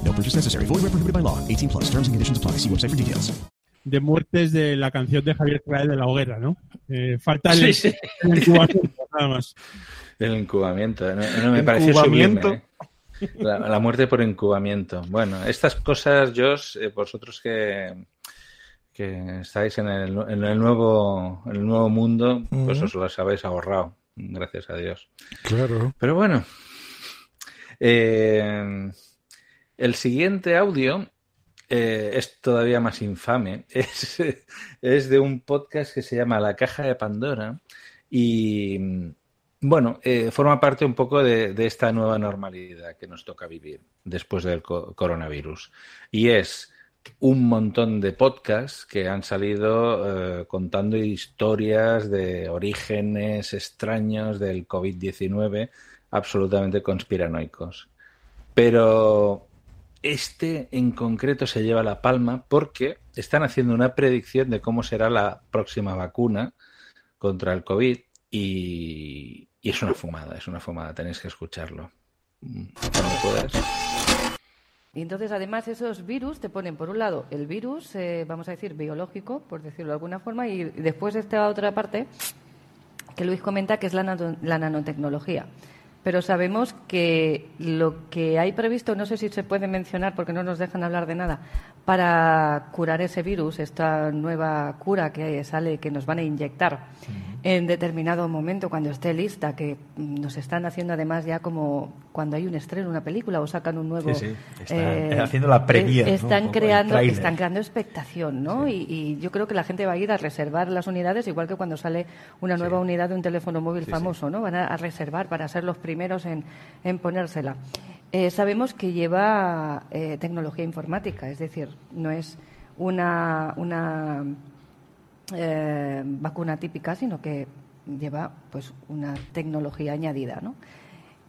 [0.21, 0.65] No purchase necessary.
[0.65, 1.39] Void where prohibited by law.
[1.49, 1.89] 18 plus.
[1.89, 2.51] Terms and conditions apply.
[2.59, 3.31] See website for details.
[3.83, 6.55] De muertes de la canción de Javier Crae de la hoguera, ¿no?
[6.87, 7.95] Eh, falta el, Sí, sí.
[8.21, 9.55] el incubamiento, nada más.
[10.19, 11.15] El incubamiento.
[11.15, 12.41] No, no me pareció Incubamiento.
[12.49, 12.63] sublime.
[13.21, 13.29] ¿eh?
[13.39, 15.01] La, la muerte por incubamiento.
[15.07, 18.05] Bueno, estas cosas, Josh, eh, vosotros que,
[18.93, 23.43] que estáis en el, en el nuevo, en el nuevo mundo, pues os las habéis
[23.45, 25.09] ahorrado, gracias a Dios.
[25.41, 25.91] Claro.
[25.97, 26.43] Pero bueno,
[27.79, 28.91] eh,
[29.77, 31.07] el siguiente audio
[31.69, 33.65] eh, es todavía más infame.
[34.81, 37.61] Es, de un podcast que se llama La Caja de Pandora
[38.09, 38.77] y,
[39.61, 44.43] bueno, eh, forma parte un poco de, esta nueva normalidad que nos toca vivir después
[44.43, 45.71] del co- coronavirus.
[46.11, 46.73] Y es
[47.19, 55.69] un montón de podcasts que han salido eh, contando historias de orígenes extraños del COVID-19
[56.11, 57.87] absolutamente conspiranoicos.
[58.53, 59.47] Pero
[60.03, 65.09] este en concreto se lleva la palma porque están haciendo una predicción de cómo será
[65.09, 66.53] la próxima vacuna
[67.17, 67.99] contra el COVID
[68.31, 71.91] y, es una fumada, es una fumada, tenéis que escucharlo.
[72.41, 73.51] Mm, Cuando puedas.
[74.93, 78.51] Y entonces, además, esos virus te ponen, por un lado, el virus, eh, vamos a
[78.51, 82.07] decir, biológico, por decirlo de alguna forma, y después esta otra parte
[83.15, 84.03] que Luis comenta, que es la,
[84.41, 85.45] la nanotecnología.
[86.03, 90.41] Pero sabemos que lo que hay previsto, no sé si se puede mencionar porque no
[90.41, 91.39] nos dejan hablar de nada,
[91.85, 96.87] para curar ese virus, esta nueva cura que sale, que nos van a inyectar
[97.43, 102.37] en determinado momento, cuando esté lista, que mm, nos están haciendo además ya como cuando
[102.37, 104.13] hay un estreno, una película o sacan un nuevo...
[104.13, 104.35] Sí,
[104.65, 104.75] sí.
[104.75, 106.11] Están haciendo la eh, ¿no?
[106.11, 108.67] Están creando, están creando expectación, ¿no?
[108.67, 111.47] Y, y yo creo que la gente va a ir a reservar las unidades, igual
[111.47, 112.05] que cuando sale
[112.41, 114.41] una nueva unidad de un teléfono móvil famoso, ¿no?
[114.41, 116.43] Van a, a reservar para ser los primeros en,
[116.83, 117.55] en ponérsela.
[118.11, 122.37] Eh, sabemos que lleva eh, tecnología informática, es decir, no es
[122.77, 124.25] una, una
[125.35, 127.47] eh, vacuna típica, sino que
[127.99, 130.55] lleva pues una tecnología añadida, ¿no?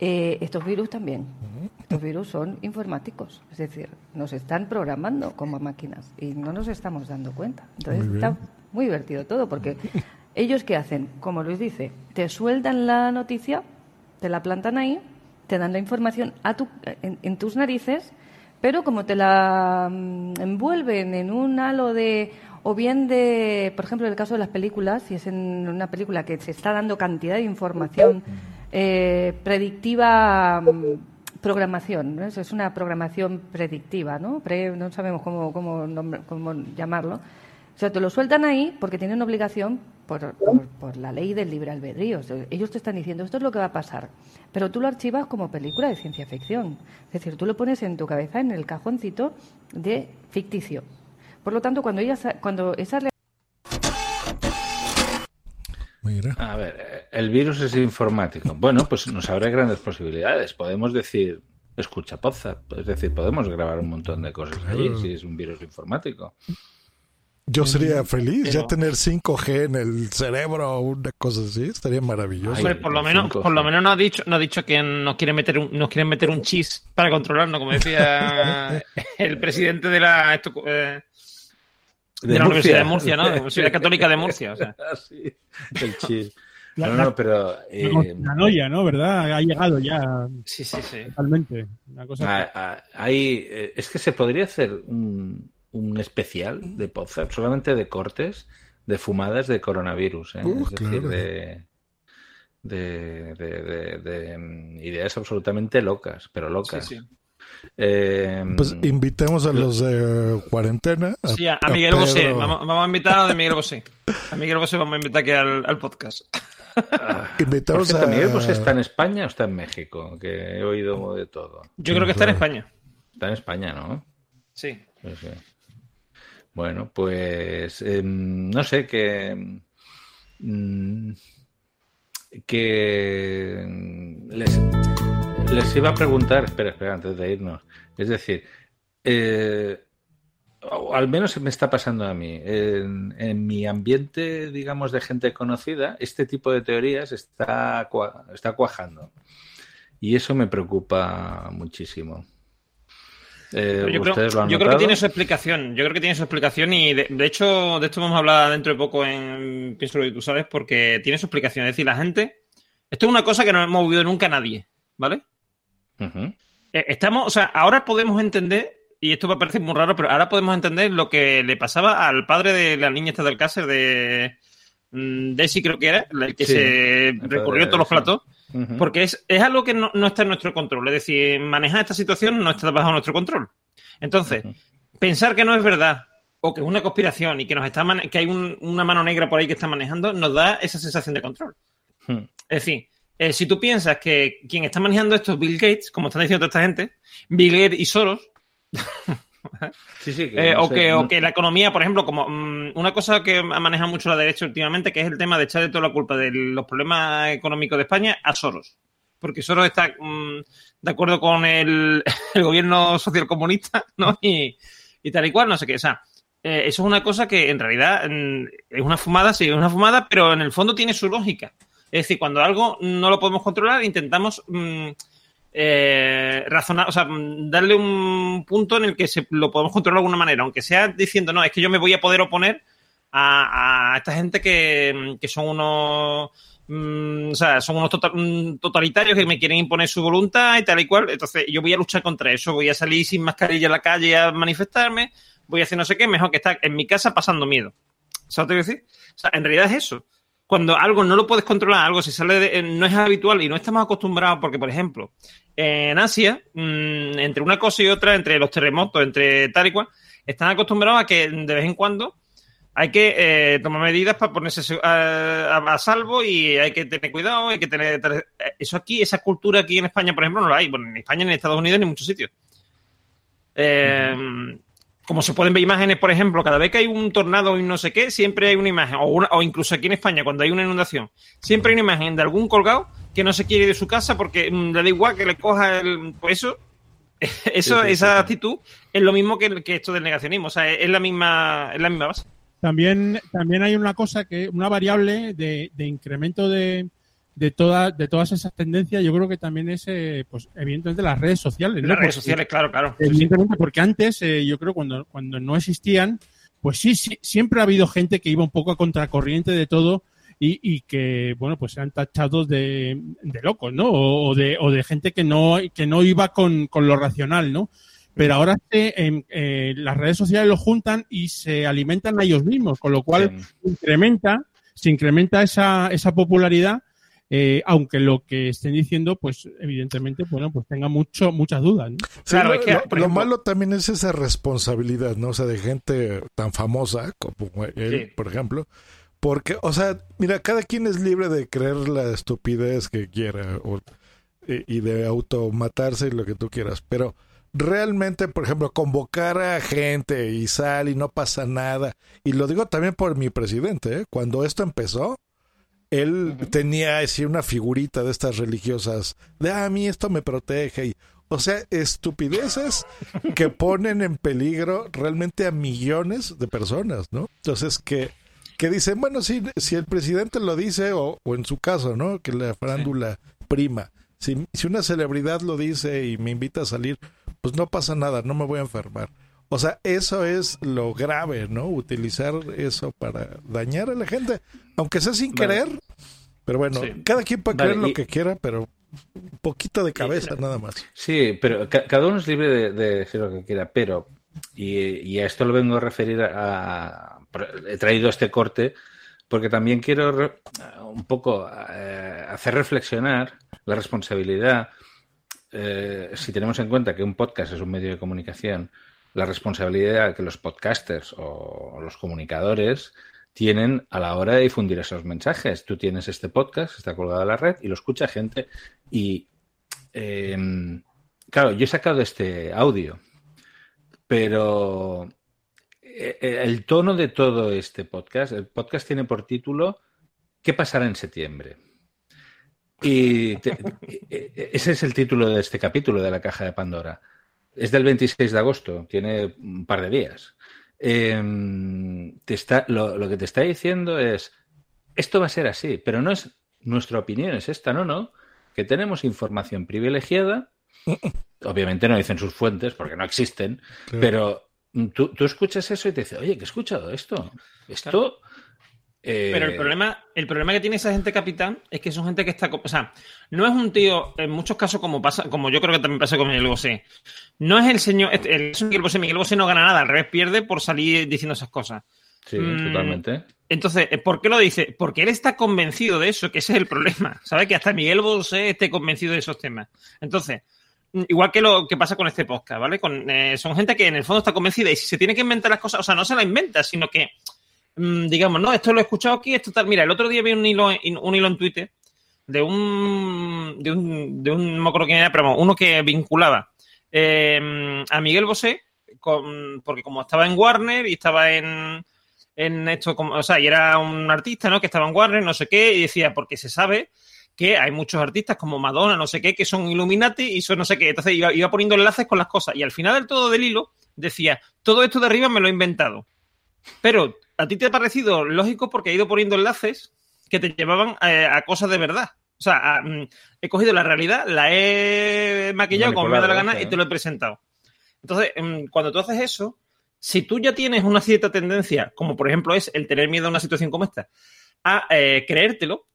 [0.04, 1.26] Eh, estos virus también.
[1.78, 7.06] Estos virus son informáticos, es decir, nos están programando como máquinas y no nos estamos
[7.06, 7.68] dando cuenta.
[7.78, 8.36] Entonces Muy está
[8.72, 9.76] muy divertido todo porque
[10.34, 13.62] ellos qué hacen, como Luis dice, te sueltan la noticia,
[14.18, 14.98] te la plantan ahí,
[15.46, 16.66] te dan la información a tu,
[17.02, 18.12] en, en tus narices,
[18.60, 22.32] pero como te la mm, envuelven en un halo de
[22.62, 25.88] o bien de, por ejemplo, en el caso de las películas, si es en una
[25.90, 28.22] película que se está dando cantidad de información
[28.70, 32.24] eh, predictiva, mm, programación, ¿no?
[32.24, 34.40] Eso es una programación predictiva, ¿no?
[34.40, 35.84] Pre- no sabemos cómo, cómo,
[36.28, 37.16] cómo llamarlo.
[37.16, 41.34] O sea, te lo sueltan ahí porque tienen una obligación por, por, por la ley
[41.34, 42.20] del libre albedrío.
[42.20, 44.08] O sea, ellos te están diciendo esto es lo que va a pasar,
[44.52, 46.76] pero tú lo archivas como película de ciencia ficción.
[47.08, 49.32] Es decir, tú lo pones en tu cabeza en el cajoncito
[49.72, 50.82] de ficticio.
[51.42, 53.00] Por lo tanto, cuando, ella, cuando esa
[56.38, 58.54] A ver, eh, el virus es informático.
[58.54, 60.52] Bueno, pues nos abre grandes posibilidades.
[60.52, 61.40] Podemos decir,
[61.76, 65.62] escucha Poza, es decir, podemos grabar un montón de cosas allí si es un virus
[65.62, 66.34] informático.
[67.46, 71.64] Yo sería feliz Pero- ya tener 5G en el cerebro o una cosa así.
[71.64, 72.58] Estaría maravilloso.
[72.58, 75.16] Hombre, por lo menos, por lo menos no ha dicho, no ha dicho que nos
[75.16, 78.82] quiere meter un, nos quieren meter un chis para controlarnos, como decía
[79.18, 80.40] el presidente de la
[82.24, 83.22] eh, de, la Universidad de Murcia, ¿no?
[83.24, 84.76] De la Universidad Católica de Murcia, o sea.
[84.78, 85.22] Ah, sí,
[85.80, 86.34] el chis.
[86.76, 88.82] La- No, no, pero eh, La conspiranoia, ¿no?
[88.84, 89.32] ¿Verdad?
[89.34, 90.00] Ha llegado ya.
[90.46, 91.04] Sí, sí, sí.
[91.04, 91.66] Totalmente.
[91.92, 96.88] Una cosa ah, ah, hay, eh, es que se podría hacer un, un especial de
[96.88, 98.48] Poza, solamente de cortes
[98.86, 100.44] de fumadas de coronavirus, ¿eh?
[100.44, 101.08] Uh, es decir, claro.
[101.08, 101.66] de,
[102.62, 106.86] de- de- de, mm, ideas absolutamente locas, pero locas.
[106.86, 107.06] Sí, sí.
[107.76, 111.14] Eh, Pues invitemos a los de cuarentena.
[111.36, 112.32] Sí, a, a Miguel Bosé.
[112.32, 113.82] Vamos, vamos a invitar a de Miguel Bosé.
[114.30, 116.22] A Miguel Bosé vamos a invitar aquí al, al podcast.
[117.38, 118.08] Invitamos cierto, a...
[118.08, 121.62] Miguel Bosé está en España o está en México, que he oído de todo.
[121.76, 122.66] Yo creo que está en España.
[123.12, 124.04] Está en España, ¿no?
[124.54, 124.82] Sí.
[126.54, 129.60] Bueno, pues em, no sé que
[130.38, 131.12] mm,
[132.46, 134.60] que mm, les,
[135.50, 137.62] les iba a preguntar, espera, espera, antes de irnos.
[137.96, 138.44] Es decir,
[139.04, 139.84] eh,
[140.92, 142.40] al menos me está pasando a mí.
[142.44, 147.88] En, en, mi ambiente, digamos, de gente conocida, este tipo de teorías está,
[148.32, 149.12] está cuajando.
[150.00, 152.24] Y eso me preocupa muchísimo.
[153.52, 155.76] Eh, yo, creo, yo creo, que tiene su explicación.
[155.76, 158.50] Yo creo que tiene su explicación y de, de, hecho de esto vamos a hablar
[158.50, 161.66] dentro de poco en Pienso lo que tú sabes porque tiene su explicación.
[161.66, 162.38] Es decir, la gente...
[162.90, 165.22] Esto es una cosa que no hemos vivido nunca nadie, ¿vale?
[165.98, 166.32] Uh
[166.72, 170.28] Estamos, o sea, ahora podemos entender y esto va a parecer muy raro, pero ahora
[170.28, 174.38] podemos entender lo que le pasaba al padre de la niña esta del Cáceres, de
[174.92, 178.20] mm, Desi creo que era, el que se recorrió todos los platos,
[178.78, 180.86] porque es, es, algo que no, no, está en nuestro control.
[180.86, 183.48] Es decir, manejar esta situación no está bajo nuestro control.
[184.00, 184.44] Entonces,
[185.00, 186.04] pensar que no es verdad
[186.40, 189.28] o que es una conspiración y que nos está que hay un, una mano negra
[189.28, 191.56] por ahí que está manejando, nos da esa sensación de control.
[192.06, 192.86] Es decir,
[193.18, 196.48] eh, si tú piensas que quien está manejando esto es Bill Gates, como están diciendo
[196.48, 196.96] toda esta gente,
[197.28, 198.20] Bill Gates y Soros,
[200.00, 202.92] Sí, sí, que eh, o, que, o, que, la economía, por ejemplo, como mmm, una
[202.92, 205.88] cosa que ha manejado mucho la derecha últimamente, que es el tema de echarle toda
[205.88, 208.76] la culpa de los problemas económicos de España a Soros.
[209.18, 210.40] Porque Soros está mmm,
[210.80, 212.02] de acuerdo con el,
[212.34, 214.18] el gobierno socialcomunista, ¿no?
[214.20, 214.56] Y,
[215.02, 215.74] y, tal y cual, no sé qué.
[215.74, 216.00] O sea,
[216.42, 219.70] eh, eso es una cosa que en realidad mmm, es una fumada, sí, es una
[219.70, 221.52] fumada, pero en el fondo tiene su lógica.
[221.92, 224.88] Es decir, cuando algo no lo podemos controlar, intentamos mm,
[225.52, 230.00] eh, razonar, o sea, darle un punto en el que se, lo podemos controlar de
[230.00, 232.62] alguna manera, aunque sea diciendo, no, es que yo me voy a poder oponer
[233.12, 236.30] a, a esta gente que, que son unos,
[236.68, 240.64] mm, o sea, son unos total, mm, totalitarios que me quieren imponer su voluntad y
[240.64, 243.68] tal y cual, entonces yo voy a luchar contra eso, voy a salir sin mascarilla
[243.68, 245.12] a la calle a manifestarme,
[245.46, 247.74] voy a hacer no sé qué, mejor que estar en mi casa pasando miedo.
[248.28, 248.84] ¿Sabes lo que decir?
[249.14, 250.06] O sea, en realidad es eso
[250.46, 253.56] cuando algo no lo puedes controlar, algo se sale de, no es habitual y no
[253.56, 255.12] estamos acostumbrados, porque, por ejemplo,
[255.56, 259.88] en Asia, mmm, entre una cosa y otra, entre los terremotos, entre tal y cual,
[260.26, 262.16] están acostumbrados a que de vez en cuando
[262.74, 267.58] hay que eh, tomar medidas para ponerse a, salvo y hay que tener cuidado, hay
[267.58, 268.00] que tener...
[268.58, 270.68] Eso aquí, esa cultura aquí en España, por ejemplo, no la hay.
[270.68, 272.30] Bueno, en España, en Estados Unidos, ni en muchos sitios.
[273.54, 274.16] Eh,
[275.12, 277.76] como se pueden ver imágenes, por ejemplo, cada vez que hay un tornado y no
[277.76, 280.50] sé qué, siempre hay una imagen, o, una, o incluso aquí en España, cuando hay
[280.50, 283.74] una inundación, siempre hay una imagen de algún colgado que no se quiere ir de
[283.74, 286.14] su casa porque mmm, le da igual que le coja el.
[286.18, 286.56] Pues eso,
[287.20, 288.20] eso sí, sí, esa sí.
[288.20, 288.56] actitud
[288.90, 291.90] es lo mismo que, que, esto del negacionismo, o sea, es la misma, es la
[291.90, 292.22] misma base.
[292.62, 296.88] También, también hay una cosa que, una variable de, de incremento de,
[297.34, 301.18] de, toda, de todas esas tendencias, yo creo que también es, eh, pues, evidentemente, las
[301.18, 301.82] redes sociales.
[301.82, 301.88] ¿no?
[301.88, 302.96] Las redes sociales, claro, claro.
[302.98, 306.18] Evidentemente, porque antes, eh, yo creo, cuando, cuando no existían,
[306.60, 310.04] pues sí, sí, siempre ha habido gente que iba un poco a contracorriente de todo
[310.38, 313.88] y, y que, bueno, pues se han tachado de, de locos, ¿no?
[313.90, 317.52] O, o, de, o de gente que no, que no iba con, con lo racional,
[317.52, 317.70] ¿no?
[318.14, 322.78] Pero ahora eh, eh, las redes sociales lo juntan y se alimentan a ellos mismos,
[322.78, 323.70] con lo cual sí.
[323.70, 324.42] incrementa,
[324.74, 326.82] se incrementa esa, esa popularidad
[327.34, 331.90] eh, aunque lo que estén diciendo, pues evidentemente, bueno, pues tenga mucho, muchas dudas.
[331.90, 331.96] ¿no?
[332.24, 335.28] Sí, claro, lo, es que, lo, ejemplo, lo, malo también es esa responsabilidad, ¿no?
[335.28, 338.14] O sea, de gente tan famosa como él, sí.
[338.14, 338.68] por ejemplo.
[339.18, 343.80] Porque, o sea, mira, cada quien es libre de creer la estupidez que quiera o,
[344.46, 347.14] y de automatarse y lo que tú quieras, pero
[347.54, 351.94] realmente, por ejemplo, convocar a gente y sal y no pasa nada,
[352.24, 354.04] y lo digo también por mi presidente, ¿eh?
[354.10, 355.16] cuando esto empezó,
[355.92, 356.50] él uh -huh.
[356.50, 360.86] tenía así una figurita de estas religiosas, de ah, a mí esto me protege.
[360.86, 360.94] Y,
[361.28, 362.84] o sea, estupideces
[363.34, 367.28] que ponen en peligro realmente a millones de personas, ¿no?
[367.36, 368.10] Entonces, que,
[368.58, 372.18] que dicen, bueno, si, si el presidente lo dice, o, o en su caso, ¿no?
[372.20, 373.46] Que la farándula sí.
[373.48, 373.92] prima.
[374.18, 376.98] Si, si una celebridad lo dice y me invita a salir,
[377.40, 379.10] pues no pasa nada, no me voy a enfermar.
[379.54, 381.68] O sea, eso es lo grave, ¿no?
[381.68, 384.40] Utilizar eso para dañar a la gente,
[384.78, 385.54] aunque sea sin vale.
[385.54, 385.78] querer.
[386.46, 387.02] Pero bueno, sí.
[387.04, 387.88] cada quien puede vale, creer y...
[387.90, 388.66] lo que quiera, pero
[389.14, 390.74] un poquito de cabeza nada más.
[390.94, 394.08] Sí, pero ca cada uno es libre de, de, decir lo que quiera, pero,
[394.54, 397.18] y, y, a esto lo vengo a referir a, a,
[397.68, 398.72] He traído este corte
[399.28, 400.34] porque también quiero
[400.82, 403.34] un poco eh, hacer reflexionar
[403.66, 404.70] la responsabilidad,
[405.50, 408.70] eh, si tenemos en cuenta que un podcast es un medio de comunicación,
[409.14, 412.92] la responsabilidad que los podcasters o los comunicadores
[413.32, 415.64] tienen a la hora de difundir esos mensajes.
[415.64, 418.48] Tú tienes este podcast, está colgado en la red y lo escucha gente.
[418.90, 419.28] Y
[419.92, 420.36] eh,
[421.30, 422.98] claro, yo he sacado este audio,
[424.06, 425.08] pero
[425.80, 429.80] eh, el tono de todo este podcast, el podcast tiene por título
[430.42, 431.56] ¿Qué pasará en septiembre?
[432.82, 433.56] Y te,
[434.10, 437.00] ese es el título de este capítulo de la caja de Pandora.
[437.56, 440.34] Es del 26 de agosto, tiene un par de días.
[440.78, 444.32] Em, te está, lo, lo que te está diciendo es,
[444.96, 446.30] esto va a ser así, pero no es
[446.60, 448.12] nuestra opinión, es esta, no, no,
[448.54, 450.52] que tenemos información privilegiada.
[451.44, 454.00] Obviamente no dicen sus fuentes porque no existen, Claro.
[454.00, 454.50] pero
[454.94, 457.32] tú, tú escuchas eso y te dices, oye, que he escuchado esto.
[457.68, 458.20] Esto.
[459.02, 462.24] Eh, Pero el problema, el problema que tiene esa gente capitán es que son gente
[462.24, 462.48] que está.
[462.52, 462.92] O sea,
[463.30, 466.16] no es un tío, en muchos casos, como pasa, como yo creo que también pasa
[466.16, 466.84] con Miguel Bosé.
[467.38, 468.14] No es el señor.
[468.14, 468.98] este- El, es Miguel Bosé.
[468.98, 471.82] Miguel Bosé no gana nada, al revés, pierde por salir diciendo esas cosas.
[472.24, 473.24] Sí, Mm, totalmente.
[473.48, 474.74] Entonces, ¿por qué lo dice?
[474.78, 477.20] Porque él está convencido de eso, que ese es el problema.
[477.24, 477.48] ¿Sabe?
[477.48, 479.68] Que hasta Miguel Bosé esté convencido de esos temas.
[480.00, 480.42] Entonces,
[480.92, 482.78] mm, igual que lo que pasa con este podcast, ¿vale?
[482.78, 485.22] Con, eh, son gente que en el fondo está convencida y si se tiene que
[485.22, 487.10] inventar las cosas, o sea, no se las inventa, sino que,
[487.76, 489.66] digamos, no, esto lo he escuchado aquí, esto tal.
[489.66, 491.72] Mira, el otro día vi un hilo, un hilo en Twitter
[492.26, 496.52] de un, de un, no me acuerdo quién era, pero uno que vinculaba
[496.90, 498.62] eh, a Miguel Bosé,
[499.64, 501.84] porque como estaba en Warner y estaba en,
[502.36, 504.60] en esto, como, o sea, y era un artista, ¿no?
[504.60, 506.90] Que estaba en Warner, no sé qué, y decía, porque se sabe
[507.34, 510.64] que hay muchos artistas como Madonna, no sé qué, que son Illuminati y son no
[510.64, 510.90] sé qué.
[510.90, 512.54] Entonces iba, iba poniendo enlaces con las cosas.
[512.54, 515.50] Y al final del todo del hilo decía, todo esto de arriba me lo he
[515.50, 516.06] inventado.
[516.80, 519.92] Pero a ti te ha parecido lógico porque he ido poniendo enlaces
[520.30, 522.10] que te llevaban eh, a cosas de verdad.
[522.38, 523.08] O sea, a, mm,
[523.40, 526.84] he cogido la realidad, la he maquillado como me da la gana y te lo
[526.84, 527.40] he presentado.
[528.00, 529.58] Entonces, mm, cuando tú haces eso,
[529.98, 533.30] si tú ya tienes una cierta tendencia, como por ejemplo es el tener miedo a
[533.30, 534.08] una situación como esta,
[534.64, 535.86] a eh, creértelo,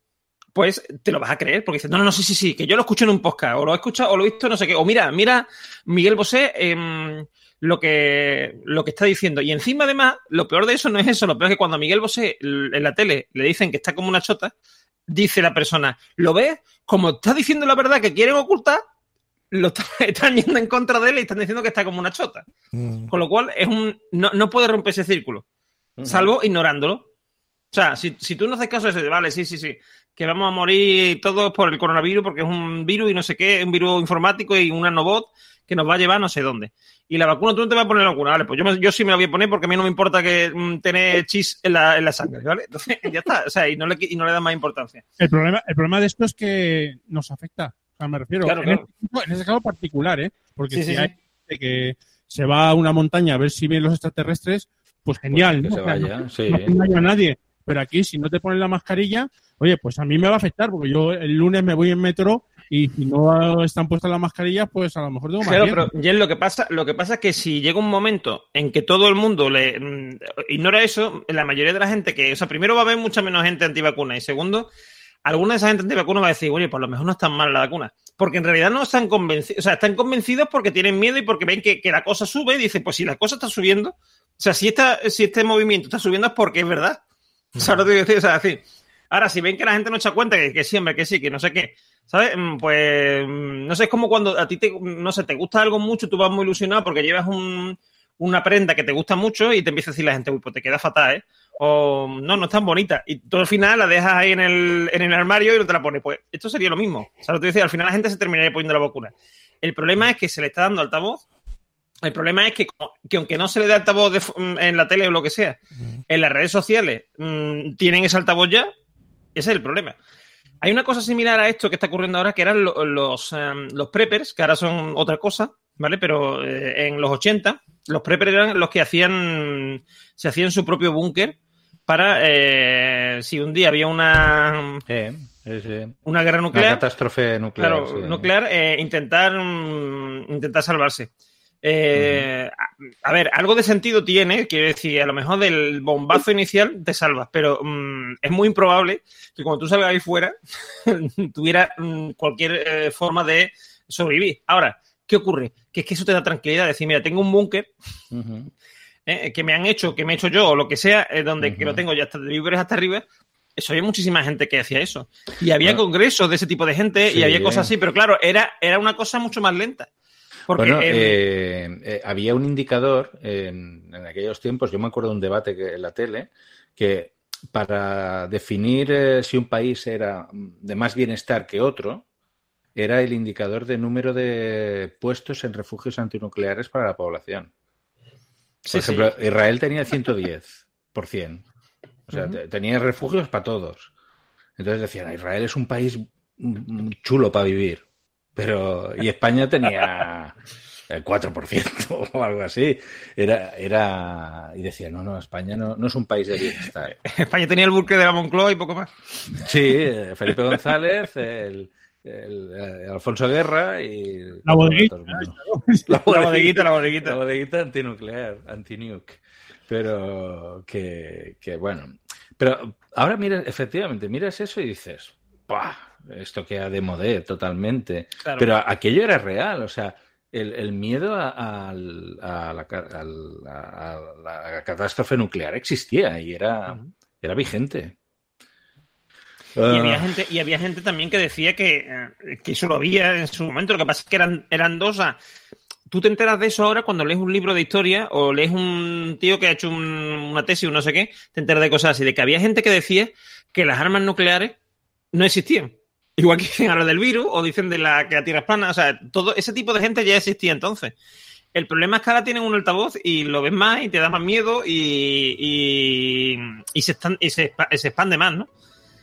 [0.53, 2.65] pues te lo vas a creer, porque dices, no, no, no, sí, sí, sí, que
[2.65, 4.57] yo lo escucho en un podcast, o lo he escuchado, o lo he visto, no
[4.57, 5.47] sé qué, o mira, mira,
[5.85, 7.25] Miguel Bosé, em,
[7.59, 9.41] lo, que, lo que está diciendo.
[9.41, 11.75] Y encima, además, lo peor de eso no es eso, lo peor es que cuando
[11.75, 14.53] a Miguel Bosé en la tele le dicen que está como una chota,
[15.05, 16.59] dice la persona, ¿lo ves?
[16.85, 18.79] Como está diciendo la verdad que quieren ocultar,
[19.49, 22.11] lo está- están yendo en contra de él y están diciendo que está como una
[22.11, 22.45] chota.
[23.09, 25.45] Con lo cual, es un no, no puede romper ese círculo,
[26.03, 26.93] salvo ignorándolo.
[26.93, 29.77] O sea, si, si tú no haces caso de ese, vale, sí, sí, sí,
[30.15, 33.35] que vamos a morir todos por el coronavirus porque es un virus y no sé
[33.35, 35.25] qué, un virus informático y un nanobot
[35.65, 36.71] que nos va a llevar no sé dónde.
[37.09, 38.79] Y la vacuna, tú no te vas a poner la vacuna, vale, pues yo, me-
[38.79, 40.79] yo sí me la voy a poner porque a mí no me importa que mm,
[40.81, 42.63] tener chis en la, en la sangre, ¿vale?
[42.65, 45.03] Entonces, ya está, o sea, y no le, y no le da más importancia.
[45.17, 47.73] El problema, el problema de esto es que nos afecta.
[47.93, 48.87] O sea, me refiero, Claro, en, claro.
[49.01, 50.31] Este, en ese caso particular, ¿eh?
[50.53, 51.15] Porque Sí, si sí, hay sí.
[51.47, 51.97] gente que
[52.27, 54.67] se va a una montaña a ver si ven los extraterrestres,
[55.03, 55.75] pues genial, que ¿no?
[55.75, 56.49] se O sea, vaya, no, sí.
[56.49, 57.39] no engaño a nadie.
[57.63, 59.29] Pero aquí, si no te pones la mascarilla,
[59.59, 61.99] oye, pues a mí me va a afectar, porque yo el lunes me voy en
[61.99, 65.65] metro y si no están puestas las mascarillas, pues a lo mejor tengo más Claro,
[65.69, 68.71] pero Jen, lo que pasa, lo que pasa es que si llega un momento en
[68.71, 70.19] que todo el mundo le mm,
[70.49, 73.21] ignora eso, la mayoría de la gente que, o sea, primero va a haber mucha
[73.21, 74.69] menos gente antivacuna y segundo,
[75.23, 77.31] alguna de esa gente antivacuna va a decir, oye, por lo mejor no es tan
[77.31, 77.93] mal la vacuna.
[78.15, 81.45] Porque en realidad no están convencidos, o sea, están convencidos porque tienen miedo y porque
[81.45, 83.95] ven que, que la cosa sube y dicen, pues si la cosa está subiendo, o
[84.35, 87.01] sea, si, esta, si este movimiento está subiendo es porque es verdad.
[87.55, 88.61] O sea, no te digo decir, o sea, decir,
[89.09, 91.31] ahora si ven que la gente no echa cuenta que, que siempre, que sí, que
[91.31, 91.75] no sé qué,
[92.07, 92.35] ¿sabes?
[92.35, 95.61] Mm, Pues mm, no sé, es como cuando a ti te, no sé, te gusta
[95.61, 97.77] algo mucho, tú vas muy ilusionado porque llevas un,
[98.17, 100.53] una prenda que te gusta mucho y te empieza a decir la gente, uy, pues
[100.55, 101.23] te queda fatal, ¿eh?
[101.59, 103.03] O no, no es tan bonita.
[103.07, 105.73] Y tú al final la dejas ahí en el, en el armario y no te
[105.73, 106.01] la pones.
[106.03, 107.09] Pues esto sería lo mismo.
[107.19, 109.11] O sea, lo que te decía, al final la gente se terminaría poniendo la vacuna.
[109.59, 111.27] El problema es que se le está dando altavoz.
[112.03, 112.67] El problema es que,
[113.09, 115.31] que aunque no se le dé altavoz de f- en la tele o lo que
[115.31, 115.57] sea,
[116.07, 118.65] en las redes sociales mm, tienen ese altavoz ya,
[119.33, 119.95] ese es el problema.
[120.61, 123.67] Hay una cosa similar a esto que está ocurriendo ahora, que eran lo- los, em,
[123.73, 125.97] los preppers, que ahora son otra cosa, ¿vale?
[125.97, 129.83] Pero eh, en los 80, los preppers eran los que hacían,
[130.15, 131.37] se hacían su propio búnker
[131.85, 134.77] para, eh, si un día había una,
[136.03, 137.69] una guerra nuclear, Una catástrofe nuclear.
[137.71, 138.07] Claro, sí.
[138.07, 141.11] nuclear, eh, intentar, mm, intentar salvarse.
[141.69, 142.49] Eh,
[143.03, 146.93] a, ver, algo de sentido tiene, quiero decir, a lo mejor del bombazo inicial te
[146.93, 149.03] salvas, pero mm, es muy improbable
[149.35, 150.33] que cuando tú salgas ahí fuera
[151.33, 153.51] tuviera mm, cualquier eh, forma de
[153.87, 154.41] sobrevivir.
[154.47, 155.51] Ahora, ¿qué ocurre?
[155.71, 157.73] Que es que eso te da tranquilidad, decir, mira, tengo un búnker
[159.05, 161.23] eh, que me han hecho, que me he hecho yo, o lo que sea, eh,
[161.23, 163.03] donde que lo tengo ya hasta de víveres hasta arriba.
[163.55, 165.09] Eso había muchísima gente que hacía eso.
[165.41, 165.85] Y había Bueno.
[165.85, 167.19] congresos de ese tipo de gente Sí.
[167.19, 169.89] y había cosas así, pero claro, era, era una cosa mucho más lenta.
[170.47, 175.15] Porque bueno, eh, eh, había un indicador en, en aquellos tiempos, yo me acuerdo de
[175.15, 176.29] un debate que, en la tele,
[176.73, 177.13] que
[177.51, 182.05] para definir eh, si un país era de más bienestar que otro,
[182.75, 187.53] era el indicador de número de puestos en refugios antinucleares para la población.
[188.63, 189.25] Por Sí, ejemplo, sí.
[189.27, 191.49] Israel tenía el 110%.
[192.07, 192.31] O sea, Ujú.
[192.33, 193.93] te- tenía refugios para todos.
[194.57, 195.99] Entonces decían, Israel es un país
[197.03, 197.86] chulo para vivir.
[198.37, 200.35] Pero, y España tenía
[200.89, 202.77] el 4% o algo así.
[203.15, 206.97] Era, era, y decía, no, no, España no, no es un país de bienestar.
[207.17, 208.91] España tenía el buque de la Moncloa y poco más.
[209.47, 211.71] Sí, eh, Felipe González, el,
[212.03, 214.19] el, eh, Alfonso Guerra y...
[214.45, 214.97] La bodeguita.
[215.87, 217.09] La La bodeguita, la bodeguita.
[217.09, 219.19] La bodeguita antinuclear, antinuke.
[219.67, 221.97] Pero que, que, bueno.
[222.37, 225.11] Pero ahora mira, efectivamente, miras eso y dices,
[225.47, 225.86] ¡pah!
[226.15, 228.07] Esto queda de modé totalmente.
[228.23, 228.39] Claro.
[228.39, 229.95] Pero aquello era real, o sea,
[230.31, 232.61] el, el miedo a, a- a la,
[234.57, 236.77] a- catástrofe nuclear existía y era,
[237.21, 237.97] era vigente.
[239.55, 242.75] Y había, Ah, gente, y había gente también que decía que, eh, que eso lo
[242.75, 243.73] había en su momento.
[243.73, 244.99] Lo que pasa es que eran, eran dos.
[245.89, 249.17] tú te enteras de eso ahora cuando lees un libro de historia o lees un
[249.19, 251.91] tío que ha hecho un- una tesis o no sé qué, te enteras de cosas
[251.91, 252.03] así.
[252.05, 253.09] De que había gente que decía
[253.51, 254.57] que las armas nucleares
[255.11, 255.73] no existían.
[256.17, 258.69] Igual que dicen ahora del virus o dicen de la que la Tierra es plana.
[258.71, 260.93] O sea, todo ese tipo de gente ya existía entonces.
[261.53, 264.09] El problema es que ahora tienen un altavoz y lo ves más y te da
[264.09, 266.39] más miedo y, y,
[266.73, 268.47] y se, están- y se, expa- se expande más, ¿no?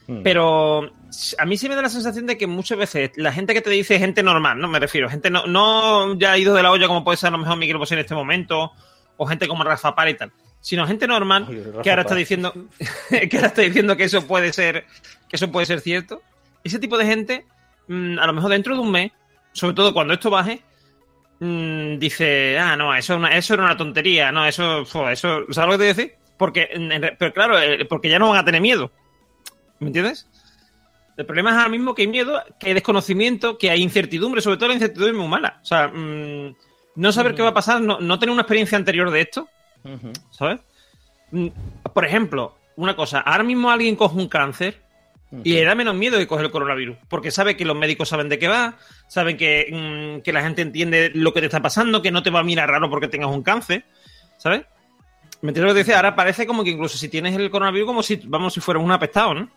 [0.07, 0.23] Hmm.
[0.23, 0.91] Pero
[1.39, 3.71] a mí sí me da la sensación de que muchas veces la gente que te
[3.71, 4.69] dice gente normal, ¿no?
[4.69, 7.33] Me refiero, gente no, no ya ha ido de la olla como puede ser a
[7.33, 8.73] lo mejor Miguel Bosé en este momento,
[9.17, 10.31] o gente como Rafa Par y tal,
[10.61, 11.47] sino gente normal
[11.83, 12.53] que ahora está diciendo
[13.31, 14.85] que ahora está diciendo que eso puede ser
[15.29, 16.21] que eso puede ser cierto.
[16.65, 17.47] Ese tipo de gente,
[17.89, 19.13] mm, a lo mejor dentro de un mes,
[19.53, 20.61] sobre todo cuando esto baje,
[21.41, 25.43] mm, dice, ah, no, eso, es una- eso era una tontería, no, eso, fue, eso,
[25.51, 26.15] ¿sabes lo que te decir?
[26.37, 28.91] Porque, en- pero claro, eh, porque ya no van a tener miedo.
[29.79, 30.27] ¿Me entiendes?
[31.17, 34.57] El problema es ahora mismo que hay miedo, que hay desconocimiento, que hay incertidumbre, sobre
[34.57, 35.61] todo la incertidumbre es muy mala.
[35.63, 36.57] O sea, mm,
[36.97, 39.49] no saber qué va a pasar, no, no tener una experiencia anterior de esto,
[40.31, 40.61] ¿sabes?
[41.93, 44.83] Por ejemplo, una cosa, ahora mismo alguien coge un cáncer
[45.43, 48.29] y le da menos miedo que coger el coronavirus, porque sabe que los médicos saben
[48.29, 48.77] de qué va,
[49.09, 49.67] saben que,
[50.19, 52.45] mm, que la gente entiende lo que te está pasando, que no te va a
[52.45, 53.85] mirar raro porque tengas un cáncer,
[54.37, 54.63] ¿sabes?
[55.43, 55.97] ¿Me entiendes lo que te decía?
[55.97, 58.93] Ahora parece como que incluso si tienes el coronavirus, como si, vamos, si fueras un
[58.93, 59.51] apestado, ¿no?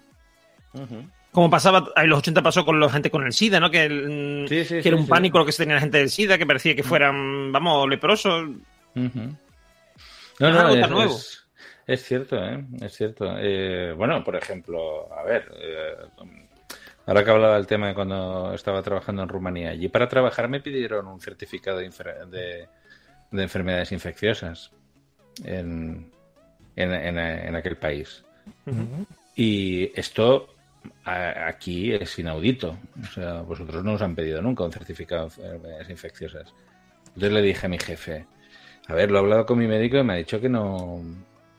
[1.31, 3.69] Como pasaba, en los 80 pasó con la gente con el SIDA, ¿no?
[3.69, 6.09] Que, el- Sí, sí, que era un pánico lo que se tenía la gente del
[6.09, 8.49] SIDA, que parecía que fueran, vamos, leprosos.
[10.39, 11.15] No, no, es, nuevo.
[11.15, 11.46] es-
[11.87, 12.63] es cierto, ¿eh?
[12.81, 13.35] Es cierto.
[13.39, 15.95] Eh, bueno, por ejemplo, a ver, eh,
[17.05, 20.59] ahora que hablaba del tema de cuando estaba trabajando en Rumanía, allí para trabajar me
[20.59, 22.67] pidieron un certificado de, infer- de-
[23.31, 24.71] de enfermedades infecciosas
[25.43, 26.11] en,
[26.75, 28.23] en, en- en aquel país.
[29.35, 30.47] Y esto
[31.05, 32.77] a- aquí es inaudito.
[33.01, 36.53] O sea, vosotros no os han pedido nunca un certificado de enfermedades infecciosas.
[37.07, 38.25] Entonces le dije a mi jefe,
[38.87, 41.01] a ver, lo he hablado con mi médico y me ha dicho que no,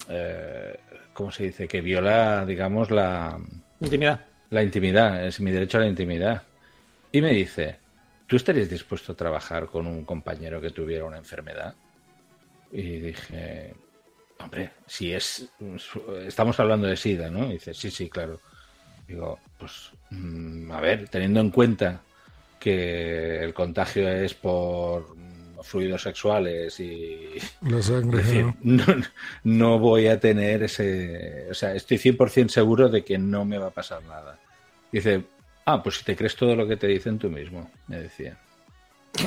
[0.09, 0.79] eh,
[1.13, 1.69] ¿cómo se dice?
[1.69, 3.39] Que viola, digamos, la
[3.81, 4.21] Intimidad.
[4.51, 6.43] la intimidad, es mi derecho a la intimidad.
[7.13, 7.79] Y me dice,
[8.27, 11.75] ¿tú estarías dispuesto a trabajar con un compañero que tuviera una enfermedad?
[12.73, 13.75] Y dije,
[14.39, 15.49] hombre, si es,
[16.27, 17.47] estamos hablando de SIDA, ¿no?
[17.47, 18.41] Y dice, sí, sí, claro.
[19.07, 22.03] Digo, pues, mm, a ver, teniendo en cuenta
[22.59, 25.17] que el contagio es por
[25.63, 27.31] fluidos sexuales y...
[27.63, 28.85] La sangre, decir, no,
[29.45, 31.47] no voy a tener ese...
[31.51, 34.39] O sea, estoy 100% seguro de que no me va a pasar nada.
[34.93, 35.23] Dice,
[35.67, 38.37] ah, pues si te crees todo lo que te dicen tú mismo, me decía.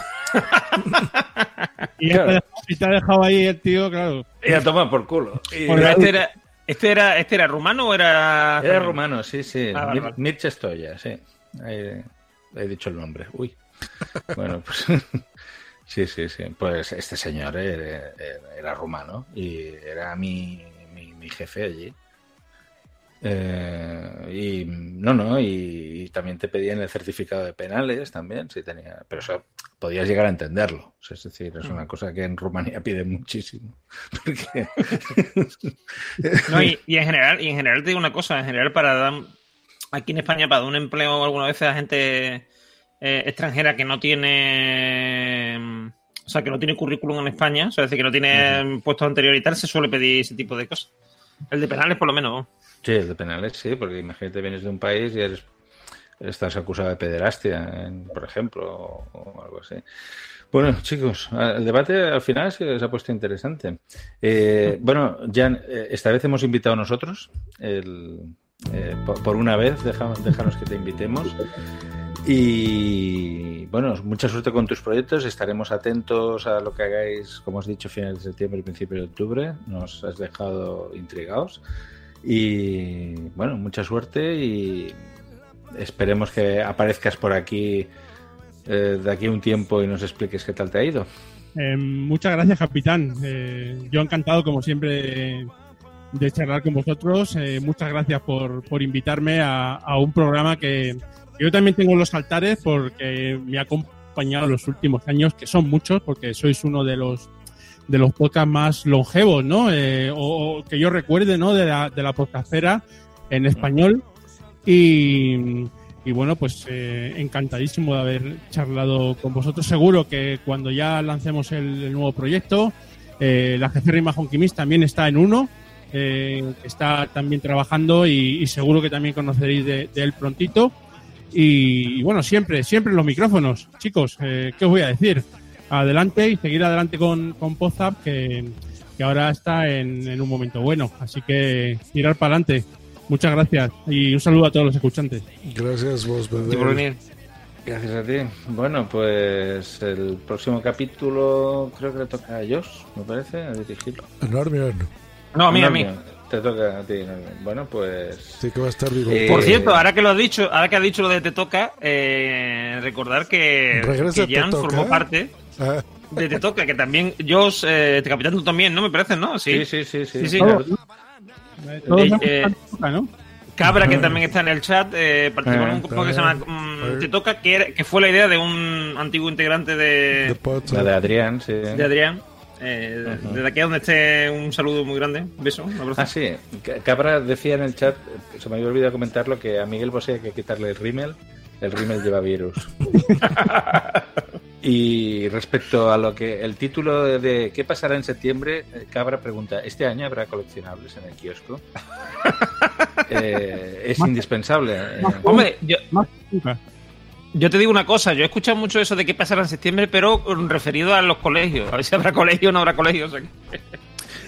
[1.99, 2.25] Y, Claro.
[2.27, 4.25] te, ha dejado- y te ha dejado ahí el tío, claro.
[4.43, 5.41] Y a tomar por culo.
[5.51, 6.31] Y- este era,
[6.67, 8.61] este era, este era rumano o era.
[8.63, 9.71] Era rumano, sí, sí.
[9.75, 10.15] Ah, vale, Mir- vale.
[10.17, 11.17] Mircea Stoya, sí.
[11.63, 12.01] Ahí
[12.55, 13.27] he dicho el nombre.
[13.33, 13.55] Uy.
[14.35, 14.85] Bueno, pues.
[15.91, 16.43] Sí, sí, sí.
[16.57, 20.63] Pues este señor era, era- era rumano y era mi,
[20.93, 21.93] mi, mi jefe allí.
[23.23, 28.63] Eh, y no, no, y, y también te pedían el certificado de penales también, si
[28.63, 29.45] tenía, pero eso
[29.79, 30.95] podías llegar a entenderlo.
[30.99, 33.75] O sea, es decir, es una cosa que en Rumanía piden muchísimo.
[34.25, 34.67] Porque-
[36.49, 38.93] No, y, y en general, y en general te digo una cosa, en general para
[38.95, 39.13] dar
[39.91, 42.47] aquí en España para dar un empleo alguna vez a gente
[43.01, 45.87] eh, extranjera que no tiene mm,
[46.25, 48.63] o sea que no tiene currículum en España, o sea, es decir, que no tiene
[48.63, 50.91] mm, puestos anteriores y tal, se suele pedir ese tipo de cosas.
[51.49, 52.31] El de penales por lo menos.
[52.31, 52.47] ¿no?
[52.83, 55.43] Sí, el de penales sí, porque imagínate vienes de un país y eres
[56.19, 59.75] estás acusado de pederastia, en- por ejemplo, o, o algo así.
[60.51, 63.79] Bueno, chicos, el debate al final se, se ha puesto interesante.
[64.21, 68.19] Eh, bueno, Jan, eh, esta vez hemos invitado nosotros, el,
[68.71, 71.35] eh, por, por una vez, deja- déjanos que te invitemos.
[72.27, 75.25] Y bueno, mucha suerte con tus proyectos.
[75.25, 79.03] Estaremos atentos a lo que hagáis, como has dicho, finales de septiembre y principio de
[79.05, 79.53] octubre.
[79.67, 81.61] Nos has dejado intrigados.
[82.23, 84.93] Y bueno, mucha suerte y
[85.77, 87.87] esperemos que aparezcas por aquí
[88.67, 91.05] eh, de aquí un tiempo y nos expliques qué tal te ha ido.
[91.55, 93.13] Eh, muchas gracias, capitán.
[93.23, 95.45] Eh, yo encantado, como siempre,
[96.13, 97.35] de, charlar con vosotros.
[97.35, 100.97] Eh, muchas gracias por, por invitarme a, un programa que
[101.41, 105.69] yo también tengo en los altares porque me ha acompañado los últimos años, que son
[105.69, 107.29] muchos, porque sois uno de los
[107.87, 109.71] de los podcasts más longevos, ¿no?
[109.71, 111.53] Eh, o, que yo recuerde, ¿no?
[111.53, 112.83] De la, de la podcastera
[113.31, 114.03] en español.
[114.65, 115.65] Y,
[116.05, 119.65] y bueno, pues eh, encantadísimo de haber charlado con vosotros.
[119.65, 122.71] Seguro que cuando ya lancemos el, nuevo proyecto,
[123.19, 125.49] eh, la Jeferrima Honkimis también está en uno,
[125.91, 130.71] está también trabajando y, seguro que también conoceréis de él prontito.
[131.33, 135.23] Y, y bueno, siempre, siempre los micrófonos, chicos, eh, ¿qué os voy a decir?
[135.69, 138.45] Adelante y seguir adelante con, con Podzap, que,
[138.97, 140.91] que ahora está en, en un momento bueno.
[140.99, 142.65] Así que tirar para adelante.
[143.07, 145.21] Muchas gracias y un saludo a todos los escuchantes.
[145.55, 146.95] Gracias vos, Gracias por venir.
[147.65, 148.17] Gracias a ti.
[148.47, 154.03] Bueno, pues el próximo capítulo creo que le toca a Josh, me parece, a dirigirlo.
[154.21, 154.73] Enorme, no.
[155.35, 155.85] No, a mí, a mí.
[156.31, 157.03] Te toca a ti.
[157.43, 158.15] Bueno, pues...
[158.39, 159.11] Sí que va a estar vivo.
[159.11, 161.31] Eh, Por cierto, ahora que lo has dicho, ahora que has dicho lo de Te
[161.33, 163.81] Toca, eh, recordar que,
[164.15, 165.29] que Jan formó parte
[165.59, 168.81] Ah, de Te Toca, que también Josh, eh, capitán tú también, ¿no?
[168.81, 169.37] Me parece, ¿no?
[169.37, 170.39] Sí, Sí, sí, sí, sí.
[170.39, 172.45] Eh, eh.
[173.55, 176.33] Cabra, que también está en el chat, eh, participó en un grupo que se llama
[176.35, 180.83] mm, Te Toca, que, era- que fue la idea de un antiguo integrante de, de
[180.83, 181.51] de Adrián, sí.
[181.53, 182.21] de Adrián.
[182.61, 183.17] Eh.
[183.33, 185.21] Desde aquí a donde esté, un saludo muy grande.
[185.21, 186.01] Un beso, un abrazo.
[186.01, 186.29] Ah, sí.
[186.63, 187.95] Ca- Cabra decía en el chat,
[188.37, 191.15] se me había olvidado comentarlo, que a Miguel Bosé hay que quitarle el rímel.
[191.59, 192.55] El rímel lleva virus.
[194.63, 198.65] y respecto a lo que el título de, ¿Qué pasará en septiembre?
[198.73, 201.59] eh, Cabra pregunta, ¿este año habrá coleccionables en el kiosco?
[203.13, 204.73] Eh, es indispensable.
[204.77, 205.01] eh.
[205.23, 205.75] Hombre, yo.
[207.33, 209.87] Yo te digo una cosa, yo he escuchado mucho eso de qué pasará en septiembre,
[209.87, 211.71] pero referido a los colegios.
[211.71, 213.09] A ver si habrá colegio o no habrá colegio.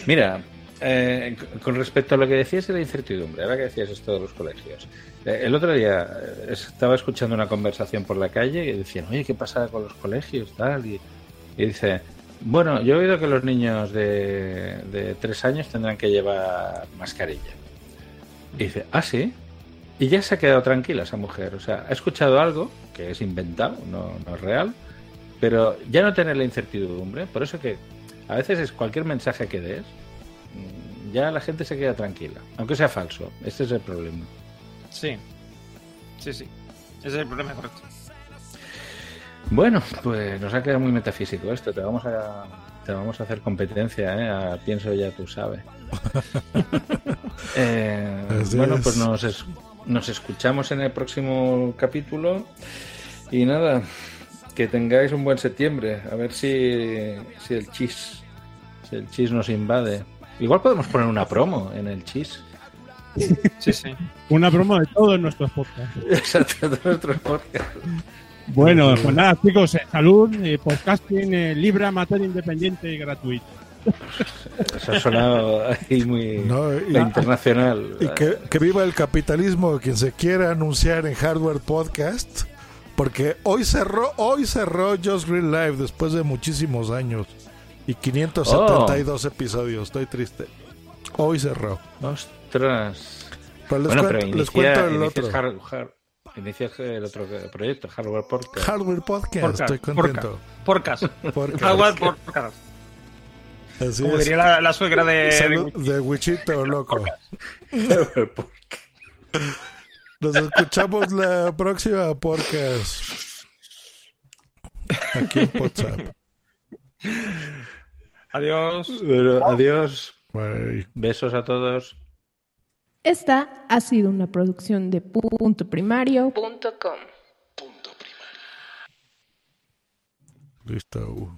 [0.06, 0.42] Mira,
[0.82, 4.20] eh, con respecto a lo que decías de la incertidumbre, ahora que decías esto de
[4.22, 4.88] los colegios,
[5.26, 6.08] eh, el otro día
[6.48, 9.94] eh, estaba escuchando una conversación por la calle y decían, oye, ¿qué pasa con los
[9.94, 10.54] colegios?
[10.56, 11.00] Tal, y,
[11.58, 12.02] y dice,
[12.42, 17.52] bueno, yo he oído que los niños de, de tres años tendrán que llevar mascarilla.
[18.58, 19.34] Y dice, ah, sí.
[20.00, 21.56] Y ya se ha quedado tranquila esa mujer.
[21.56, 24.74] O sea, ha escuchado algo que es inventado, no, no es real,
[25.40, 27.26] pero ya no tener la incertidumbre.
[27.28, 27.78] Por eso que
[28.28, 32.76] a veces es cualquier mensaje que des, mm, ya la gente se queda tranquila, aunque
[32.76, 33.32] sea falso.
[33.46, 34.26] Este es el problema.
[34.90, 35.16] Sí.
[36.20, 36.48] Sí, sí.
[37.00, 37.82] Ese es el problema, correcto.
[39.52, 41.74] Bueno, pues nos ha quedado muy metafísico esto.
[41.74, 42.46] Te vamos a,
[42.86, 44.30] te vamos a hacer competencia, ¿eh?
[44.30, 45.62] A pienso ya tú sabes.
[47.56, 48.26] Eh,
[48.56, 48.82] bueno, es.
[48.82, 49.46] pues nos, es-
[49.86, 52.46] nos escuchamos en el próximo capítulo.
[53.32, 53.82] Y nada,
[54.56, 56.02] que tengáis un buen septiembre.
[56.12, 58.24] A ver si, si el chis,
[58.90, 60.04] si el chis nos invade.
[60.40, 62.42] Igual podemos poner una promo en el chis.
[63.60, 63.96] Sí, sí.
[64.30, 66.00] Una broma de todos nuestros podcasts.
[66.10, 67.78] Exacto, de nuestros podcasts.
[68.48, 73.46] Bueno, pues nada, chicos, eh, salud, eh, podcasting eh, libre, amateur, independiente y gratuito.
[74.76, 77.98] Eso ha sonado ahí muy No, y- internacional.
[78.00, 82.42] Y que, que viva el capitalismo, quien se quiera anunciar en Hardware Podcast,
[82.96, 87.28] porque hoy cerró, hoy cerró Just Green Live después de muchísimos años
[87.88, 89.84] y 572 episodios.
[89.90, 90.46] Estoy triste.
[91.18, 91.80] Hoy cerró.
[92.02, 93.28] Ostras.
[93.70, 95.40] Pero les, bueno, cuento, pero les inicia- cuento el inicias otro.
[95.40, 95.94] Hard- Hard-
[96.36, 98.66] inicias el otro proyecto, Hardware Podcast.
[98.66, 100.40] Hardware Podcast, Podcast, estoy contento.
[100.66, 101.02] Porcas.
[101.34, 101.62] Podcast.
[101.64, 102.54] Hardware porcas.
[103.80, 104.26] Así Como es.
[104.26, 105.32] diría la, la suegra de...
[105.32, 107.04] Salud de Wichito, loco.
[110.20, 113.04] Nos escuchamos la próxima podcast.
[115.16, 116.00] Aquí en WhatsApp.
[118.32, 119.04] Adiós.
[119.04, 120.14] Bueno, adiós.
[120.32, 120.88] Bye.
[120.94, 121.98] Besos a todos.
[123.04, 126.98] Esta ha sido una producción de punto primario.com.
[130.66, 131.38] Listo.